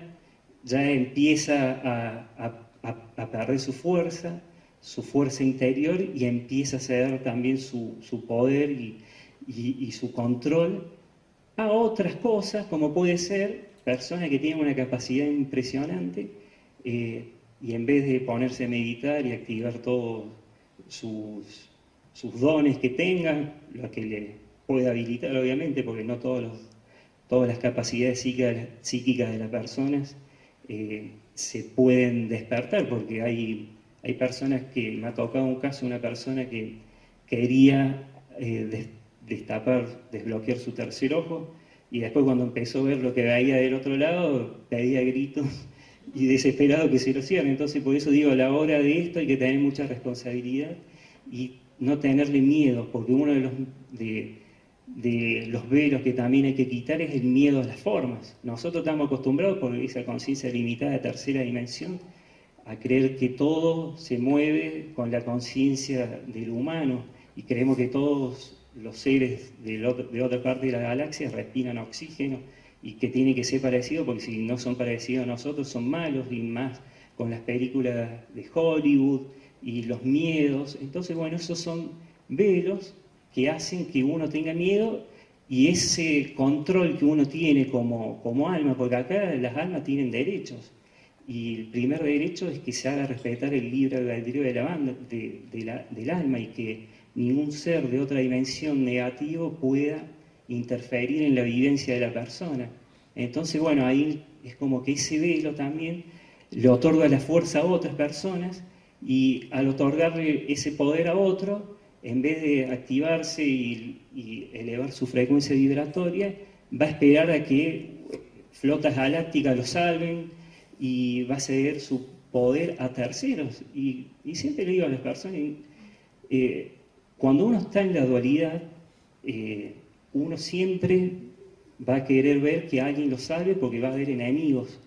ya 0.64 0.90
empieza 0.90 2.26
a, 2.36 3.30
perder 3.30 3.58
su 3.58 3.72
fuerza, 3.72 4.40
su 4.84 5.02
fuerza 5.02 5.42
interior 5.42 5.98
y 6.14 6.26
empieza 6.26 6.76
a 6.76 6.80
ceder 6.80 7.22
también 7.22 7.56
su, 7.56 7.96
poder 8.28 8.70
y, 8.70 9.92
su 9.92 10.12
control 10.12 10.92
a 11.56 11.70
otras 11.72 12.16
cosas, 12.16 12.66
como 12.66 12.92
puede 12.92 13.16
ser 13.16 13.70
personas 13.82 14.28
que 14.28 14.38
tienen 14.38 14.60
una 14.60 14.76
capacidad 14.76 15.26
impresionante 15.26 16.28
eh, 16.84 17.24
y 17.62 17.72
en 17.72 17.86
vez 17.86 18.06
de 18.06 18.20
ponerse 18.20 18.64
a 18.64 18.68
meditar 18.68 19.24
y 19.24 19.32
activar 19.32 19.72
todos 19.78 20.26
sus, 20.88 21.70
sus 22.12 22.38
dones 22.38 22.76
que 22.76 22.90
tengan, 22.90 23.54
lo 23.72 23.90
que 23.90 24.04
le 24.04 24.36
puede 24.66 24.86
habilitar 24.86 25.34
obviamente, 25.34 25.82
porque 25.82 26.04
no 26.04 26.18
todos 26.18 26.60
todas 27.26 27.48
las 27.48 27.58
capacidades 27.58 28.20
psíquicas, 28.20 29.32
de 29.32 29.38
las 29.38 29.48
personas 29.48 30.14
eh, 30.68 31.12
se 31.32 31.64
pueden 31.64 32.28
despertar, 32.28 32.86
porque 32.86 33.22
hay, 33.22 33.73
hay 34.04 34.14
personas 34.14 34.62
que, 34.74 34.90
me 34.92 35.06
ha 35.06 35.14
tocado 35.14 35.46
un 35.46 35.56
caso, 35.56 35.86
una 35.86 36.00
persona 36.00 36.48
que 36.48 36.76
quería 37.26 38.06
eh, 38.38 38.88
destapar, 39.26 39.86
desbloquear 40.12 40.58
su 40.58 40.72
tercer 40.72 41.14
ojo, 41.14 41.54
y 41.90 42.00
después 42.00 42.24
cuando 42.24 42.44
empezó 42.44 42.80
a 42.80 42.82
ver 42.84 43.02
lo 43.02 43.14
que 43.14 43.22
veía 43.22 43.56
del 43.56 43.74
otro 43.74 43.96
lado, 43.96 44.60
pedía 44.68 45.00
gritos 45.00 45.46
y 46.14 46.26
desesperado 46.26 46.90
que 46.90 46.98
se 46.98 47.14
lo 47.14 47.22
cierren. 47.22 47.52
Entonces 47.52 47.82
por 47.82 47.96
eso 47.96 48.10
digo, 48.10 48.30
a 48.30 48.34
la 48.34 48.52
hora 48.52 48.78
de 48.78 49.00
esto 49.00 49.20
hay 49.20 49.26
que 49.26 49.38
tener 49.38 49.58
mucha 49.58 49.86
responsabilidad 49.86 50.76
y 51.30 51.60
no 51.78 51.98
tenerle 51.98 52.40
miedo, 52.42 52.88
porque 52.92 53.12
uno 53.12 53.32
de 53.32 53.40
los, 53.40 53.52
de 54.86 55.46
los 55.48 55.68
velos 55.70 56.02
que 56.02 56.12
también 56.12 56.44
hay 56.44 56.54
que 56.54 56.68
quitar 56.68 57.00
es 57.00 57.14
el 57.14 57.24
miedo 57.24 57.60
a 57.60 57.64
las 57.64 57.80
formas. 57.80 58.36
Nosotros 58.42 58.82
estamos 58.82 59.06
acostumbrados 59.06 59.58
por 59.58 59.74
esa 59.74 60.04
conciencia 60.04 60.50
limitada 60.50 60.92
de 60.92 60.98
tercera 60.98 61.40
dimensión 61.40 62.00
a 62.66 62.76
creer 62.76 63.16
que 63.16 63.28
todo 63.28 63.96
se 63.96 64.18
mueve 64.18 64.92
con 64.94 65.10
la 65.10 65.24
conciencia 65.24 66.20
del 66.26 66.50
humano 66.50 67.04
y 67.36 67.42
creemos 67.42 67.76
que 67.76 67.88
todos 67.88 68.56
los 68.74 68.96
seres 68.96 69.52
de, 69.62 69.86
otra 69.86 70.42
parte 70.42 70.66
de 70.66 70.72
la 70.72 70.80
galaxia 70.80 71.30
respiran 71.30 71.78
oxígeno 71.78 72.38
y 72.82 72.94
que 72.94 73.08
tiene 73.08 73.34
que 73.34 73.44
ser 73.44 73.60
parecido 73.60 74.04
porque 74.04 74.22
si 74.22 74.38
no 74.38 74.58
son 74.58 74.76
parecidos 74.76 75.24
a 75.24 75.26
nosotros 75.26 75.68
son 75.68 75.88
malos 75.88 76.26
y 76.30 76.40
más 76.40 76.80
con 77.16 77.30
las 77.30 77.40
películas 77.40 78.10
de 78.34 78.46
Hollywood 78.52 79.22
y 79.62 79.84
los 79.84 80.04
miedos. 80.04 80.76
Entonces, 80.80 81.16
bueno, 81.16 81.36
esos 81.36 81.58
son 81.58 81.92
velos 82.28 82.94
que 83.34 83.48
hacen 83.48 83.86
que 83.86 84.02
uno 84.04 84.28
tenga 84.28 84.52
miedo 84.52 85.04
y 85.48 85.68
ese 85.68 86.34
control 86.34 86.98
que 86.98 87.04
uno 87.04 87.26
tiene 87.26 87.68
como, 87.68 88.20
como 88.22 88.48
alma, 88.48 88.76
porque 88.76 88.96
acá 88.96 89.34
las 89.34 89.56
almas 89.56 89.84
tienen 89.84 90.10
derechos. 90.10 90.73
Y 91.26 91.56
el 91.56 91.66
primer 91.68 92.02
derecho 92.02 92.48
es 92.48 92.58
que 92.58 92.72
se 92.72 92.88
haga 92.88 93.06
respetar 93.06 93.54
el 93.54 93.70
libre 93.70 93.96
albedrío 93.96 94.42
de 94.42 94.54
la 94.54 94.64
banda, 94.64 94.94
de, 95.08 95.40
del 95.90 96.10
alma 96.10 96.38
y 96.38 96.48
que 96.48 96.86
ningún 97.14 97.52
ser 97.52 97.88
de 97.88 98.00
otra 98.00 98.18
dimensión 98.18 98.84
negativo 98.84 99.54
pueda 99.54 100.04
interferir 100.48 101.22
en 101.22 101.34
la 101.34 101.42
vivencia 101.42 101.94
de 101.94 102.00
la 102.00 102.12
persona. 102.12 102.68
Entonces, 103.14 103.60
bueno, 103.60 103.86
ahí 103.86 104.22
es 104.44 104.56
como 104.56 104.82
que 104.82 104.92
ese 104.92 105.18
velo 105.18 105.54
también 105.54 106.04
le 106.50 106.68
otorga 106.68 107.08
la 107.08 107.20
fuerza 107.20 107.60
a 107.60 107.64
otras 107.64 107.94
personas 107.94 108.62
y 109.04 109.48
al 109.50 109.68
otorgarle 109.68 110.52
ese 110.52 110.72
poder 110.72 111.08
a 111.08 111.16
otro, 111.16 111.78
en 112.02 112.20
vez 112.20 112.42
de 112.42 112.66
activarse 112.66 113.44
y, 113.44 114.02
y 114.14 114.48
elevar 114.52 114.92
su 114.92 115.06
frecuencia 115.06 115.56
vibratoria, 115.56 116.34
va 116.78 116.86
a 116.86 116.90
esperar 116.90 117.30
a 117.30 117.44
que 117.44 117.94
flotas 118.52 118.96
galácticas 118.96 119.56
lo 119.56 119.64
salven, 119.64 120.30
y 120.78 121.24
va 121.24 121.36
a 121.36 121.40
ceder 121.40 121.80
su 121.80 122.06
poder 122.32 122.76
a 122.80 122.92
terceros. 122.92 123.62
Y, 123.74 124.06
siempre 124.34 124.64
le 124.64 124.72
digo 124.72 124.86
a 124.86 124.88
las 124.88 125.00
personas, 125.00 125.40
eh, 126.30 126.72
cuando 127.18 127.46
uno 127.46 127.58
está 127.58 127.80
en 127.80 127.94
la 127.94 128.04
dualidad, 128.04 128.62
eh, 129.22 129.74
uno 130.12 130.36
siempre 130.36 131.12
va 131.86 131.96
a 131.96 132.04
querer 132.04 132.40
ver 132.40 132.68
que 132.68 132.80
alguien 132.80 133.10
lo 133.10 133.18
salve 133.18 133.54
porque 133.54 133.80
va 133.80 133.88
a 133.88 133.92
haber 133.92 134.10
enemigos. 134.10 134.80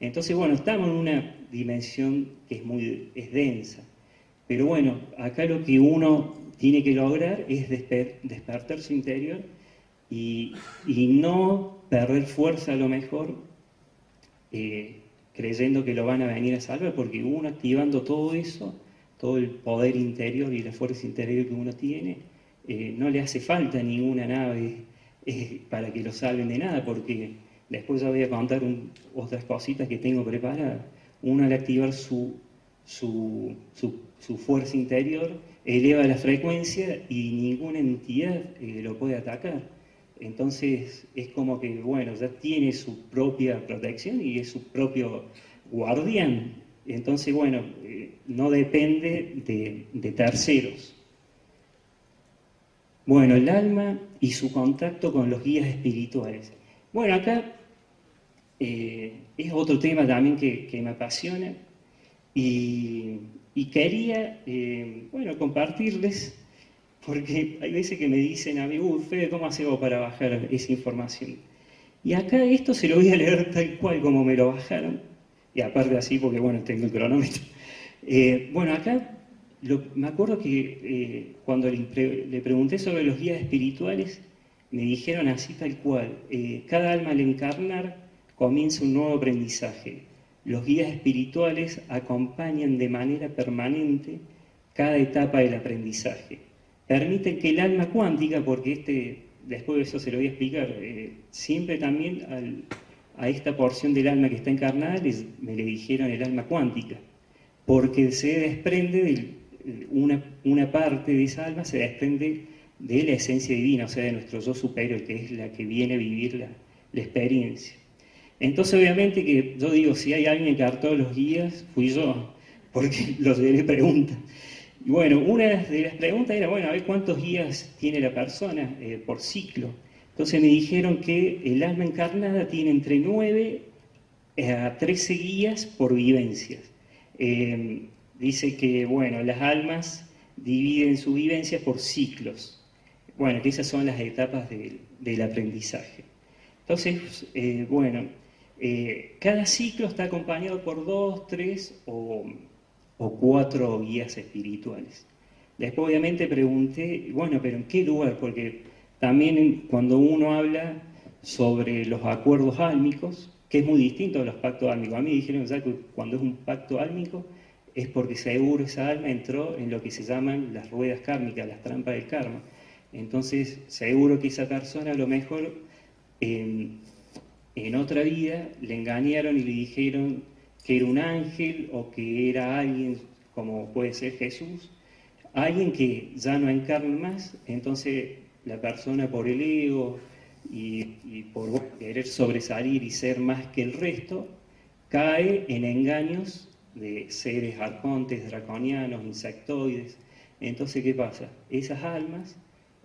Entonces, 0.00 0.36
bueno, 0.36 0.54
estamos 0.54 0.88
en 0.88 0.94
una 0.94 1.36
dimensión 1.50 2.28
que 2.48 2.56
es 2.56 2.64
muy 2.64 3.10
es 3.14 3.32
densa. 3.32 3.82
Pero 4.46 4.66
bueno, 4.66 4.98
acá 5.16 5.44
lo 5.46 5.64
que 5.64 5.80
uno 5.80 6.34
tiene 6.58 6.82
que 6.82 6.92
lograr 6.92 7.44
es 7.48 7.68
despertar 7.68 8.80
su 8.80 8.92
interior 8.92 9.40
y, 10.10 10.54
no 10.86 11.78
perder 11.88 12.26
fuerza 12.26 12.72
a 12.72 12.76
lo 12.76 12.88
mejor 12.88 13.34
eh, 14.52 15.00
creyendo 15.34 15.84
que 15.84 15.94
lo 15.94 16.06
van 16.06 16.22
a 16.22 16.26
venir 16.26 16.54
a 16.54 16.60
salvar, 16.60 16.94
porque 16.94 17.22
uno 17.24 17.48
activando 17.48 18.02
todo 18.02 18.34
eso, 18.34 18.74
todo 19.18 19.36
el 19.36 19.50
poder 19.50 19.96
interior 19.96 20.52
y 20.52 20.60
la 20.60 20.72
fuerza 20.72 21.06
interior 21.06 21.46
que 21.46 21.54
uno 21.54 21.72
tiene, 21.72 22.18
eh, 22.68 22.94
no 22.96 23.10
le 23.10 23.20
hace 23.20 23.40
falta 23.40 23.82
ninguna 23.82 24.26
nave 24.26 24.84
eh, 25.26 25.60
para 25.68 25.92
que 25.92 26.02
lo 26.02 26.12
salven 26.12 26.48
de 26.48 26.58
nada, 26.58 26.84
porque 26.84 27.34
después 27.68 28.00
ya 28.00 28.10
voy 28.10 28.22
a 28.22 28.30
contar 28.30 28.62
otras 29.14 29.44
cositas 29.44 29.88
que 29.88 29.98
tengo 29.98 30.24
preparadas. 30.24 30.82
Uno 31.22 31.44
al 31.44 31.52
activar 31.52 31.92
su, 31.92 32.34
su, 32.84 33.56
su, 33.74 34.38
fuerza 34.38 34.76
interior 34.76 35.30
eleva 35.64 36.04
la 36.04 36.16
frecuencia 36.16 37.02
y 37.08 37.32
ninguna 37.32 37.78
entidad 37.78 38.42
eh, 38.60 38.80
lo 38.82 38.98
puede 38.98 39.16
atacar. 39.16 39.73
Entonces 40.24 41.06
es 41.14 41.28
como 41.28 41.60
que, 41.60 41.82
bueno, 41.82 42.14
ya 42.14 42.28
tiene 42.28 42.72
su 42.72 43.02
propia 43.10 43.66
protección 43.66 44.20
y 44.22 44.38
es 44.38 44.50
su 44.50 44.62
propio 44.62 45.24
guardián. 45.70 46.54
Entonces, 46.86 47.34
bueno, 47.34 47.62
eh, 47.82 48.10
no 48.26 48.50
depende 48.50 49.42
de, 49.92 50.12
terceros. 50.12 50.94
Bueno, 53.06 53.34
el 53.34 53.48
alma 53.50 53.98
y 54.20 54.30
su 54.32 54.50
contacto 54.50 55.12
con 55.12 55.28
los 55.28 55.44
guías 55.44 55.66
espirituales. 55.66 56.52
Bueno, 56.92 57.14
acá 57.14 57.52
eh, 58.60 59.12
es 59.36 59.52
otro 59.52 59.78
tema 59.78 60.06
también 60.06 60.36
que, 60.36 60.80
me 60.82 60.90
apasiona 60.90 61.52
y, 62.32 63.20
quería, 63.70 64.40
eh, 64.46 65.06
bueno, 65.12 65.36
compartirles 65.36 66.43
porque 67.04 67.58
hay 67.60 67.72
veces 67.72 67.98
que 67.98 68.08
me 68.08 68.16
dicen 68.16 68.58
a 68.58 68.66
mí, 68.66 68.78
uy, 68.78 69.02
Fede, 69.02 69.28
¿cómo 69.28 69.46
hago 69.46 69.80
para 69.80 69.98
bajar 69.98 70.48
esa 70.50 70.72
información? 70.72 71.36
Y 72.02 72.14
acá 72.14 72.42
esto 72.42 72.74
se 72.74 72.88
lo 72.88 72.96
voy 72.96 73.10
a 73.10 73.16
leer 73.16 73.50
tal 73.50 73.76
cual 73.78 74.00
como 74.00 74.24
me 74.24 74.36
lo 74.36 74.52
bajaron, 74.52 75.00
y 75.54 75.60
aparte 75.60 75.96
así 75.96 76.18
porque, 76.18 76.40
bueno, 76.40 76.60
tengo 76.60 76.86
el 76.86 76.92
cronómetro. 76.92 77.42
Eh, 78.06 78.50
bueno, 78.52 78.74
acá 78.74 79.16
me 79.94 80.08
acuerdo 80.08 80.38
que 80.38 80.78
eh, 80.82 81.36
cuando 81.46 81.70
le, 81.70 82.40
pregunté 82.42 82.78
sobre 82.78 83.02
los 83.02 83.18
guías 83.18 83.40
espirituales, 83.40 84.20
me 84.70 84.82
dijeron 84.82 85.26
así 85.28 85.54
tal 85.54 85.74
cual, 85.78 86.12
eh, 86.28 86.64
cada 86.68 86.92
alma 86.92 87.12
al 87.12 87.20
encarnar 87.20 87.96
comienza 88.34 88.84
un 88.84 88.92
nuevo 88.92 89.14
aprendizaje. 89.14 90.02
Los 90.44 90.66
guías 90.66 90.92
espirituales 90.92 91.80
acompañan 91.88 92.76
de 92.76 92.90
manera 92.90 93.28
permanente 93.30 94.18
cada 94.74 94.98
etapa 94.98 95.38
del 95.38 95.54
aprendizaje 95.54 96.40
permiten 96.86 97.38
que 97.38 97.50
el 97.50 97.60
alma 97.60 97.88
cuántica, 97.88 98.44
porque 98.44 98.72
este, 98.72 99.18
después 99.46 99.76
de 99.76 99.82
eso 99.82 99.98
se 99.98 100.10
lo 100.10 100.18
voy 100.18 100.26
a 100.26 100.30
explicar, 100.30 100.68
eh, 100.80 101.12
siempre 101.30 101.78
también 101.78 102.64
a 103.16 103.28
esta 103.28 103.56
porción 103.56 103.94
del 103.94 104.08
alma 104.08 104.28
que 104.28 104.36
está 104.36 104.50
encarnada 104.50 105.00
me 105.40 105.56
le 105.56 105.64
dijeron 105.64 106.10
el 106.10 106.22
alma 106.22 106.44
cuántica, 106.44 106.96
porque 107.66 108.12
se 108.12 108.40
desprende 108.40 109.02
de 109.02 109.34
una, 109.90 110.22
una 110.44 110.70
parte 110.70 111.12
de 111.12 111.24
esa 111.24 111.46
alma, 111.46 111.64
se 111.64 111.78
desprende 111.78 112.42
de 112.78 113.02
la 113.02 113.12
esencia 113.12 113.54
divina, 113.54 113.86
o 113.86 113.88
sea, 113.88 114.04
de 114.04 114.12
nuestro 114.12 114.40
yo 114.40 114.54
superior, 114.54 115.02
que 115.04 115.16
es 115.16 115.30
la 115.30 115.50
que 115.52 115.64
viene 115.64 115.94
a 115.94 115.98
vivir 115.98 116.34
la, 116.34 116.48
experiencia. 116.92 117.74
Entonces, 118.38 118.74
obviamente 118.74 119.24
que 119.24 119.56
yo 119.58 119.70
digo, 119.70 119.96
si 119.96 120.12
hay 120.12 120.26
alguien 120.26 120.54
que 120.54 120.62
hartó 120.62 120.94
los 120.94 121.14
guías, 121.14 121.64
fui 121.74 121.88
yo, 121.88 122.32
porque 122.72 123.16
los 123.18 123.38
de 123.38 123.64
pregunta. 123.64 124.16
Y 124.84 124.90
bueno, 124.90 125.18
una 125.18 125.46
de 125.62 125.80
las 125.80 125.94
preguntas 125.94 126.36
era, 126.36 126.48
bueno, 126.48 126.68
a 126.68 126.72
ver 126.72 126.84
cuántos 126.84 127.20
guías 127.20 127.74
tiene 127.80 128.00
la 128.00 128.12
persona 128.12 128.76
eh, 128.80 129.02
por 129.04 129.20
ciclo. 129.20 129.70
Entonces 130.10 130.40
me 130.42 130.48
dijeron 130.48 131.00
que 131.00 131.40
el 131.44 131.62
alma 131.62 131.84
encarnada 131.84 132.46
tiene 132.48 132.70
entre 132.70 132.98
9 132.98 133.62
eh, 134.36 134.52
a 134.52 134.76
13 134.76 135.14
guías 135.14 135.64
por 135.64 135.94
vivencias. 135.94 136.60
Em, 137.18 137.88
dice 138.18 138.56
que, 138.56 138.84
bueno, 138.84 139.22
las 139.22 139.40
almas 139.40 140.10
dividen 140.36 140.98
su 140.98 141.14
vivencia 141.14 141.60
por 141.60 141.78
ciclos. 141.78 142.62
Bueno, 143.16 143.40
que 143.40 143.48
esas 143.48 143.66
son 143.66 143.86
las 143.86 143.98
etapas 143.98 144.50
del 144.50 145.22
aprendizaje. 145.22 146.04
Entonces, 146.60 147.26
eh, 147.34 147.66
bueno, 147.70 148.08
cada 149.20 149.46
ciclo 149.46 149.86
está 149.86 150.04
acompañado 150.04 150.62
por 150.62 150.84
dos, 150.84 151.26
tres 151.26 151.80
o 151.86 152.24
o 153.04 153.16
cuatro 153.16 153.80
guías 153.80 154.16
espirituales. 154.16 155.06
Después 155.58 155.88
obviamente 155.88 156.26
pregunté, 156.26 157.10
bueno, 157.12 157.38
pero 157.42 157.56
¿en 157.56 157.64
qué 157.64 157.84
lugar? 157.84 158.16
Porque 158.18 158.62
también 158.98 159.66
cuando 159.68 159.98
uno 159.98 160.32
habla 160.32 160.82
sobre 161.22 161.84
los 161.84 162.04
acuerdos 162.04 162.58
álmicos, 162.58 163.30
que 163.48 163.58
es 163.58 163.64
muy 163.66 163.78
distinto 163.80 164.20
a 164.20 164.24
los 164.24 164.34
pactos 164.36 164.70
álmicos, 164.70 164.98
a 164.98 165.02
mí 165.02 165.12
dijeron 165.12 165.46
que 165.46 165.76
cuando 165.94 166.16
es 166.16 166.22
un 166.22 166.36
pacto 166.36 166.80
álmico 166.80 167.24
es 167.74 167.88
porque 167.88 168.16
seguro 168.16 168.64
esa 168.64 168.88
alma 168.88 169.10
entró 169.10 169.56
en 169.58 169.70
lo 169.70 169.82
que 169.82 169.90
se 169.90 170.02
llaman 170.02 170.52
las 170.54 170.70
ruedas 170.70 171.00
kármicas, 171.00 171.46
las 171.46 171.60
trampas 171.60 171.94
del 171.94 172.06
karma. 172.06 172.40
Entonces, 172.92 173.60
seguro 173.66 174.18
que 174.18 174.28
esa 174.28 174.48
persona 174.48 174.92
a 174.92 174.94
lo 174.94 175.06
mejor 175.06 175.52
en 176.20 177.74
otra 177.74 178.02
vida 178.02 178.48
le 178.60 178.74
engañaron 178.76 179.36
y 179.36 179.42
le 179.42 179.52
dijeron 179.52 180.22
que 180.64 180.76
era 180.78 180.86
un 180.86 180.98
ángel 180.98 181.70
o 181.72 181.90
que 181.90 182.30
era 182.30 182.58
alguien 182.58 183.00
como 183.34 183.72
puede 183.72 183.92
ser 183.92 184.12
Jesús, 184.16 184.70
alguien 185.32 185.72
que 185.72 186.12
ya 186.16 186.38
no 186.38 186.48
encarna 186.48 186.96
más, 186.96 187.36
entonces 187.46 188.18
la 188.44 188.60
persona 188.60 189.08
por 189.08 189.28
el 189.28 189.40
ego 189.40 189.98
y, 190.50 190.84
por 191.32 191.60
querer 191.78 192.06
sobresalir 192.06 192.82
y 192.82 192.90
ser 192.90 193.18
más 193.18 193.46
que 193.48 193.62
el 193.62 193.72
resto, 193.72 194.28
cae 194.88 195.44
en 195.48 195.64
engaños 195.64 196.48
de 196.74 197.10
seres 197.10 197.58
arcontes, 197.58 198.30
draconianos, 198.30 199.04
insectoides. 199.04 199.96
Entonces, 200.40 200.84
¿qué 200.84 200.94
pasa? 200.94 201.28
Esas 201.50 201.82
almas 201.82 202.36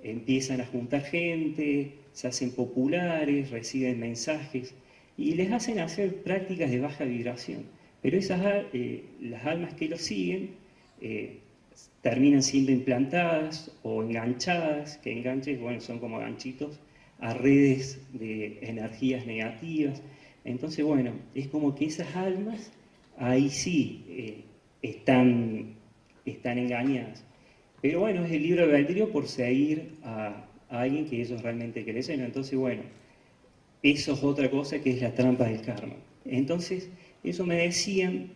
empiezan 0.01 0.61
a 0.61 0.65
juntar 0.65 1.01
gente, 1.01 1.93
se 2.13 2.27
hacen 2.27 2.51
populares, 2.51 3.51
reciben 3.51 3.99
mensajes, 3.99 4.73
y 5.19 5.33
les 5.33 5.51
hacen 5.51 5.79
hacer 5.79 6.23
prácticas 6.23 6.71
de 6.71 6.79
baja 6.79 7.03
vibración. 7.03 7.65
Pero 8.01 8.17
esas, 8.17 8.41
eh, 8.73 9.03
las 9.19 9.45
almas 9.45 9.73
que 9.73 9.89
lo 9.89 9.97
siguen 9.97 10.51
eh, 11.01 11.39
terminan 12.01 12.41
siendo 12.41 12.71
implantadas 12.71 13.77
o 13.83 14.01
enganchadas, 14.01 14.97
que 14.99 15.11
enganches, 15.11 15.59
bueno, 15.59 15.81
son 15.81 15.99
como 15.99 16.19
ganchitos, 16.19 16.79
a 17.19 17.33
redes 17.33 17.99
de 18.13 18.59
energías 18.61 19.25
negativas. 19.25 20.01
Entonces, 20.45 20.85
bueno, 20.85 21.11
es 21.35 21.49
como 21.49 21.75
que 21.75 21.85
esas 21.85 22.15
almas 22.15 22.71
ahí 23.17 23.49
sí 23.49 24.05
eh, 24.07 24.43
están, 24.81 25.75
están 26.25 26.57
engañadas. 26.57 27.25
Pero 27.81 27.99
bueno, 27.99 28.23
es 28.23 28.31
el 28.31 28.43
libro 28.43 28.65
de 28.67 28.77
albedrío 28.77 29.11
por 29.11 29.27
seguir 29.27 29.97
a, 30.03 30.45
alguien 30.69 31.09
que 31.09 31.21
ellos 31.21 31.41
realmente 31.41 31.83
crecen. 31.83 32.21
Entonces, 32.21 32.57
bueno, 32.57 32.83
eso 33.83 34.13
es 34.13 34.23
otra 34.23 34.49
cosa 34.49 34.79
que 34.81 34.91
es 34.91 35.01
la 35.01 35.13
trampa 35.13 35.45
del 35.45 35.61
karma. 35.61 35.95
Entonces, 36.25 36.89
eso 37.23 37.45
me 37.45 37.55
decían 37.55 38.31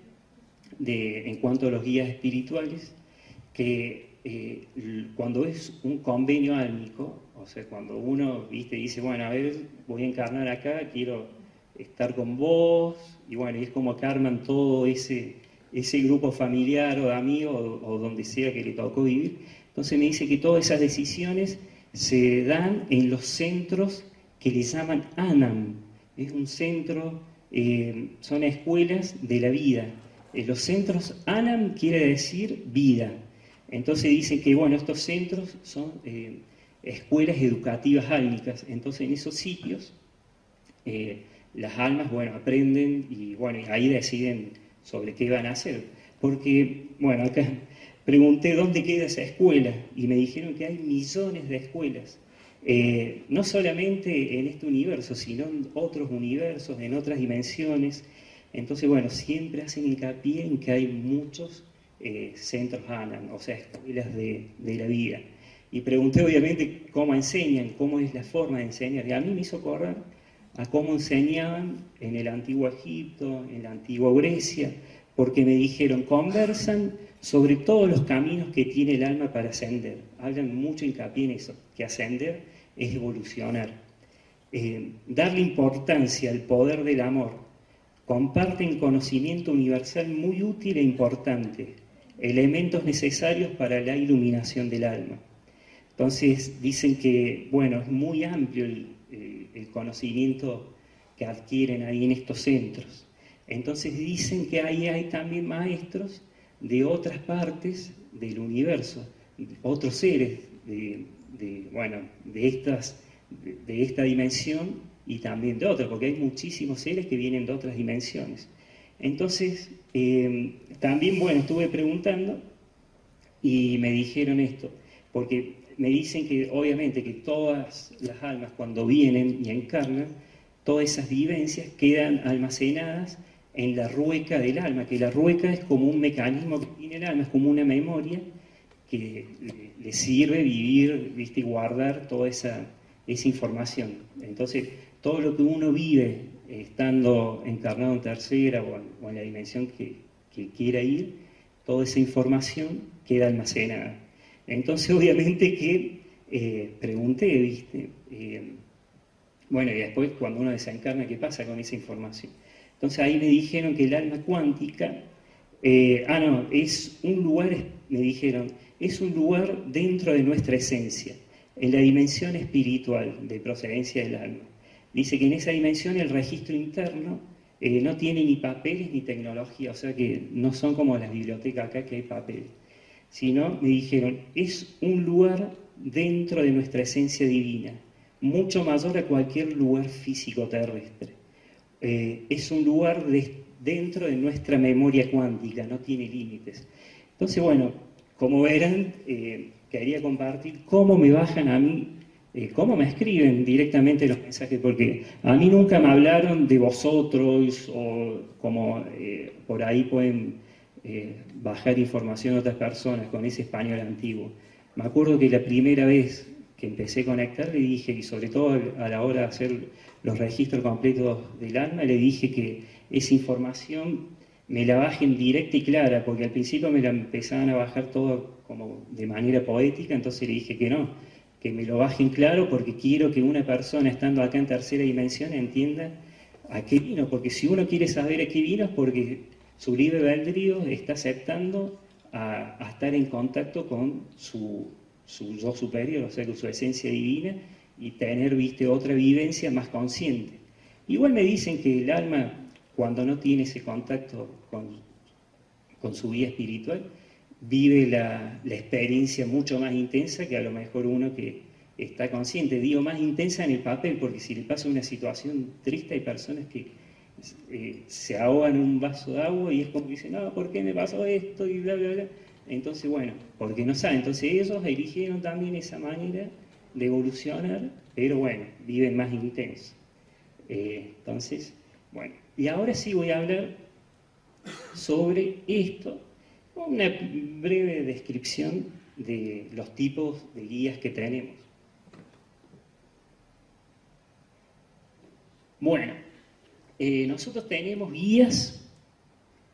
de, 0.80 1.30
en 1.30 1.38
cuanto 1.38 1.68
a 1.68 1.72
los 1.72 1.84
guías 1.84 2.10
espirituales, 2.10 2.94
que 3.54 4.14
eh, 4.24 4.66
cuando 5.16 5.46
es 5.46 5.80
un 5.84 6.00
convenio 6.00 6.56
álmico, 6.56 7.22
o 7.36 7.46
sea, 7.46 7.66
cuando 7.66 7.98
uno 7.98 8.46
¿viste? 8.50 8.78
dice, 8.78 9.02
bueno, 9.02 9.26
a 9.26 9.30
ver, 9.30 9.56
voy 9.88 10.04
a 10.04 10.08
encarnar 10.08 10.48
acá, 10.48 10.90
quiero 10.92 11.28
estar 11.78 12.16
con 12.16 12.38
vos, 12.38 12.96
y 13.30 13.36
bueno, 13.36 13.60
es 13.60 13.70
como 13.70 13.98
que 13.98 14.08
todo 14.46 14.86
ese, 14.86 15.36
ese 15.74 16.00
grupo 16.02 16.32
familiar 16.32 17.00
o 17.00 17.08
de 17.08 17.16
amigos 17.16 17.82
o, 17.84 17.98
donde 17.98 18.24
sea 18.24 18.54
que 18.54 18.64
le 18.64 18.72
tocó 18.72 19.04
vivir. 19.04 19.40
Entonces 19.70 19.98
me 20.00 20.06
dice 20.06 20.28
que 20.28 20.38
todas 20.38 20.66
esas 20.66 20.80
decisiones 20.80 21.60
se 21.94 22.44
dan 22.44 22.86
en 22.90 23.10
los 23.10 23.26
centros 23.26 24.06
que 24.44 24.52
le 24.52 24.62
llaman 24.62 25.06
ANAM. 25.16 25.76
Es 26.18 26.34
un 26.34 26.46
centro, 26.48 27.22
eh, 27.52 28.10
son 28.20 28.44
escuelas 28.44 29.16
de 29.26 29.40
la 29.40 29.50
vida. 29.50 29.88
En 30.34 30.48
los 30.48 30.60
centros 30.60 31.16
ANAM 31.26 31.76
quiere 31.76 32.08
decir 32.08 32.66
vida. 32.68 33.12
Entonces 33.72 34.12
dicen 34.12 34.42
que, 34.42 34.54
bueno, 34.54 34.76
estos 34.76 35.00
centros 35.00 35.56
son 35.64 35.94
eh, 36.04 36.40
escuelas 36.84 37.38
educativas 37.38 38.12
álmicas. 38.12 38.66
Entonces 38.68 39.02
en 39.08 39.14
esos 39.14 39.36
sitios 39.36 39.94
eh, 40.86 41.24
las 41.54 41.80
almas, 41.80 42.12
bueno, 42.12 42.36
aprenden 42.36 43.08
y, 43.10 43.36
bueno, 43.36 43.60
ahí 43.70 43.88
deciden 43.88 44.52
sobre 44.84 45.14
qué 45.14 45.30
van 45.30 45.46
a 45.46 45.52
hacer. 45.52 45.86
Porque, 46.20 46.88
bueno, 47.00 47.24
acá 47.24 47.48
pregunté 48.06 48.56
dónde 48.56 48.84
queda 48.84 49.06
esa 49.06 49.22
escuela 49.22 49.74
y 49.96 50.08
me 50.08 50.16
dijeron 50.16 50.56
que 50.56 50.66
hay 50.66 50.80
millones 50.80 51.48
de 51.48 51.56
escuelas. 51.56 52.20
Eh, 52.66 53.24
no 53.28 53.44
solamente 53.44 54.40
en 54.40 54.48
este 54.48 54.66
universo, 54.66 55.16
sino 55.16 55.44
en 55.44 55.68
otros 55.74 56.10
universos, 56.10 56.80
en 56.80 56.94
otras 56.94 57.20
dimensiones. 57.20 58.06
Entonces, 58.54 58.88
bueno, 58.88 59.10
siempre 59.10 59.64
hacen 59.64 59.86
hincapié 59.86 60.46
en 60.46 60.58
que 60.60 60.72
hay 60.72 60.88
muchos 60.88 61.64
eh, 62.00 62.32
centros 62.36 62.82
ANAN, 62.88 63.30
o 63.34 63.40
sea, 63.40 63.56
escuelas 63.56 64.16
de, 64.16 64.48
la 64.64 64.88
vida. 64.88 65.20
Y 65.72 65.82
pregunté 65.82 66.24
obviamente 66.24 66.84
cómo 66.92 67.14
enseñan, 67.16 67.70
cómo 67.78 68.00
es 68.00 68.14
la 68.14 68.24
forma 68.24 68.60
de 68.60 68.66
enseñar. 68.66 69.08
Y 69.08 69.12
a 69.12 69.20
mí 69.20 69.34
me 69.34 69.42
hizo 69.42 69.62
correr 69.62 69.96
a 70.56 70.66
cómo 70.68 70.94
enseñaban 70.94 71.78
en 72.00 72.16
el 72.16 72.28
antiguo 72.28 72.70
Egipto, 72.70 73.44
en 73.50 73.64
la 73.64 73.72
antigua 73.72 74.14
Grecia, 74.14 74.72
porque 75.16 75.44
me 75.44 75.56
dijeron, 75.56 76.04
conversan 76.04 76.94
sobre 77.20 77.56
todos 77.56 77.90
los 77.90 78.02
caminos 78.02 78.54
que 78.54 78.66
tiene 78.66 78.96
el 78.96 79.04
alma 79.04 79.34
para 79.34 79.50
ascender. 79.50 79.98
Hablan 80.20 80.56
mucho 80.56 80.86
hincapié 80.86 81.26
en 81.26 81.32
eso, 81.32 81.56
que 81.76 81.84
ascender 81.84 82.53
es 82.78 82.96
evolucionar. 82.96 83.84
Eh, 84.52 84.92
darle 85.08 85.42
importancia 85.42 86.30
al 86.32 86.42
poder 86.42 86.84
del 86.84 87.02
amor. 87.02 87.34
Comparten 88.06 88.80
conocimiento 88.80 89.52
universal 89.52 90.10
muy 90.10 90.44
útil 90.44 90.78
e 90.78 90.84
importante, 90.84 91.76
elementos 92.20 92.84
necesarios 92.84 93.52
para 93.52 93.82
la 93.82 93.96
iluminación 93.96 94.70
del 94.70 94.84
alma. 94.84 95.18
Entonces 95.92 96.62
dicen 96.62 96.98
que, 96.98 97.48
bueno, 97.52 97.82
es 97.82 97.88
muy 97.88 98.24
amplio 98.24 98.66
el, 98.66 98.90
conocimiento 99.72 100.72
que 101.18 101.26
adquieren 101.26 101.84
ahí 101.84 102.06
en 102.06 102.12
estos 102.12 102.42
centros. 102.42 103.08
Entonces 103.48 103.98
dicen 103.98 104.48
que 104.48 104.62
ahí 104.62 104.88
hay 104.88 105.06
también 105.06 105.48
maestros 105.48 106.22
de 106.60 106.84
otras 106.84 107.18
partes 107.20 107.92
del 108.12 108.38
universo, 108.40 109.08
otros 109.64 109.96
seres 109.96 110.40
de, 110.66 111.06
bueno, 111.72 111.98
de, 112.26 112.48
estas, 112.48 113.00
de, 113.30 113.82
esta 113.82 114.04
dimensión 114.04 114.82
y 115.06 115.20
también 115.20 115.60
de 115.60 115.66
otras, 115.66 115.88
porque 115.90 116.08
hay 116.08 116.16
muchísimos 116.16 116.82
seres 116.82 117.08
que 117.08 117.18
vienen 117.18 117.46
de 117.46 117.54
otras 117.54 117.76
dimensiones. 117.76 118.48
Entonces, 119.00 119.72
eh, 119.94 120.56
también, 120.80 121.20
bueno, 121.20 121.42
estuve 121.42 121.68
preguntando 121.68 122.42
y 123.42 123.78
me 123.80 123.92
dijeron 123.92 124.40
esto, 124.40 124.72
porque 125.12 125.56
me 125.78 125.90
dicen 125.90 126.28
que 126.28 126.50
obviamente 126.52 127.04
que 127.04 127.14
todas 127.14 127.92
las 128.00 128.22
almas 128.24 128.52
cuando 128.56 128.86
vienen 128.86 129.40
y 129.44 129.50
encarnan, 129.50 130.08
todas 130.64 130.92
esas 130.92 131.10
vivencias 131.10 131.68
quedan 131.78 132.22
almacenadas 132.26 133.18
en 133.54 133.76
la 133.76 133.88
rueca 133.88 134.40
del 134.40 134.60
alma, 134.60 134.86
que 134.86 134.98
la 134.98 135.12
rueca 135.12 135.52
es 135.52 135.60
como 135.62 135.90
un 135.90 136.00
mecanismo 136.00 136.60
que 136.60 136.68
tiene 136.78 136.96
el 136.98 137.04
alma, 137.06 137.24
es 137.24 137.30
como 137.30 137.50
una 137.50 137.66
memoria 137.66 138.22
que 139.00 139.26
le, 139.82 139.92
sirve 139.92 140.44
vivir 140.44 141.14
¿viste? 141.16 141.42
guardar 141.42 142.08
toda 142.08 142.30
esa, 142.30 142.68
esa 143.08 143.28
información. 143.28 144.04
Entonces, 144.22 144.70
todo 145.02 145.20
lo 145.20 145.36
que 145.36 145.42
uno 145.42 145.72
vive 145.72 146.26
estando 146.48 147.42
encarnado 147.44 147.94
en 147.94 148.02
tercera 148.02 148.62
o 148.62 149.10
en, 149.10 149.16
la 149.16 149.22
dimensión 149.22 149.68
que, 149.68 150.04
quiera 150.56 150.82
ir, 150.82 151.16
toda 151.66 151.84
esa 151.84 152.00
información 152.00 152.82
queda 153.08 153.28
almacenada. 153.28 153.98
Entonces, 154.46 154.92
obviamente 154.96 155.56
que 155.56 156.00
eh, 156.30 156.72
pregunté, 156.80 157.28
¿viste? 157.40 157.90
Eh, 158.12 158.54
bueno, 159.50 159.72
y 159.72 159.76
después 159.76 160.12
cuando 160.20 160.42
uno 160.42 160.52
desencarna, 160.52 161.08
¿qué 161.08 161.18
pasa 161.18 161.46
con 161.46 161.60
esa 161.60 161.76
información? 161.76 162.32
Entonces 162.76 163.00
ahí 163.00 163.18
me 163.18 163.28
dijeron 163.28 163.76
que 163.76 163.86
el 163.86 163.96
alma 163.96 164.18
cuántica, 164.18 165.04
eh, 165.64 166.06
ah, 166.08 166.20
no, 166.20 166.48
es 166.52 167.00
un 167.04 167.24
lugar, 167.24 167.56
me 167.90 168.00
dijeron, 168.02 168.52
es 168.80 169.02
un 169.02 169.14
lugar 169.14 169.66
dentro 169.68 170.14
de 170.14 170.24
nuestra 170.24 170.56
esencia, 170.56 171.16
en 171.56 171.72
la 171.72 171.80
dimensión 171.80 172.36
espiritual 172.36 173.28
de 173.28 173.40
procedencia 173.40 174.04
del 174.04 174.16
alma 174.16 174.54
dice 174.94 175.18
que 175.18 175.26
en 175.26 175.34
esa 175.34 175.52
dimensión 175.52 176.00
el 176.00 176.10
registro 176.10 176.56
interno 176.56 177.20
eh, 177.60 177.82
no 177.82 177.98
tiene 177.98 178.24
ni 178.24 178.36
papeles 178.38 178.92
ni 178.92 179.02
tecnología, 179.02 179.72
o 179.72 179.74
sea 179.74 179.96
que 179.96 180.28
no 180.32 180.54
son 180.54 180.76
como 180.76 180.98
las 180.98 181.12
bibliotecas 181.12 181.68
acá 181.68 181.86
que 181.86 181.98
hay 181.98 182.02
papel, 182.04 182.46
sino 183.10 183.58
me 183.62 183.70
dijeron, 183.70 184.20
es 184.36 184.76
un 184.82 185.04
lugar 185.04 185.52
dentro 185.78 186.42
de 186.44 186.52
nuestra 186.52 186.84
esencia 186.84 187.28
divina, 187.28 187.74
mucho 188.22 188.64
mayor 188.64 188.98
a 188.98 189.06
cualquier 189.06 189.54
lugar 189.54 189.90
físico 189.90 190.48
terrestre. 190.48 191.14
Eh, 191.82 192.24
es 192.30 192.50
un 192.52 192.64
lugar 192.64 193.06
dentro 193.60 194.08
de 194.08 194.16
nuestra 194.16 194.58
memoria 194.58 195.10
cuántica, 195.12 195.66
no 195.68 195.80
tiene 195.80 196.08
límites. 196.08 196.66
Entonces, 197.14 197.44
bueno, 197.44 197.74
como 198.24 198.44
verán, 198.44 198.94
eh, 199.06 199.50
quería 199.70 200.02
compartir 200.02 200.64
cómo 200.64 200.98
me 200.98 201.12
bajan 201.12 201.50
a 201.50 201.60
mí 201.60 201.90
eh, 202.34 202.52
cómo 202.56 202.78
me 202.78 202.86
escriben 202.86 203.44
directamente 203.44 204.08
los 204.08 204.18
mensajes, 204.18 204.58
porque 204.62 205.04
a 205.24 205.34
mí 205.36 205.50
nunca 205.50 205.78
me 205.82 205.90
hablaron 205.90 206.48
de 206.48 206.58
vosotros 206.58 207.70
o 207.76 208.22
como 208.40 208.82
eh, 208.98 209.34
por 209.46 209.62
ahí 209.62 209.84
pueden 209.84 210.38
eh, 210.86 211.18
bajar 211.44 211.78
información 211.78 212.36
de 212.36 212.40
otras 212.40 212.56
personas 212.56 213.08
con 213.10 213.26
ese 213.26 213.42
español 213.42 213.82
antiguo. 213.82 214.32
Me 214.78 214.86
acuerdo 214.86 215.20
que 215.20 215.30
la 215.30 215.44
primera 215.44 215.86
vez 215.86 216.26
que 216.56 216.68
empecé 216.68 217.02
a 217.02 217.06
conectar 217.06 217.50
le 217.50 217.60
dije, 217.60 217.92
y 217.92 218.04
sobre 218.04 218.30
todo 218.30 218.58
a 218.80 218.88
la 218.88 219.04
hora 219.04 219.20
de 219.20 219.28
hacer 219.28 219.52
los 220.02 220.18
registros 220.18 220.64
completos 220.64 221.20
del 221.42 221.58
alma, 221.58 221.84
le 221.84 221.98
dije 221.98 222.32
que 222.32 222.62
esa 222.90 223.14
información 223.14 224.08
me 224.54 224.66
la 224.66 224.76
bajen 224.78 225.18
directa 225.18 225.58
y 225.58 225.64
clara, 225.64 226.06
porque 226.06 226.26
al 226.26 226.32
principio 226.32 226.70
me 226.70 226.82
la 226.82 226.90
empezaban 226.90 227.50
a 227.50 227.56
bajar 227.56 227.86
todo 227.92 228.44
como 228.48 228.86
de 228.92 229.08
manera 229.08 229.40
poética, 229.46 229.96
entonces 229.96 230.28
le 230.28 230.36
dije 230.36 230.58
que 230.58 230.70
no 230.70 230.82
que 231.44 231.52
me 231.52 231.66
lo 231.66 231.78
bajen 231.78 232.10
claro 232.10 232.50
porque 232.50 232.78
quiero 232.78 233.12
que 233.12 233.22
una 233.22 233.46
persona 233.46 233.90
estando 233.90 234.24
acá 234.24 234.38
en 234.38 234.48
tercera 234.48 234.84
dimensión 234.84 235.34
entienda 235.34 235.92
a 236.50 236.66
qué 236.66 236.80
vino, 236.80 237.10
porque 237.10 237.30
si 237.30 237.48
uno 237.48 237.68
quiere 237.68 237.88
saber 237.88 238.22
a 238.22 238.28
qué 238.28 238.42
vino 238.42 238.64
es 238.64 238.72
porque 238.72 239.24
su 239.58 239.76
libre 239.76 240.10
albedrío 240.10 240.62
está 240.68 240.94
aceptando 240.94 241.82
a, 242.14 242.58
estar 242.70 242.94
en 242.94 243.06
contacto 243.08 243.68
con 243.68 244.04
su, 244.16 244.72
su, 245.06 245.36
yo 245.36 245.54
superior, 245.54 246.06
o 246.06 246.10
sea, 246.10 246.26
con 246.26 246.38
su 246.38 246.48
esencia 246.48 246.90
divina 246.90 247.36
y 247.78 247.92
tener, 247.92 248.36
viste, 248.36 248.68
otra 248.68 248.94
vivencia 248.94 249.52
más 249.52 249.68
consciente. 249.68 250.40
Igual 250.88 251.12
me 251.12 251.24
dicen 251.24 251.60
que 251.62 251.84
el 251.84 251.92
alma, 251.92 252.43
cuando 252.76 253.06
no 253.06 253.20
tiene 253.20 253.44
ese 253.44 253.64
contacto 253.64 254.30
con, 254.50 255.94
su 255.94 256.12
vida 256.12 256.28
espiritual, 256.28 256.86
vive 257.42 257.88
la, 257.88 258.42
experiencia 258.46 259.26
mucho 259.26 259.60
más 259.60 259.74
intensa 259.74 260.28
que 260.28 260.38
a 260.38 260.42
lo 260.42 260.52
mejor 260.52 260.86
uno 260.86 261.14
que 261.14 261.42
está 261.78 262.10
consciente. 262.10 262.60
Digo 262.60 262.82
más 262.82 263.00
intensa 263.00 263.44
en 263.44 263.52
el 263.52 263.60
papel, 263.60 263.98
porque 263.98 264.20
si 264.20 264.36
le 264.36 264.44
pasa 264.44 264.70
una 264.70 264.82
situación 264.82 265.52
triste 265.62 265.96
hay 265.96 266.00
personas 266.00 266.46
que 266.48 266.68
eh, 267.50 267.84
se 267.88 268.18
ahogan 268.18 268.58
un 268.58 268.80
vaso 268.80 269.14
de 269.14 269.22
agua 269.22 269.54
y 269.54 269.62
es 269.62 269.68
como 269.68 269.86
que 269.86 269.92
dicen, 269.92 270.14
no, 270.14 270.34
¿por 270.34 270.52
qué 270.52 270.64
me 270.64 270.74
pasó 270.74 271.06
esto? 271.06 271.48
Y 271.48 271.60
bla, 271.60 271.76
bla, 271.76 271.92
bla. 271.92 272.08
Entonces, 272.48 272.90
bueno, 272.90 273.14
porque 273.38 273.66
no 273.66 273.76
saben, 273.76 274.00
entonces 274.00 274.24
ellos 274.24 274.66
eligieron 274.66 275.22
también 275.22 275.56
esa 275.56 275.80
manera 275.80 276.30
de 276.74 276.86
evolucionar, 276.86 277.70
pero 277.96 278.18
bueno, 278.18 278.46
viven 278.66 278.98
más 278.98 279.14
intenso. 279.14 279.74
Eh, 280.50 280.94
entonces, 280.98 281.54
bueno, 281.92 282.16
y 282.36 282.48
ahora 282.48 282.74
sí 282.74 282.94
voy 282.94 283.12
a 283.12 283.20
hablar 283.20 283.56
sobre 284.74 285.40
esto, 285.48 286.02
una 286.56 286.90
breve 286.90 287.84
descripción 287.84 288.66
de 288.98 289.50
los 289.54 289.74
tipos 289.76 290.24
de 290.34 290.42
guías 290.42 290.78
que 290.78 290.90
tenemos. 290.90 291.36
Bueno, 295.60 295.94
eh, 296.80 297.08
nosotros 297.08 297.48
tenemos 297.48 297.92
guías 297.94 298.70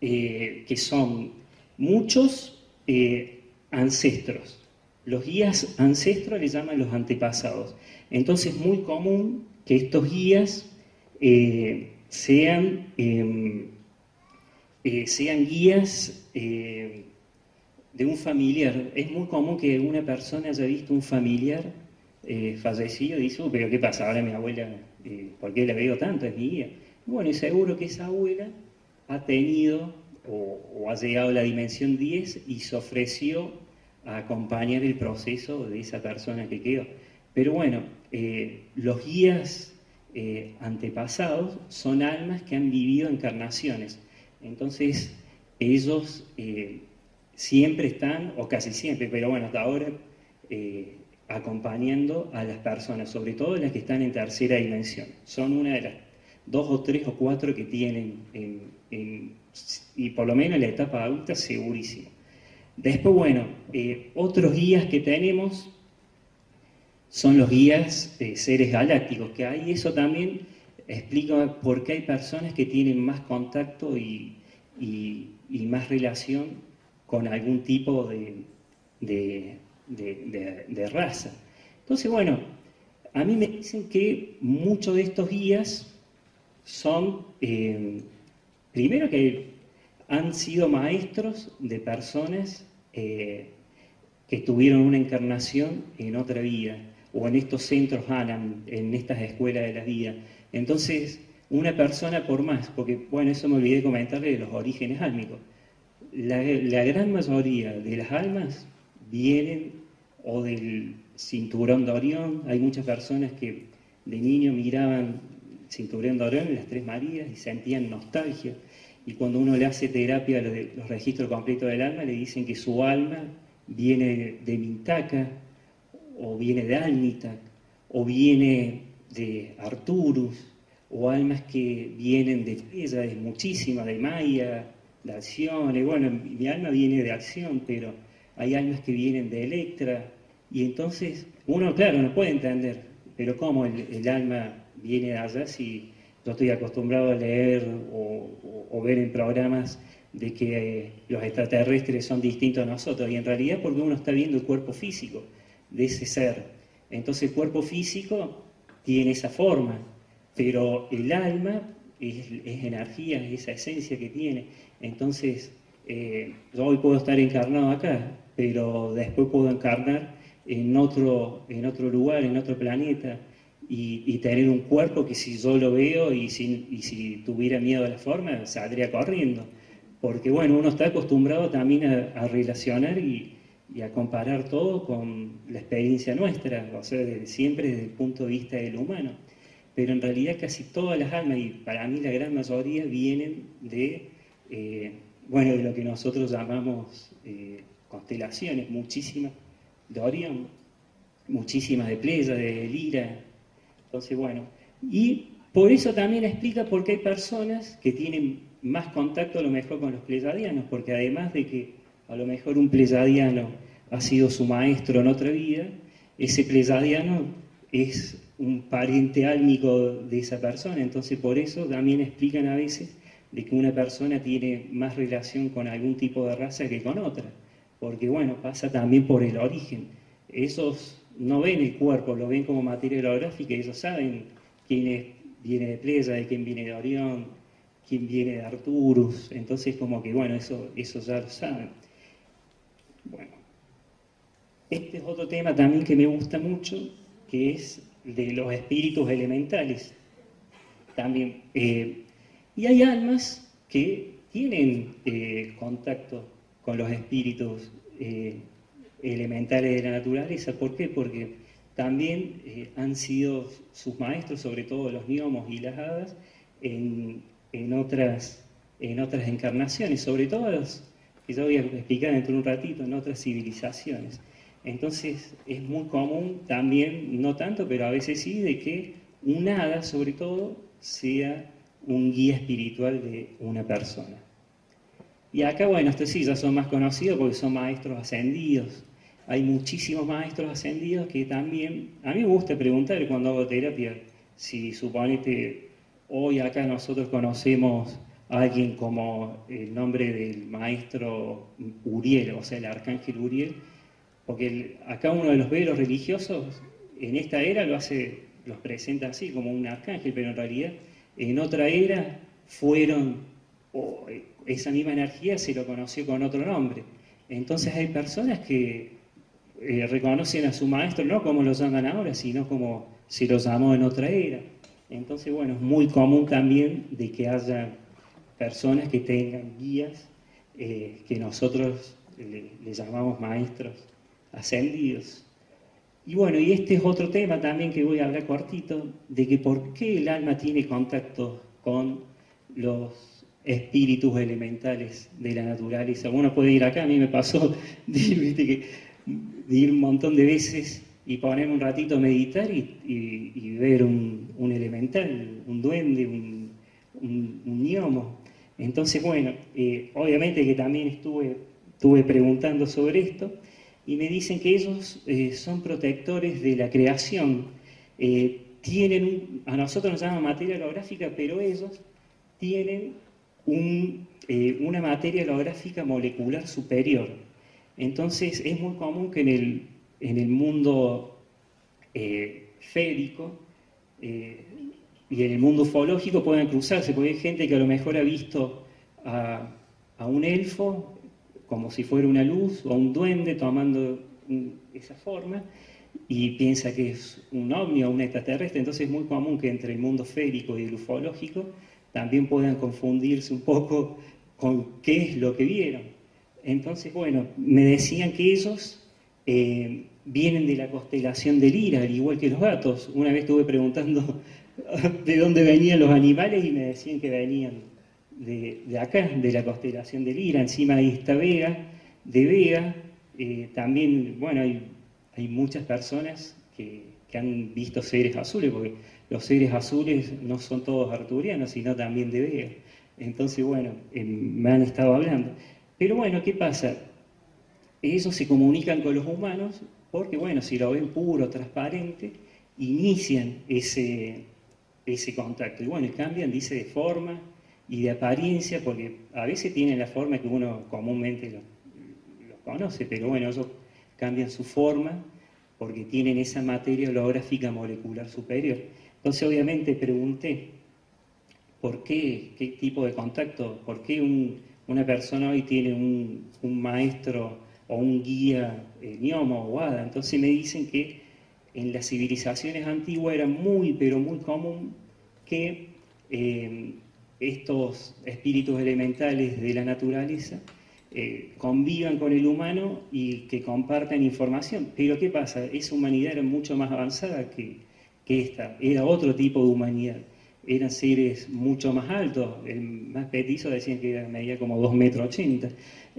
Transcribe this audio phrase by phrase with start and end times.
[0.02, 1.34] eh, que son
[1.78, 4.60] muchos eh, ancestros.
[5.06, 7.76] Los guías ancestros les llaman los antepasados.
[8.10, 10.66] Entonces es muy común que estos guías
[12.10, 13.68] sean, em,
[15.06, 18.92] sean guías de un familiar.
[18.96, 21.64] Es muy común que una persona haya visto un familiar
[22.62, 24.08] fallecido y dice, oh, pero ¿qué pasa?
[24.08, 24.70] Ahora mi abuela
[25.06, 26.26] eh, ¿por qué la veo tanto?
[26.26, 26.70] Es mi guía.
[27.06, 28.50] Bueno, y seguro que esa abuela
[29.08, 29.94] ha tenido
[30.28, 33.52] o, ha llegado a la dimensión 10 y se ofreció
[34.06, 36.86] a acompañar el proceso de esa persona que quedó.
[37.34, 39.74] Pero bueno, eh, los guías
[40.14, 44.00] eh, antepasados son almas que han vivido encarnaciones.
[44.42, 45.16] Entonces,
[45.60, 46.26] ellos
[47.36, 49.88] siempre están, o casi siempre, pero bueno, hasta ahora
[51.28, 55.08] acompañando a las personas, sobre todo las que están en tercera dimensión.
[55.26, 55.94] Son una de las
[56.46, 58.24] dos o tres o cuatro que tienen,
[59.96, 62.10] y por lo menos en la etapa adulta, segurísimo.
[62.78, 65.70] Después, bueno, eh, otros guías que tenemos
[67.10, 69.72] son los guías de seres galácticos que hay.
[69.72, 70.42] Eso también
[70.88, 74.36] explica por qué hay personas que tienen más contacto y,
[75.50, 76.48] más relación
[77.06, 78.44] con algún tipo de
[79.90, 81.32] de, raza.
[81.82, 82.40] Entonces, bueno,
[83.14, 85.94] a mí me dicen que muchos de estos guías
[86.64, 88.02] son, eh,
[88.72, 89.50] primero que
[90.08, 93.50] han sido maestros de personas eh,
[94.28, 96.78] que tuvieron una encarnación en otra vida,
[97.14, 100.16] o en estos centros Anam, en estas escuelas de la vida.
[100.52, 105.40] Entonces, una persona por más, porque, bueno, eso me olvidé comentarle de los orígenes álmicos.
[106.14, 106.42] La,
[106.84, 108.68] gran mayoría de las almas
[109.10, 109.74] vienen
[110.24, 112.44] o del cinturón de Orión.
[112.48, 113.66] Hay muchas personas que
[114.06, 115.22] de niño miraban
[115.70, 118.54] cinturón de Orión en las Tres Marías y sentían nostalgia.
[119.06, 122.56] Y cuando uno le hace terapia de los registros completos del alma, le dicen que
[122.56, 123.24] su alma
[123.68, 125.30] viene de Mintaca,
[126.20, 127.40] o viene de Almitac,
[127.90, 130.36] o viene de Arturus,
[130.90, 134.66] o almas que vienen de Pléyades, muchísimas, de Maya,
[135.04, 135.86] de Acción.
[135.86, 137.94] Bueno, mi alma viene de Acción, pero
[138.36, 140.12] hay almas que vienen de Electra,
[140.52, 142.82] y entonces uno, claro, no puede entender,
[143.16, 145.92] pero ¿cómo el, alma viene de allá si
[146.26, 149.78] yo estoy acostumbrado a leer o, ver en programas
[150.14, 153.10] de que los extraterrestres son distintos a nosotros?
[153.10, 155.24] Y en realidad porque uno está viendo el cuerpo físico
[155.70, 156.46] de ese ser.
[156.90, 158.44] Entonces el cuerpo físico
[158.84, 159.80] tiene esa forma,
[160.36, 161.62] pero el alma
[162.00, 164.48] es, energía, es esa esencia que tiene.
[164.82, 165.52] Entonces,
[165.86, 170.16] eh, yo hoy puedo estar encarnado acá, pero después puedo encarnar
[170.46, 173.20] en otro, en otro lugar, en otro planeta,
[173.72, 178.00] y, tener un cuerpo que si yo lo veo y si, tuviera miedo a la
[178.00, 179.46] forma, saldría corriendo.
[180.02, 183.34] Porque bueno, uno está acostumbrado también a, relacionar y,
[183.82, 188.58] a comparar todo con la experiencia nuestra, o sea, siempre desde el punto de vista
[188.58, 189.12] del humano.
[189.76, 194.10] Pero en realidad casi todas las almas, y para mí la gran mayoría, vienen de,
[194.50, 194.92] eh,
[195.28, 199.32] bueno, de lo que nosotros llamamos eh, constelaciones, muchísimas
[199.88, 200.48] de Orión,
[201.28, 203.20] muchísimas de Pleya, de Lira.
[203.86, 204.46] Entonces, bueno,
[204.82, 209.50] y por eso también explica por qué hay personas que tienen más contacto a lo
[209.50, 211.79] mejor con los pleyadianos, porque además de que
[212.10, 213.50] a lo mejor un pleyadiano
[213.92, 215.68] ha sido su maestro en otra vida,
[216.18, 217.26] ese pleyadiano
[217.72, 222.90] es un pariente álmico de esa persona, entonces por eso también explican a veces
[223.32, 227.26] de que una persona tiene más relación con algún tipo de raza que con otra
[227.80, 229.88] porque bueno, pasa también por el origen.
[230.28, 234.26] Esos no ven el cuerpo, lo ven como materia holográfica, ellos saben
[234.68, 237.26] quién viene de Pleya, de quién viene de Orión,
[237.88, 241.70] quién viene de Arturus, entonces como que bueno, eso, eso ya lo saben.
[243.06, 243.32] Bueno,
[244.70, 246.78] este es otro tema también que me gusta mucho,
[247.30, 249.94] que es de los espíritus elementales.
[250.96, 252.04] También, eh,
[252.56, 256.28] y hay almas que tienen eh, contacto
[256.62, 258.42] con los espíritus eh,
[259.02, 260.54] elementales de la naturaleza.
[260.54, 260.88] ¿Por qué?
[260.88, 261.36] Porque
[261.76, 266.16] también eh, han sido sus maestros, sobre todo los gnomos y las hadas,
[266.62, 267.24] en,
[267.74, 268.44] otras,
[268.80, 270.50] en otras encarnaciones, sobre todo
[271.30, 274.20] que yo voy a explicar dentro de un ratito, en otras civilizaciones.
[274.64, 279.84] Entonces es muy común también, no tanto, pero a veces sí, de que un hada,
[279.84, 281.52] sobre todo, sea
[281.86, 284.18] un guía espiritual de una persona.
[285.32, 288.84] Y acá, bueno, estos sí ya son más conocidos porque son maestros ascendidos.
[289.28, 293.96] Hay muchísimos maestros ascendidos que también, a mí me gusta preguntar cuando hago terapia,
[294.36, 295.70] si suponete
[296.08, 298.00] hoy acá nosotros conocemos
[298.30, 301.48] alguien como el nombre del maestro
[301.84, 303.56] Uriel, o sea, el arcángel Uriel,
[304.26, 306.62] porque acá uno de los velos religiosos
[307.00, 310.74] en esta era lo hace, los presenta así como un arcángel, pero en realidad
[311.18, 313.18] en otra era fueron,
[313.74, 314.06] o
[314.46, 316.84] esa misma energía se lo conoció con otro nombre.
[317.30, 319.00] Entonces hay personas que
[319.62, 323.74] eh, reconocen a su maestro no como lo llaman ahora, sino como se lo llamó
[323.74, 324.40] en otra era.
[324.90, 327.70] Entonces, bueno, es muy común también de que haya
[328.40, 330.08] personas que tengan guías
[330.58, 333.74] eh, que nosotros le, llamamos maestros
[334.32, 335.26] ascendidos.
[336.06, 339.38] Y bueno, y este es otro tema también que voy a hablar cortito, de que
[339.38, 342.00] por qué el alma tiene contacto con
[342.56, 346.10] los espíritus elementales de la naturaleza.
[346.10, 347.56] Uno puede ir acá, a mí me pasó
[347.88, 348.66] de ir,
[349.50, 355.42] ir un montón de veces y poner un ratito a meditar y, ver un, elemental,
[355.48, 356.52] un duende, un,
[357.02, 358.19] un, gnomo.
[358.60, 361.38] Entonces, bueno, eh, obviamente que también estuve,
[362.04, 363.32] preguntando sobre esto
[363.88, 367.46] y me dicen que ellos eh, son protectores de la creación.
[367.98, 371.80] Eh, tienen, a nosotros nos llaman materia holográfica, pero ellos
[372.38, 372.94] tienen
[373.46, 377.10] una materia holográfica molecular superior.
[377.78, 379.62] Entonces es muy común que en el,
[380.02, 381.18] en el mundo
[382.60, 383.32] férico
[385.10, 388.02] y en el mundo ufológico puedan cruzarse, porque hay gente que a lo mejor ha
[388.02, 388.64] visto
[389.06, 389.56] a,
[390.00, 390.94] un elfo
[391.48, 394.00] como si fuera una luz o un duende tomando
[394.74, 395.44] esa forma
[396.08, 399.74] y piensa que es un ovni o un extraterrestre, entonces es muy común que entre
[399.74, 401.46] el mundo férico y el ufológico
[401.92, 403.98] también puedan confundirse un poco
[404.38, 405.82] con qué es lo que vieron.
[406.44, 408.80] Entonces, bueno, me decían que ellos
[409.26, 412.90] eh, vienen de la constelación del Ira, al igual que los gatos.
[412.94, 414.22] Una vez estuve preguntando
[415.06, 417.62] de dónde venían los animales y me decían que venían
[418.12, 420.42] de, acá, de la constelación del Ira.
[420.42, 421.58] Encima hay esta Vega,
[422.06, 422.76] de Vega.
[423.18, 426.84] Eh, también, bueno, hay, muchas personas que,
[427.14, 428.74] han visto seres azules, porque
[429.10, 432.50] los seres azules no son todos arturianos, sino también de Vega.
[432.98, 435.32] Entonces, bueno, eh, me han estado hablando.
[435.78, 436.78] Pero bueno, ¿qué pasa?
[437.82, 442.12] Ellos se comunican con los humanos porque bueno, si lo ven puro, transparente,
[442.58, 444.26] inician ese,
[444.94, 445.64] ese contacto.
[445.64, 447.20] Y bueno, cambian, dice, de forma
[447.68, 451.40] y de apariencia, porque a veces tienen la forma que uno comúnmente lo,
[452.44, 453.48] conoce, pero bueno, ellos
[453.96, 455.04] cambian su forma
[455.60, 458.58] porque tienen esa materia holográfica molecular superior.
[458.96, 460.48] Entonces, obviamente, pregunté,
[461.62, 462.32] ¿por qué?
[462.38, 463.62] ¿Qué tipo de contacto?
[463.66, 464.02] ¿Por qué
[464.68, 467.38] una persona hoy tiene un, un maestro
[467.70, 469.84] o un guía eh, o hada.
[469.84, 471.02] Entonces me dicen que
[471.54, 474.76] en las civilizaciones antiguas era muy, pero muy común
[475.30, 475.68] que
[476.10, 476.74] eh,
[477.20, 480.40] estos espíritus elementales de la naturaleza
[480.92, 484.72] eh, convivan con el humano y que compartan información.
[484.76, 485.46] Pero ¿qué pasa?
[485.46, 487.68] Esa humanidad era mucho más avanzada que,
[488.08, 489.98] esta, era otro tipo de humanidad.
[490.48, 495.50] Eran seres mucho más altos, el más petizo decían que medía como 2 metros 80.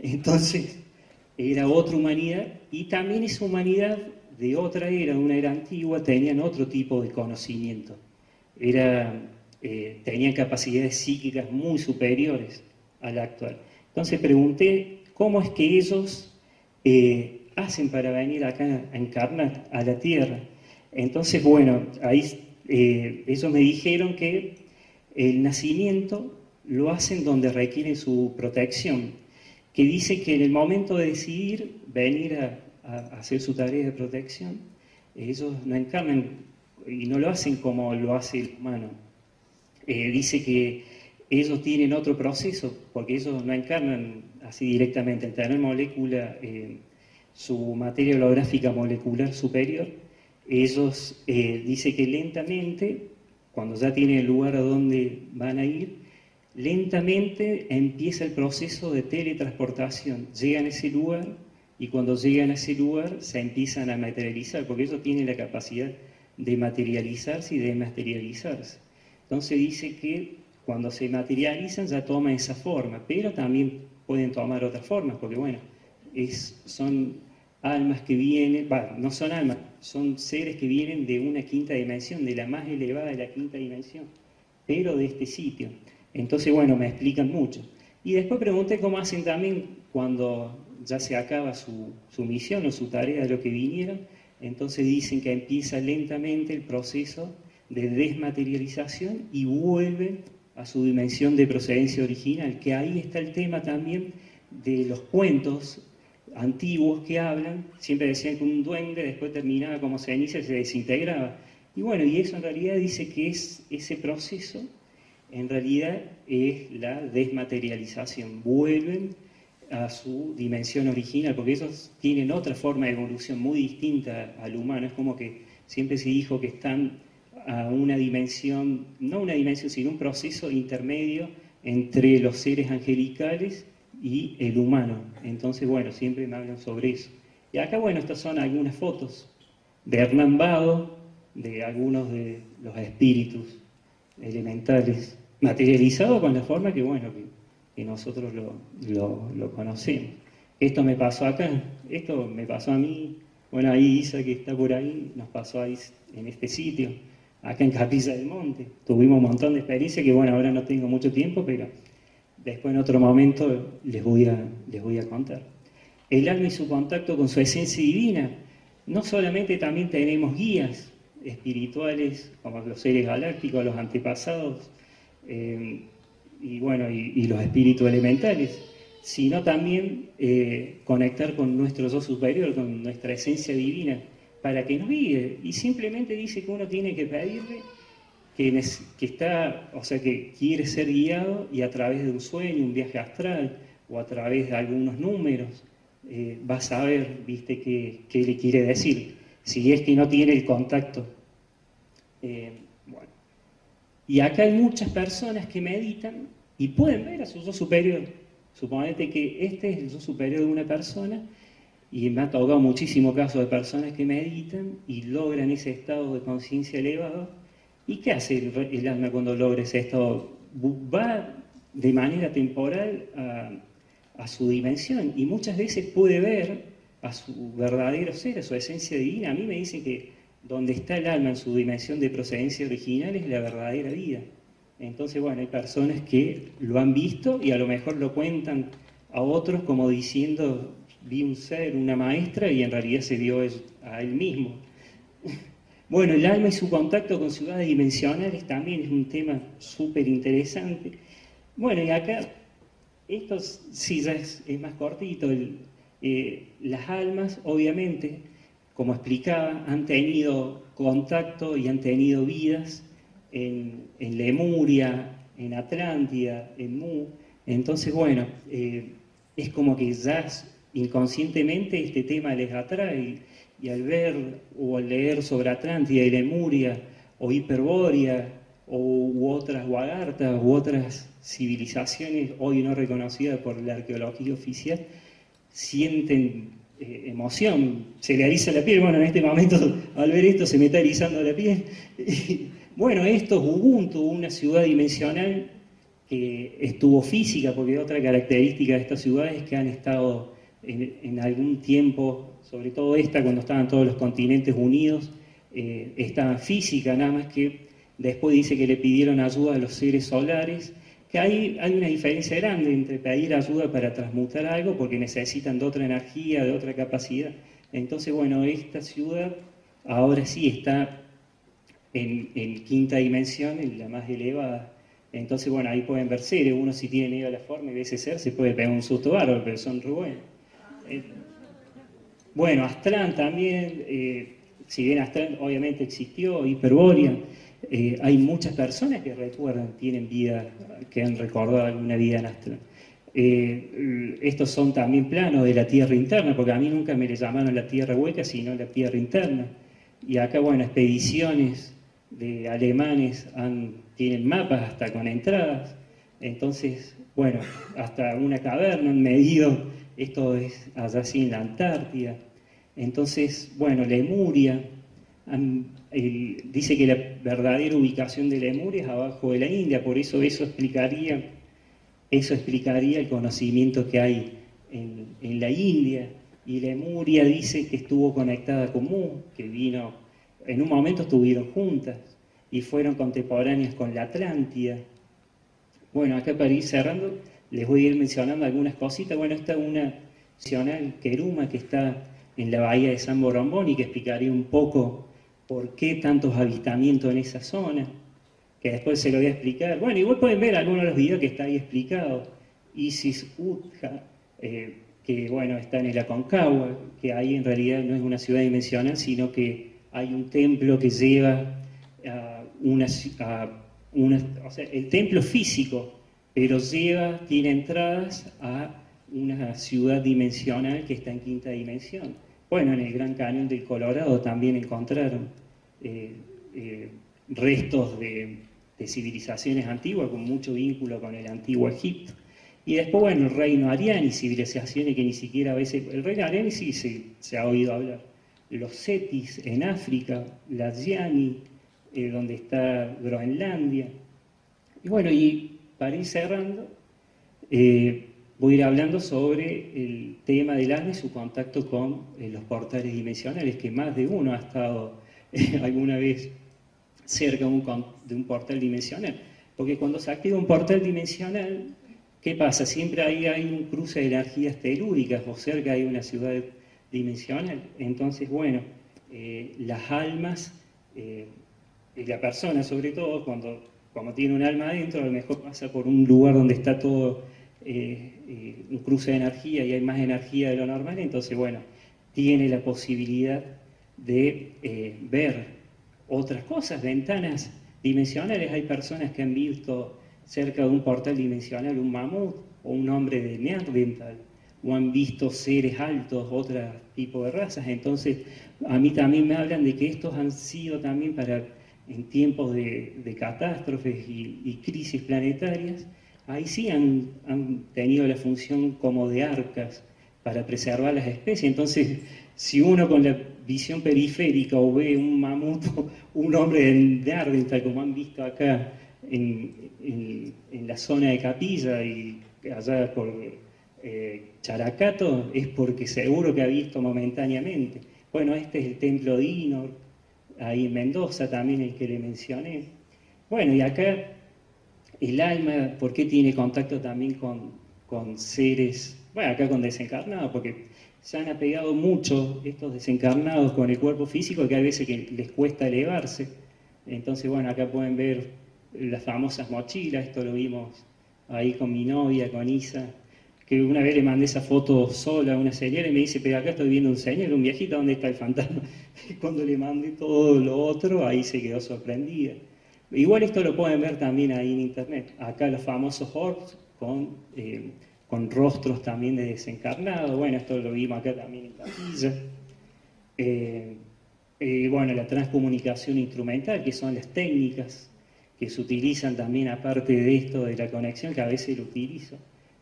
[0.03, 0.81] Entonces,
[1.39, 3.97] era otra humanidad y también esa humanidad
[4.39, 7.97] de otra era, una era antigua, tenían otro tipo de conocimiento.
[8.61, 9.29] Era,
[9.63, 12.63] eh, tenían capacidades psíquicas muy superiores
[13.01, 13.59] a la actual.
[13.89, 16.39] Entonces pregunté, ¿cómo es que ellos
[16.85, 20.41] eh, hacen para venir acá a encarnar a la Tierra?
[20.93, 22.23] Entonces, bueno, ahí
[22.69, 24.57] eh, ellos me dijeron que
[25.15, 29.21] el nacimiento lo hacen donde requieren su protección
[29.73, 32.59] que dice que en el momento de decidir venir a,
[33.19, 34.59] hacer su tarea de protección,
[35.15, 36.50] ellos no encarnan
[36.87, 38.91] y no lo hacen como lo hace el humano.
[39.87, 40.85] Eh, dice que
[41.31, 46.79] ellos tienen otro proceso, porque ellos no encarnan así directamente, al tener molécula, eh,
[47.33, 49.89] su materia holográfica molecular superior,
[50.49, 53.09] ellos eh, dice que lentamente,
[53.53, 55.99] cuando ya tienen el lugar a donde van a ir,
[56.55, 60.27] lentamente empieza el proceso de teletransportación.
[60.35, 61.37] Llegan a ese lugar
[61.79, 65.93] y cuando llegan a ese lugar se empiezan a materializar, porque ellos tienen la capacidad
[66.45, 68.79] de materializarse y de materializarse.
[69.23, 70.37] Entonces dice que
[70.67, 75.59] cuando se materializan ya toman esa forma, pero también pueden tomar otras formas, porque bueno,
[76.65, 77.15] son
[77.63, 78.69] almas que vienen,
[78.99, 83.07] no son almas, son seres que vienen de una quinta dimensión, de la más elevada
[83.07, 84.05] de la quinta dimensión,
[84.67, 85.69] pero de este sitio.
[86.15, 87.63] Entonces, bueno, me explican mucho.
[88.03, 92.87] Y después pregunté cómo hacen también cuando ya se acaba su, su misión o su
[92.89, 94.01] tarea de lo que vinieron.
[94.41, 97.35] Entonces dicen que empieza lentamente el proceso
[97.69, 100.21] de desmaterialización y vuelven
[100.57, 104.13] a su dimensión de procedencia original, que ahí está el tema también
[104.65, 105.81] de los cuentos
[106.35, 111.37] antiguos que hablan, siempre decían que un duende después terminaba como ceniza y se desintegraba.
[111.77, 114.63] Y bueno, y eso en realidad dice que es ese proceso,
[115.31, 119.15] en realidad es la desmaterialización, vuelven
[119.71, 124.87] a su dimensión original, porque ellos tienen otra forma de evolución muy distinta al humano,
[124.87, 126.99] es como que siempre se dijo que están
[127.47, 131.29] a una dimensión, no una dimensión, sino un proceso intermedio
[131.63, 133.67] entre los seres angelicales
[134.03, 135.03] y el humano.
[135.23, 137.11] Entonces, bueno, siempre me hablan sobre eso.
[137.53, 139.29] Y acá, bueno, estas son algunas fotos
[139.85, 140.99] de Hernán Bado,
[141.35, 143.59] de algunos de los espíritus
[144.21, 147.25] elementales, materializados con la forma que, bueno, que,
[147.77, 148.53] nosotros lo,
[149.37, 150.11] lo, conocemos.
[150.59, 151.49] Esto me pasó acá,
[151.89, 153.17] esto me pasó a mí,
[153.51, 155.77] bueno, ahí Isa que está por ahí, nos pasó ahí
[156.15, 156.91] en este sitio,
[157.43, 158.67] acá en Capilla del Monte.
[158.87, 161.67] Tuvimos un montón de experiencia que, bueno, ahora no tengo mucho tiempo, pero
[162.45, 165.43] después en otro momento les voy a, les voy a contar.
[166.11, 168.31] El alma y su contacto con su esencia divina.
[168.87, 170.93] No solamente también tenemos guías
[171.25, 174.71] espirituales, como los seres galácticos, los antepasados,
[175.29, 175.83] eh,
[176.43, 178.59] y bueno, y, los espíritus elementales,
[179.03, 184.03] sino también eh, conectar con nuestro yo superior, con nuestra esencia divina,
[184.43, 185.39] para que nos guíe.
[185.43, 187.61] Y simplemente dice que uno tiene que pedirle
[188.37, 192.73] que, está, o sea, que quiere ser guiado y a través de un sueño, un
[192.73, 195.63] viaje astral o a través de algunos números,
[196.09, 200.45] eh, va a saber, viste, qué, le quiere decir, si es que no tiene el
[200.45, 201.07] contacto.
[202.23, 202.53] Eh.
[204.11, 206.27] Y acá hay muchas personas que meditan
[206.59, 208.03] y pueden ver a su yo superior.
[208.55, 211.23] Suponete que este es el yo superior de una persona
[211.93, 216.23] y me ha tocado muchísimo caso de personas que meditan y logran ese estado de
[216.23, 217.29] conciencia elevado
[217.87, 220.29] ¿Y qué hace el, alma cuando logra ese estado?
[220.93, 221.33] Va
[221.73, 223.07] de manera temporal
[224.19, 226.65] a, su dimensión y muchas veces puede ver
[227.03, 229.31] a su verdadero ser, a su esencia divina.
[229.31, 233.15] A mí me dicen que donde está el alma en su dimensión de procedencia original
[233.17, 234.21] es la verdadera vida.
[234.79, 238.71] Entonces, bueno, hay personas que lo han visto y a lo mejor lo cuentan
[239.13, 243.41] a otros como diciendo, vi un ser, una maestra, y en realidad se dio
[243.83, 244.57] a él mismo.
[245.91, 250.93] Bueno, el alma y su contacto con ciudades dimensionales también es un tema súper interesante.
[251.57, 252.29] Bueno, y acá,
[253.09, 255.29] esto sí ya es, más cortito.
[256.01, 258.21] Eh, las almas, obviamente,
[258.75, 262.83] como explicaba, han tenido contacto y han tenido vidas
[263.33, 267.07] en, Lemuria, en Atlántida, en Mu.
[267.47, 268.93] Entonces, bueno, eh,
[269.37, 270.27] es como que ya
[270.73, 273.19] inconscientemente este tema les atrae
[273.61, 276.81] y al ver o al leer sobre Atlántida y Lemuria
[277.19, 278.29] o Hiperbórea
[278.67, 284.87] o, u otras Guagartas u otras civilizaciones hoy no reconocidas por la arqueología oficial,
[285.51, 288.81] sienten eh, emoción, se le eriza la piel.
[288.81, 289.57] Bueno, en este momento
[289.97, 291.65] al ver esto se me está erizando la piel.
[292.77, 295.51] bueno, esto es Ubuntu, una ciudad dimensional
[296.09, 301.63] que estuvo física, porque otra característica de estas ciudades es que han estado en algún
[301.63, 305.11] tiempo sobre todo esta cuando estaban todos los continentes unidos,
[305.55, 310.07] eh, esta física nada más que después dice que le pidieron ayuda a los seres
[310.07, 310.73] solares,
[311.11, 315.67] que hay, hay una diferencia grande entre pedir ayuda para transmutar algo porque necesitan de
[315.67, 317.33] otra energía, de otra capacidad.
[317.73, 319.35] Entonces, bueno, esta ciudad
[319.85, 321.03] ahora sí está
[321.95, 324.73] en, quinta dimensión, en la más elevada.
[325.13, 326.55] Entonces, bueno, ahí pueden ver seres.
[326.57, 328.83] Uno si tiene miedo a la forma y ve ese ser, se puede pegar un
[328.83, 329.91] susto bárbaro, pero son re
[332.33, 334.37] bueno, Astrán también, eh,
[334.67, 337.13] si bien Astrán obviamente existió, Hiperbórea,
[337.71, 340.47] eh, hay muchas personas que recuerdan, tienen vida,
[340.91, 342.59] que han recordado alguna vida en Astrán.
[343.13, 347.17] Eh, estos son también planos de la tierra interna, porque a mí nunca me le
[347.17, 349.47] llamaron la tierra hueca, sino la tierra interna.
[350.07, 351.75] Y acá, bueno, expediciones
[352.11, 353.29] de alemanes
[353.97, 355.75] tienen mapas hasta con entradas.
[356.21, 357.41] Entonces, bueno,
[357.77, 362.17] hasta una caverna han medido esto es allá así en la Antártida.
[362.75, 364.65] Entonces, bueno, Lemuria,
[365.93, 370.45] dice que la verdadera ubicación de Lemuria es abajo de la India, por eso eso
[370.45, 371.31] explicaría
[372.11, 374.33] eso explicaría el conocimiento que hay
[374.73, 376.09] en, la India.
[376.45, 379.93] Y Lemuria dice que estuvo conectada con Mu, que vino,
[380.47, 381.97] en un momento estuvieron juntas
[382.51, 384.79] y fueron contemporáneas con la Atlántida.
[385.93, 387.19] Bueno, acá para ir cerrando,
[387.51, 389.17] les voy a ir mencionando algunas cositas.
[389.17, 389.95] Bueno, esta es una
[390.37, 395.07] nacional queruma que está en la bahía de San Borombón y que explicaría un poco
[395.51, 397.85] por qué tantos avistamientos en esa zona,
[398.61, 399.81] que después se lo voy a explicar.
[399.81, 402.23] Bueno, igual pueden ver algunos de los videos que está ahí explicado.
[402.73, 404.05] Isis Utja,
[404.41, 408.43] eh, que bueno, está en el Aconcagua, que ahí en realidad no es una ciudad
[408.43, 411.65] dimensional, sino que hay un templo que lleva
[412.07, 412.87] a una,
[413.93, 415.99] una o sea, el templo físico,
[416.33, 418.73] pero lleva, tiene entradas a
[419.11, 422.15] una ciudad dimensional que está en quinta dimensión.
[422.51, 425.29] Bueno, en el Gran Cañón del Colorado también encontraron
[425.83, 426.17] eh,
[426.53, 426.89] eh,
[427.29, 428.39] restos de,
[428.85, 432.13] civilizaciones antiguas con mucho vínculo con el antiguo Egipto.
[432.67, 435.85] Y después, bueno, el reino ariani, civilizaciones que ni siquiera a veces...
[435.95, 438.01] El reino ariani sí se, ha oído hablar.
[438.51, 441.37] Los Cetis en África, las Yani,
[441.95, 443.89] eh, donde está Groenlandia.
[444.83, 446.69] Y bueno, y para ir cerrando,
[448.41, 452.93] voy a ir hablando sobre el tema del alma y su contacto con los portales
[452.93, 454.95] dimensionales, que más de uno ha estado
[455.63, 456.31] alguna vez
[457.05, 459.21] cerca de un portal dimensional.
[459.57, 461.67] Porque cuando se activa un portal dimensional,
[462.23, 462.65] ¿qué pasa?
[462.65, 466.43] Siempre ahí hay un cruce de energías telúricas o cerca hay una ciudad
[466.91, 467.61] dimensional.
[467.79, 468.63] Entonces, bueno,
[469.13, 470.55] eh, las almas,
[470.97, 471.27] eh,
[471.95, 473.63] la persona sobre todo, cuando,
[473.93, 477.23] cuando tiene un alma adentro, a lo mejor pasa por un lugar donde está todo
[477.65, 481.61] eh, un cruce de energía y hay más energía de lo normal, entonces, bueno,
[482.13, 483.43] tiene la posibilidad
[483.97, 485.47] de eh, ver
[486.09, 487.53] otras cosas, ventanas
[487.83, 488.51] dimensionales.
[488.51, 493.21] Hay personas que han visto cerca de un portal dimensional un mamut o un hombre
[493.21, 494.19] de Neandertal,
[494.63, 496.61] o han visto seres altos, otro
[496.95, 497.67] tipo de razas.
[497.67, 498.19] Entonces,
[498.67, 501.43] a mí también me hablan de que estos han sido también para,
[501.89, 505.87] en tiempos de, catástrofes y, crisis planetarias,
[506.31, 507.09] ahí sí han,
[507.75, 509.83] tenido la función como de arcas
[510.23, 511.45] para preservar las especies.
[511.45, 511.99] Entonces,
[512.35, 513.17] si uno con la
[513.47, 515.65] visión periférica o ve un mamut,
[516.15, 518.73] un hombre de Ardental, como han visto acá
[519.11, 519.71] en,
[520.53, 522.21] la zona de Capilla y
[522.55, 523.13] allá por
[523.83, 527.81] eh, Characato, es porque seguro que ha visto momentáneamente.
[528.13, 529.71] Bueno, este es el templo de Inor,
[530.39, 532.65] ahí en Mendoza también el que le mencioné.
[533.29, 534.20] Bueno, y acá
[535.01, 537.53] el alma, ¿por qué tiene contacto también con,
[537.87, 540.31] con seres, bueno, acá con desencarnados?
[540.33, 540.67] Porque
[541.01, 545.31] se han apegado mucho estos desencarnados con el cuerpo físico que a veces que les
[545.33, 546.29] cuesta elevarse.
[546.87, 548.31] Entonces, bueno, acá pueden ver
[548.73, 550.85] las famosas mochilas, esto lo vimos
[551.29, 552.91] ahí con mi novia, con Isa,
[553.47, 556.39] que una vez le mandé esa foto sola a una señora y me dice, pero
[556.39, 558.63] acá estoy viendo un señor, un viejito, ¿dónde está el fantasma?
[559.09, 562.35] Y cuando le mandé todo lo otro, ahí se quedó sorprendida.
[562.91, 565.15] Igual esto lo pueden ver también ahí en internet.
[565.19, 567.17] Acá los famosos orbs con...
[567.37, 567.71] Eh,
[568.11, 570.19] con rostros también de desencarnados.
[570.19, 572.13] Bueno, esto lo vimos acá también en Capilla.
[573.17, 573.77] Eh,
[574.41, 577.89] eh, bueno, la transcomunicación instrumental, que son las técnicas
[578.39, 582.17] que se utilizan también aparte de esto de la conexión, que a veces lo utilizo,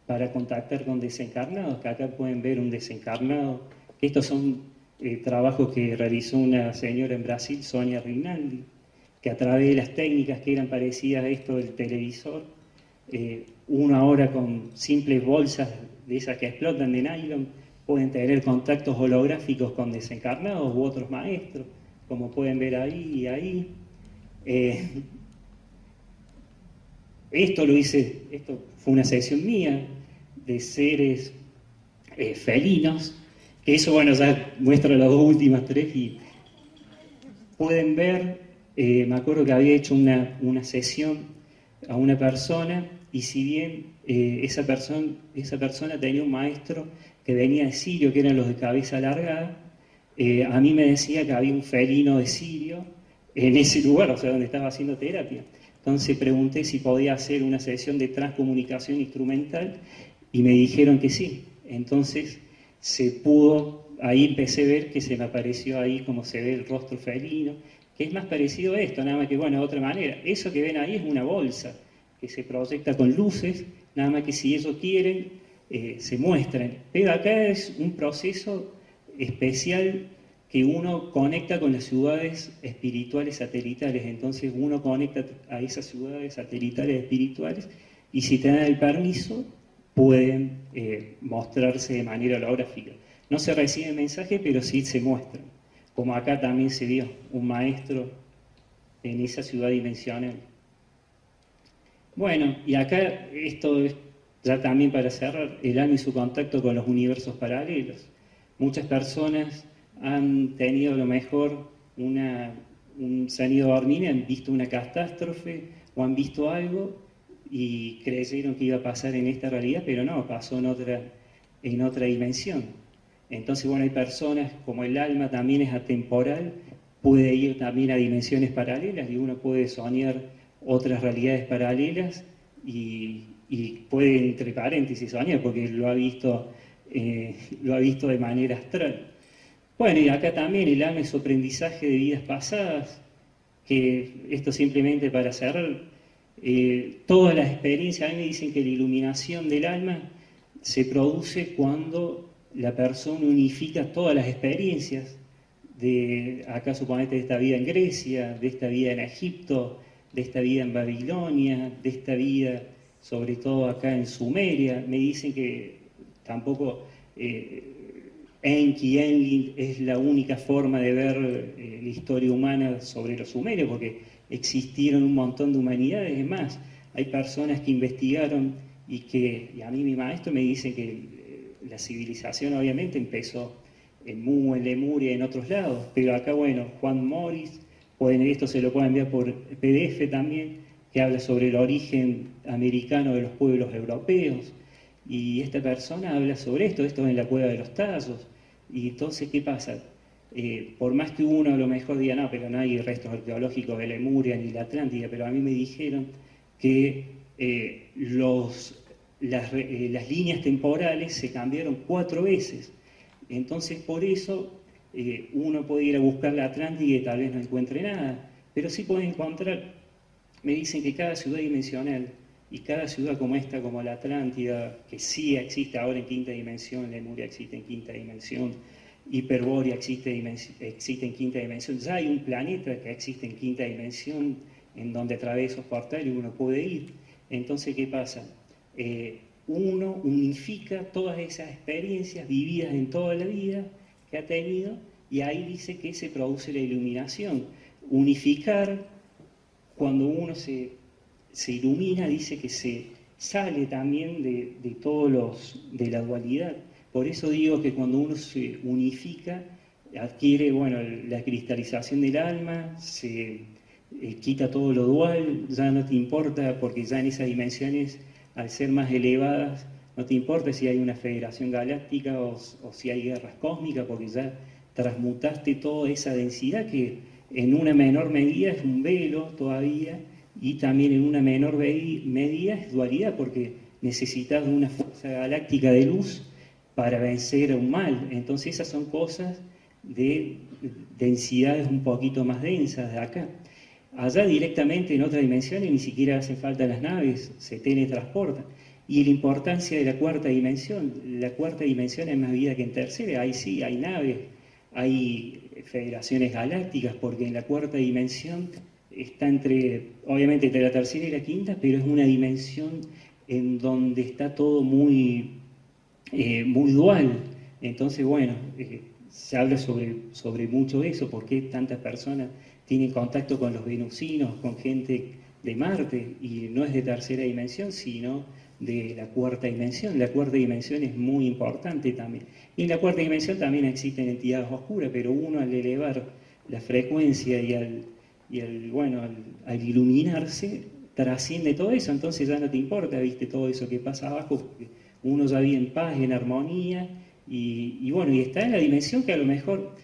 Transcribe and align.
para 0.06 0.32
contactar 0.32 0.84
con 0.84 1.00
desencarnados, 1.00 1.78
que 1.78 1.88
acá 1.88 2.08
pueden 2.08 2.42
ver 2.42 2.60
un 2.60 2.68
desencarnado. 2.68 3.62
Estos 4.02 4.26
son 4.26 4.60
eh, 5.00 5.16
trabajos 5.16 5.72
que 5.72 5.96
realizó 5.96 6.36
una 6.36 6.74
señora 6.74 7.14
en 7.14 7.22
Brasil, 7.22 7.62
Sonia 7.62 8.00
Rinaldi, 8.00 8.64
que 9.20 9.30
a 9.30 9.36
través 9.36 9.68
de 9.68 9.74
las 9.74 9.94
técnicas 9.94 10.40
que 10.40 10.52
eran 10.52 10.68
parecidas 10.68 11.24
a 11.24 11.28
esto 11.28 11.56
del 11.56 11.74
televisor, 11.74 12.44
eh, 13.10 13.46
uno 13.66 13.96
ahora 13.96 14.30
con 14.30 14.70
simples 14.74 15.24
bolsas 15.24 15.68
de 16.06 16.16
esas 16.16 16.38
que 16.38 16.46
explotan 16.46 16.92
de 16.92 17.02
nylon 17.02 17.48
pueden 17.86 18.10
tener 18.10 18.42
contactos 18.42 18.96
holográficos 18.98 19.72
con 19.72 19.92
desencarnados 19.92 20.74
u 20.74 20.82
otros 20.82 21.10
maestros, 21.10 21.66
como 22.06 22.30
pueden 22.30 22.58
ver 22.58 22.76
ahí 22.76 23.12
y 23.14 23.26
ahí. 23.26 23.68
Eh, 24.44 24.88
esto 27.30 27.66
lo 27.66 27.76
hice, 27.76 28.22
esto 28.30 28.58
fue 28.78 28.94
una 28.94 29.04
sesión 29.04 29.44
mía 29.44 29.86
de 30.46 30.60
seres 30.60 31.32
eh, 32.16 32.34
felinos, 32.34 33.14
que 33.64 33.74
eso, 33.74 33.92
bueno, 33.92 34.12
ya 34.14 34.54
muestra 34.58 34.96
las 34.96 35.08
dos 35.08 35.22
últimas 35.22 35.64
tres 35.66 35.94
y 35.94 36.18
pueden 37.58 37.96
ver, 37.96 38.47
me 38.78 39.16
acuerdo 39.16 39.44
que 39.44 39.52
había 39.52 39.74
hecho 39.74 39.94
una, 39.94 40.38
una 40.40 40.62
sesión 40.62 41.38
a 41.88 41.96
una 41.96 42.18
persona 42.18 42.88
y 43.12 43.22
si 43.22 43.44
bien 43.44 43.86
eh, 44.06 44.40
esa, 44.42 44.66
persona, 44.66 45.08
esa 45.34 45.58
persona 45.58 45.98
tenía 45.98 46.22
un 46.22 46.30
maestro 46.30 46.86
que 47.24 47.34
venía 47.34 47.66
de 47.66 47.72
Sirio, 47.72 48.12
que 48.12 48.20
eran 48.20 48.36
los 48.36 48.48
de 48.48 48.54
cabeza 48.54 48.98
alargada, 48.98 49.56
eh, 50.16 50.44
a 50.44 50.60
mí 50.60 50.74
me 50.74 50.86
decía 50.86 51.24
que 51.24 51.32
había 51.32 51.52
un 51.52 51.62
felino 51.62 52.18
de 52.18 52.26
Sirio 52.26 52.84
en 53.34 53.56
ese 53.56 53.82
lugar, 53.82 54.10
o 54.10 54.16
sea, 54.16 54.30
donde 54.30 54.46
estaba 54.46 54.66
haciendo 54.66 54.96
terapia. 54.96 55.44
Entonces 55.78 56.16
pregunté 56.16 56.64
si 56.64 56.78
podía 56.78 57.14
hacer 57.14 57.42
una 57.42 57.60
sesión 57.60 57.98
de 57.98 58.08
transcomunicación 58.08 59.00
instrumental 59.00 59.74
y 60.32 60.42
me 60.42 60.50
dijeron 60.50 60.98
que 60.98 61.08
sí. 61.08 61.44
Entonces 61.66 62.40
se 62.80 63.10
pudo, 63.10 63.88
ahí 64.02 64.24
empecé 64.24 64.64
a 64.64 64.66
ver 64.66 64.90
que 64.90 65.00
se 65.00 65.16
me 65.16 65.24
apareció 65.24 65.78
ahí 65.78 66.00
como 66.00 66.24
se 66.24 66.40
ve 66.42 66.54
el 66.54 66.66
rostro 66.66 66.98
felino, 66.98 67.54
que 67.98 68.04
es 68.04 68.12
más 68.14 68.26
parecido 68.26 68.74
a 68.74 68.80
esto, 68.80 69.04
nada 69.04 69.18
más 69.18 69.28
que, 69.28 69.36
bueno, 69.36 69.58
de 69.58 69.64
otra 69.64 69.80
manera. 69.80 70.18
Eso 70.24 70.52
que 70.52 70.62
ven 70.62 70.78
ahí 70.78 70.96
es 70.96 71.02
una 71.02 71.24
bolsa 71.24 71.76
que 72.20 72.28
se 72.28 72.44
proyecta 72.44 72.94
con 72.96 73.14
luces, 73.14 73.66
nada 73.96 74.10
más 74.10 74.22
que 74.24 74.32
si 74.32 74.54
ellos 74.54 74.76
quieren, 74.80 75.32
eh, 75.70 75.96
se 75.98 76.16
muestran. 76.18 76.78
Pero 76.92 77.12
acá 77.12 77.48
es 77.48 77.74
un 77.78 77.92
proceso 77.96 78.72
especial 79.18 80.08
que 80.48 80.64
uno 80.64 81.10
conecta 81.10 81.58
con 81.60 81.72
las 81.72 81.84
ciudades 81.84 82.52
espirituales 82.62 83.36
satelitales, 83.36 84.06
entonces 84.06 84.52
uno 84.54 84.80
conecta 84.80 85.24
a 85.48 85.60
esas 85.60 85.86
ciudades 85.86 86.34
satelitales 86.34 86.98
espirituales 86.98 87.68
Y 88.12 88.22
si 88.22 88.38
te 88.38 88.48
dan 88.48 88.62
el 88.62 88.78
permiso, 88.78 89.44
pueden 89.94 90.68
eh, 90.72 91.16
mostrarse 91.20 91.94
de 91.94 92.02
manera 92.02 92.36
holográfica. 92.36 92.92
No 93.28 93.38
se 93.38 93.54
recibe 93.54 93.92
mensaje, 93.92 94.38
pero 94.38 94.62
sí 94.62 94.82
se 94.82 95.00
muestran. 95.00 95.57
Como 95.98 96.14
acá 96.14 96.40
también 96.40 96.70
se 96.70 96.86
vio 96.86 97.10
un 97.32 97.48
maestro 97.48 98.08
en 99.02 99.20
esa 99.20 99.42
ciudad 99.42 99.68
dimensional. 99.70 100.36
Bueno, 102.14 102.56
y 102.64 102.76
acá 102.76 103.26
esto 103.34 103.82
es 103.82 103.96
ya 104.44 104.60
también 104.60 104.92
para 104.92 105.10
cerrar, 105.10 105.58
el 105.60 105.76
alma 105.76 105.96
y 105.96 105.98
su 105.98 106.12
contacto 106.12 106.62
con 106.62 106.76
los 106.76 106.86
universos 106.86 107.34
paralelos. 107.34 108.06
Muchas 108.60 108.86
personas 108.86 109.64
han 110.00 110.54
tenido 110.56 110.94
a 110.94 110.96
lo 110.96 111.04
mejor 111.04 111.68
una, 111.96 112.52
un, 112.96 113.28
se 113.28 113.42
han 113.42 114.06
han 114.06 114.24
visto 114.24 114.52
una 114.52 114.68
catástrofe 114.68 115.64
o 115.96 116.04
han 116.04 116.14
visto 116.14 116.48
algo 116.48 116.96
y 117.50 117.98
creyeron 118.04 118.54
que 118.54 118.66
iba 118.66 118.76
a 118.76 118.82
pasar 118.84 119.16
en 119.16 119.26
esta 119.26 119.50
realidad, 119.50 119.82
pero 119.84 120.04
no, 120.04 120.28
pasó 120.28 120.58
en 120.58 120.66
otra, 120.66 121.02
en 121.64 121.82
otra 121.82 122.06
dimensión. 122.06 122.87
Entonces, 123.30 123.66
bueno, 123.66 123.84
hay 123.84 123.90
personas 123.90 124.52
como 124.64 124.84
el 124.84 124.96
alma 124.96 125.30
también 125.30 125.62
es 125.62 125.72
atemporal, 125.72 126.52
puede 127.02 127.34
ir 127.34 127.58
también 127.58 127.90
a 127.90 127.96
dimensiones 127.96 128.50
paralelas 128.50 129.10
y 129.10 129.16
uno 129.16 129.36
puede 129.36 129.68
soñar 129.68 130.22
otras 130.64 131.02
realidades 131.02 131.44
paralelas 131.44 132.24
y, 132.64 133.24
puede, 133.90 134.28
entre 134.28 134.52
paréntesis, 134.52 135.10
soñar 135.10 135.40
porque 135.40 135.68
lo 135.68 135.88
ha 135.88 135.94
visto, 135.94 136.50
eh, 136.90 137.34
lo 137.62 137.74
ha 137.74 137.78
visto 137.78 138.08
de 138.08 138.18
manera 138.18 138.56
astral. 138.56 139.06
Bueno, 139.78 140.00
y 140.00 140.08
acá 140.08 140.34
también 140.34 140.68
el 140.68 140.82
alma 140.82 141.00
es 141.00 141.10
su 141.10 141.18
aprendizaje 141.18 141.86
de 141.86 141.96
vidas 141.96 142.22
pasadas, 142.22 143.00
que 143.66 144.26
esto 144.30 144.50
simplemente 144.50 145.10
para 145.10 145.32
cerrar, 145.32 145.82
eh, 146.42 147.02
todas 147.06 147.34
las 147.34 147.50
experiencias, 147.50 148.08
a 148.08 148.12
mí 148.12 148.18
me 148.18 148.26
dicen 148.26 148.52
que 148.52 148.60
la 148.62 148.68
iluminación 148.68 149.48
del 149.48 149.66
alma 149.66 150.10
se 150.62 150.84
produce 150.84 151.54
cuando 151.54 152.27
la 152.54 152.74
persona 152.74 153.26
unifica 153.26 153.92
todas 153.92 154.14
las 154.14 154.26
experiencias 154.26 155.16
de, 155.78 156.44
acá 156.48 156.74
suponete, 156.74 157.16
de 157.16 157.20
esta 157.22 157.36
vida 157.36 157.56
en 157.56 157.64
Grecia, 157.64 158.34
de 158.34 158.46
esta 158.46 158.68
vida 158.68 158.92
en 158.92 159.00
Egipto, 159.00 159.80
de 160.12 160.22
esta 160.22 160.40
vida 160.40 160.62
en 160.62 160.72
Babilonia, 160.72 161.72
de 161.82 161.88
esta 161.88 162.14
vida 162.14 162.62
sobre 163.00 163.36
todo 163.36 163.68
acá 163.68 163.94
en 163.94 164.06
Sumeria. 164.06 164.84
Me 164.86 164.98
dicen 164.98 165.32
que 165.32 165.76
tampoco 166.24 166.82
eh, 167.16 167.62
Enki, 168.42 168.98
Enlil 168.98 169.54
es 169.56 169.80
la 169.80 169.98
única 169.98 170.36
forma 170.36 170.80
de 170.80 170.92
ver 170.92 171.16
eh, 171.56 171.80
la 171.82 171.88
historia 171.88 172.32
humana 172.32 172.80
sobre 172.80 173.16
los 173.16 173.30
sumerios, 173.30 173.68
porque 173.68 174.00
existieron 174.30 175.02
un 175.02 175.14
montón 175.14 175.52
de 175.52 175.58
humanidades. 175.58 176.18
Es 176.18 176.26
más, 176.26 176.58
hay 176.94 177.04
personas 177.06 177.60
que 177.60 177.70
investigaron 177.70 178.54
y 178.86 179.00
que, 179.00 179.50
y 179.56 179.62
a 179.62 179.70
mí 179.70 179.82
mi 179.82 179.94
maestro 179.96 180.32
me 180.32 180.40
dice 180.40 180.74
que 180.74 181.17
la 181.68 181.78
civilización 181.78 182.54
obviamente 182.54 182.98
empezó 182.98 183.56
en 184.04 184.24
Mu, 184.24 184.54
en 184.54 184.64
Lemuria, 184.64 185.12
en 185.12 185.22
otros 185.22 185.48
lados, 185.48 185.86
pero 185.94 186.14
acá, 186.14 186.32
bueno, 186.32 186.66
Juan 186.80 187.04
Morris, 187.06 187.60
pueden, 187.98 188.22
esto 188.22 188.46
se 188.46 188.60
lo 188.60 188.72
pueden 188.72 188.88
enviar 188.88 189.10
por 189.10 189.32
PDF 189.34 190.08
también, 190.10 190.58
que 190.92 191.02
habla 191.02 191.18
sobre 191.20 191.48
el 191.48 191.56
origen 191.56 192.28
americano 192.46 193.14
de 193.14 193.22
los 193.22 193.32
pueblos 193.32 193.74
europeos, 193.74 194.52
y 195.06 195.40
esta 195.40 195.60
persona 195.60 196.16
habla 196.16 196.36
sobre 196.36 196.66
esto, 196.66 196.84
esto 196.84 197.06
en 197.06 197.16
la 197.16 197.26
cueva 197.26 197.48
de 197.48 197.58
los 197.58 197.74
Tazos, 197.74 198.26
y 198.72 198.88
entonces, 198.88 199.28
¿qué 199.28 199.40
pasa? 199.40 199.82
Eh, 200.34 200.74
por 200.78 200.92
más 200.92 201.12
que 201.12 201.24
uno 201.24 201.54
a 201.54 201.56
lo 201.56 201.66
mejor 201.66 201.98
diga, 201.98 202.14
no, 202.14 202.30
pero 202.30 202.50
no 202.50 202.58
hay 202.58 202.78
restos 202.78 203.12
arqueológicos 203.12 203.78
de 203.78 203.86
Lemuria 203.86 204.36
ni 204.36 204.50
la 204.50 204.62
Atlántida, 204.62 205.08
pero 205.08 205.26
a 205.26 205.30
mí 205.30 205.40
me 205.40 205.50
dijeron 205.50 206.06
que 206.58 207.04
eh, 207.38 207.90
los, 207.96 208.78
las, 209.20 209.52
eh, 209.52 209.88
las, 209.90 210.08
líneas 210.08 210.42
temporales 210.42 211.14
se 211.14 211.32
cambiaron 211.32 211.76
cuatro 211.86 212.22
veces. 212.22 212.72
Entonces, 213.28 213.80
por 213.80 214.04
eso 214.04 214.58
uno 215.32 215.66
puede 215.66 215.84
ir 215.84 215.96
a 215.96 216.00
buscar 216.00 216.32
la 216.32 216.46
Atlántida 216.46 216.96
y 216.96 217.00
tal 217.00 217.20
vez 217.20 217.32
no 217.32 217.40
encuentre 217.40 217.82
nada, 217.82 218.30
pero 218.54 218.70
sí 218.70 218.84
puede 218.84 219.04
encontrar, 219.04 219.74
me 220.42 220.54
dicen 220.54 220.82
que 220.82 220.94
cada 220.94 221.14
ciudad 221.14 221.38
dimensional 221.38 222.08
y 222.50 222.60
cada 222.60 222.88
ciudad 222.88 223.18
como 223.18 223.36
esta, 223.36 223.60
como 223.60 223.82
la 223.82 223.92
Atlántida, 223.92 224.78
que 224.88 224.98
sí 224.98 225.36
existe 225.36 225.78
ahora 225.78 225.98
en 225.98 226.06
quinta 226.06 226.32
dimensión, 226.32 226.90
Lemuria 226.90 227.26
existe 227.26 227.56
en 227.56 227.62
quinta 227.64 227.92
dimensión, 227.92 228.54
Hiperbórea 229.10 229.74
existe, 229.74 230.22
existe 230.60 231.06
en 231.06 231.14
quinta 231.14 231.38
dimensión, 231.38 231.78
ya 231.78 231.94
hay 231.94 232.08
un 232.08 232.20
planeta 232.20 232.80
que 232.80 232.90
existe 232.90 233.26
en 233.26 233.36
quinta 233.36 233.64
dimensión 233.64 234.36
en 234.76 234.92
donde 234.92 235.14
a 235.14 235.18
través 235.18 235.48
de 235.48 235.54
esos 235.54 235.64
portales 235.66 236.14
uno 236.14 236.30
puede 236.30 236.62
ir. 236.62 236.92
Entonces, 237.30 237.74
¿qué 237.74 237.86
pasa? 237.86 238.22
Eh, 238.78 239.20
uno 239.46 240.00
unifica 240.04 240.84
todas 240.92 241.18
esas 241.18 241.50
experiencias 241.50 242.26
vividas 242.26 242.72
en 242.72 242.88
toda 242.88 243.14
la 243.14 243.26
vida 243.26 243.66
que 244.10 244.18
ha 244.18 244.26
tenido 244.26 244.78
y 245.10 245.20
ahí 245.20 245.44
dice 245.44 245.78
que 245.78 245.92
se 245.92 246.08
produce 246.08 246.52
la 246.52 246.60
iluminación. 246.60 247.44
Unificar, 247.90 248.88
cuando 249.76 250.06
uno 250.06 250.34
se 250.34 250.78
se 251.38 251.52
ilumina, 251.52 252.08
dice 252.08 252.38
que 252.38 252.48
se 252.48 252.86
sale 253.16 253.66
también 253.66 254.22
de, 254.24 254.76
todos 254.82 255.10
los, 255.10 255.62
de 255.72 255.88
la 255.88 256.00
dualidad. 256.00 256.56
Por 256.92 257.06
eso 257.06 257.30
digo 257.30 257.60
que 257.62 257.74
cuando 257.74 257.98
uno 257.98 258.16
se 258.16 258.58
unifica, 258.64 259.44
adquiere 259.96 260.50
bueno, 260.50 260.78
la 261.08 261.22
cristalización 261.22 262.00
del 262.00 262.16
alma, 262.16 262.76
se 262.80 263.42
eh, 264.00 264.14
quita 264.20 264.50
todo 264.50 264.72
lo 264.72 264.84
dual, 264.84 265.46
ya 265.48 265.70
no 265.70 265.84
te 265.84 265.94
importa, 265.94 266.58
porque 266.58 266.84
ya 266.84 266.98
en 266.98 267.06
esas 267.06 267.26
dimensiones, 267.26 268.00
al 268.38 268.50
ser 268.50 268.68
más 268.68 268.88
elevadas, 268.92 269.66
no 269.96 270.06
te 270.06 270.14
importa 270.14 270.52
si 270.52 270.68
hay 270.68 270.78
una 270.78 270.94
federación 270.94 271.50
galáctica 271.50 272.20
o, 272.20 272.38
si 272.70 272.88
hay 272.88 273.02
guerras 273.02 273.34
cósmicas, 273.40 273.84
porque 273.86 274.06
ya 274.06 274.32
transmutaste 274.74 275.56
toda 275.56 275.90
esa 275.90 276.14
densidad 276.14 276.66
que 276.66 276.98
en 277.32 277.52
una 277.52 277.74
menor 277.74 278.10
medida 278.10 278.52
es 278.52 278.62
un 278.62 278.84
velo 278.84 279.24
todavía, 279.36 279.98
y 280.40 280.54
también 280.54 280.92
en 280.92 281.02
una 281.02 281.20
menor 281.20 281.56
medida 281.56 282.54
es 282.54 282.70
dualidad, 282.70 283.16
porque 283.16 283.54
necesitas 283.82 284.46
una 284.46 284.68
fuerza 284.68 285.10
galáctica 285.10 285.72
de 285.72 285.86
luz 285.86 286.22
para 286.76 287.00
vencer 287.00 287.50
a 287.50 287.56
un 287.56 287.72
mal. 287.72 288.06
Entonces 288.12 288.54
esas 288.54 288.68
son 288.68 288.84
cosas 288.84 289.40
de 289.82 290.36
densidades 290.96 291.66
un 291.68 291.82
poquito 291.82 292.24
más 292.24 292.40
densas 292.40 292.92
de 292.92 292.98
acá. 293.00 293.28
Allá 293.98 294.24
directamente 294.24 294.94
en 294.94 295.02
otras 295.02 295.22
dimensiones 295.22 295.72
ni 295.72 295.80
siquiera 295.80 296.18
hacen 296.18 296.36
falta 296.36 296.68
las 296.68 296.80
naves, 296.80 297.32
se 297.38 297.58
teletransportan. 297.58 298.44
Y 298.86 299.02
la 299.02 299.10
importancia 299.10 299.76
de 299.76 299.84
la 299.84 299.98
cuarta 299.98 300.28
dimensión, 300.28 300.92
la 301.18 301.30
cuarta 301.30 301.64
dimensión 301.64 302.08
es 302.08 302.16
más 302.16 302.30
vida 302.30 302.54
que 302.54 302.62
en 302.62 302.72
tercera, 302.72 303.22
ahí 303.22 303.34
sí, 303.34 303.60
hay 303.64 303.76
naves, 303.76 304.18
hay 304.72 305.50
federaciones 305.64 306.32
galácticas, 306.32 306.94
porque 306.94 307.26
en 307.26 307.34
la 307.34 307.42
cuarta 307.42 307.76
dimensión 307.76 308.50
está 308.92 309.26
entre, 309.26 309.88
obviamente, 310.06 310.46
entre 310.46 310.62
la 310.62 310.70
tercera 310.70 311.04
y 311.04 311.10
la 311.10 311.20
quinta, 311.24 311.56
pero 311.60 311.78
es 311.78 311.84
una 311.84 312.04
dimensión 312.04 312.82
en 313.26 313.58
donde 313.58 314.02
está 314.02 314.32
todo 314.36 314.62
muy, 314.62 315.40
eh, 316.12 316.44
muy 316.44 316.70
dual. 316.70 317.24
Entonces, 317.60 318.04
bueno, 318.04 318.34
eh, 318.58 318.80
se 319.10 319.36
habla 319.36 319.58
sobre, 319.58 319.96
sobre 320.12 320.46
mucho 320.46 320.84
eso, 320.84 321.10
por 321.10 321.26
qué 321.26 321.40
tantas 321.40 321.78
personas 321.78 322.28
tienen 322.68 322.92
contacto 322.92 323.40
con 323.40 323.52
los 323.52 323.64
venusinos, 323.64 324.36
con 324.36 324.56
gente 324.58 325.14
de 325.42 325.56
Marte, 325.56 326.14
y 326.22 326.48
no 326.50 326.64
es 326.64 326.72
de 326.72 326.82
tercera 326.82 327.24
dimensión, 327.24 327.72
sino 327.72 328.24
de 328.60 328.94
la 328.96 329.06
cuarta 329.06 329.48
dimensión. 329.48 329.98
La 329.98 330.08
cuarta 330.08 330.36
dimensión 330.36 330.84
es 330.84 330.96
muy 330.96 331.26
importante 331.26 331.92
también. 331.92 332.26
Y 332.56 332.62
en 332.62 332.68
la 332.68 332.78
cuarta 332.78 333.00
dimensión 333.00 333.38
también 333.38 333.64
existen 333.64 334.08
entidades 334.08 334.52
oscuras, 334.52 334.90
pero 334.92 335.10
uno 335.10 335.40
al 335.40 335.52
elevar 335.52 336.04
la 336.48 336.60
frecuencia 336.60 337.40
y 337.40 337.54
al 337.54 337.82
y 338.30 338.40
el, 338.40 338.70
bueno, 338.70 339.02
al, 339.46 339.62
iluminarse 339.62 340.64
trasciende 340.94 341.54
todo 341.54 341.70
eso, 341.70 341.92
entonces 341.92 342.28
ya 342.28 342.38
no 342.38 342.50
te 342.50 342.56
importa, 342.56 342.98
viste, 342.98 343.26
todo 343.26 343.48
eso 343.48 343.68
que 343.68 343.78
pasa 343.78 344.08
abajo, 344.08 344.50
uno 345.02 345.26
ya 345.26 345.40
vive 345.40 345.56
en 345.56 345.72
paz, 345.72 345.96
en 345.96 346.12
armonía, 346.12 346.88
y, 347.30 347.90
bueno, 347.90 348.14
y 348.14 348.20
está 348.20 348.40
en 348.40 348.52
la 348.52 348.58
dimensión 348.58 349.02
que 349.02 349.12
a 349.12 349.16
lo 349.16 349.26
mejor 349.26 349.76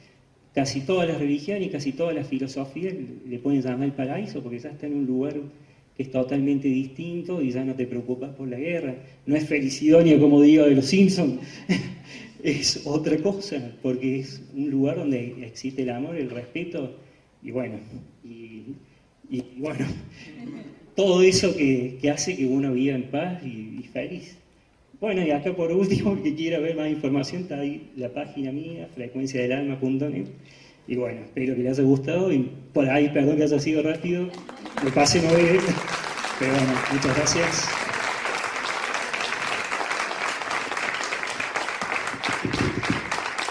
casi 0.54 0.80
todas 0.80 1.08
las 1.08 1.18
religiones 1.18 1.66
y 1.66 1.70
casi 1.70 1.92
todas 1.92 2.14
las 2.14 2.28
filosofías 2.28 2.94
le 3.26 3.38
pueden 3.38 3.60
llamar 3.60 3.86
el 3.86 3.92
paraíso, 3.92 4.42
porque 4.42 4.60
ya 4.60 4.70
está 4.70 4.86
en 4.86 4.94
un 4.94 5.06
lugar 5.06 5.34
que 5.96 6.02
es 6.02 6.10
totalmente 6.10 6.68
distinto 6.68 7.42
y 7.42 7.50
ya 7.50 7.64
no 7.64 7.74
te 7.74 7.86
preocupas 7.86 8.34
por 8.34 8.48
la 8.48 8.58
guerra. 8.58 8.94
No 9.26 9.36
es 9.36 9.46
felicidonia 9.46 10.18
como 10.18 10.40
digo 10.40 10.64
de 10.64 10.76
los 10.76 10.86
Simpsons, 10.86 11.40
es 12.42 12.82
otra 12.84 13.16
cosa, 13.18 13.72
porque 13.82 14.20
es 14.20 14.42
un 14.54 14.70
lugar 14.70 14.96
donde 14.96 15.44
existe 15.44 15.82
el 15.82 15.90
amor, 15.90 16.16
el 16.16 16.30
respeto 16.30 16.96
y 17.42 17.50
bueno, 17.50 17.74
y, 18.24 18.62
bueno, 19.58 19.86
todo 20.96 21.22
eso 21.22 21.54
que, 21.56 21.98
hace 22.12 22.36
que 22.36 22.46
uno 22.46 22.72
viva 22.72 22.94
en 22.94 23.10
paz 23.10 23.42
y, 23.44 23.82
feliz. 23.92 24.36
Bueno, 25.04 25.20
y 25.20 25.32
acá 25.32 25.52
por 25.54 25.70
último, 25.70 26.16
que 26.22 26.34
quiera 26.34 26.58
ver 26.60 26.76
más 26.76 26.88
información, 26.88 27.42
está 27.42 27.58
ahí 27.58 27.92
la 27.94 28.08
página 28.08 28.50
mía, 28.50 28.88
frecuenciadelalma.net. 28.94 30.28
Y 30.88 30.96
bueno, 30.96 31.20
espero 31.20 31.54
que 31.54 31.62
les 31.62 31.78
haya 31.78 31.86
gustado 31.86 32.32
y 32.32 32.50
por 32.72 32.88
ahí, 32.88 33.10
perdón 33.10 33.36
que 33.36 33.42
haya 33.42 33.60
sido 33.60 33.82
rápido, 33.82 34.30
me 34.82 34.90
pasé 34.92 35.20
no 35.20 35.28
ver, 35.34 35.60
pero 36.38 36.52
bueno, 36.52 36.72
muchas 36.90 37.16
gracias. 37.18 37.68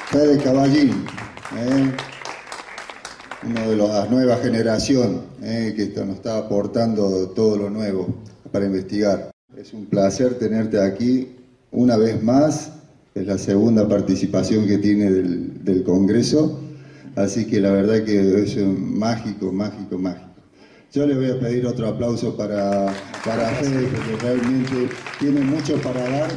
Fede 0.10 0.44
Caballín, 0.44 1.06
eh, 1.56 1.92
uno 3.44 3.70
de 3.70 3.76
la 3.76 4.08
nueva 4.08 4.38
generaciones 4.38 5.20
eh, 5.44 5.76
que 5.78 6.04
nos 6.04 6.16
está 6.16 6.40
aportando 6.40 7.30
todo 7.30 7.58
lo 7.58 7.70
nuevo 7.70 8.08
para 8.52 8.66
investigar. 8.66 9.30
Es 9.56 9.72
un 9.72 9.86
placer 9.86 10.40
tenerte 10.40 10.82
aquí 10.82 11.43
una 11.74 11.98
vez 11.98 12.22
más. 12.24 12.72
Es 13.14 13.28
la 13.28 13.38
segunda 13.38 13.88
participación 13.88 14.66
que 14.66 14.80
tiene 14.80 15.12
del, 15.12 15.84
Congreso, 15.84 16.60
así 17.16 17.46
que 17.46 17.60
la 17.60 17.72
verdad 17.72 18.04
que 18.04 18.42
es 18.42 18.58
mágico, 18.58 19.52
mágico, 19.52 20.00
mágico. 20.00 20.30
Yo 20.92 21.06
le 21.06 21.16
voy 21.16 21.30
a 21.30 21.40
pedir 21.40 21.66
otro 21.68 21.88
aplauso 21.88 22.36
para, 22.36 22.88
para 23.24 23.50
Fede, 23.50 23.88
porque 23.88 24.24
realmente 24.24 24.90
tiene 25.20 25.42
mucho 25.42 25.76
para 25.82 26.02
dar 26.10 26.32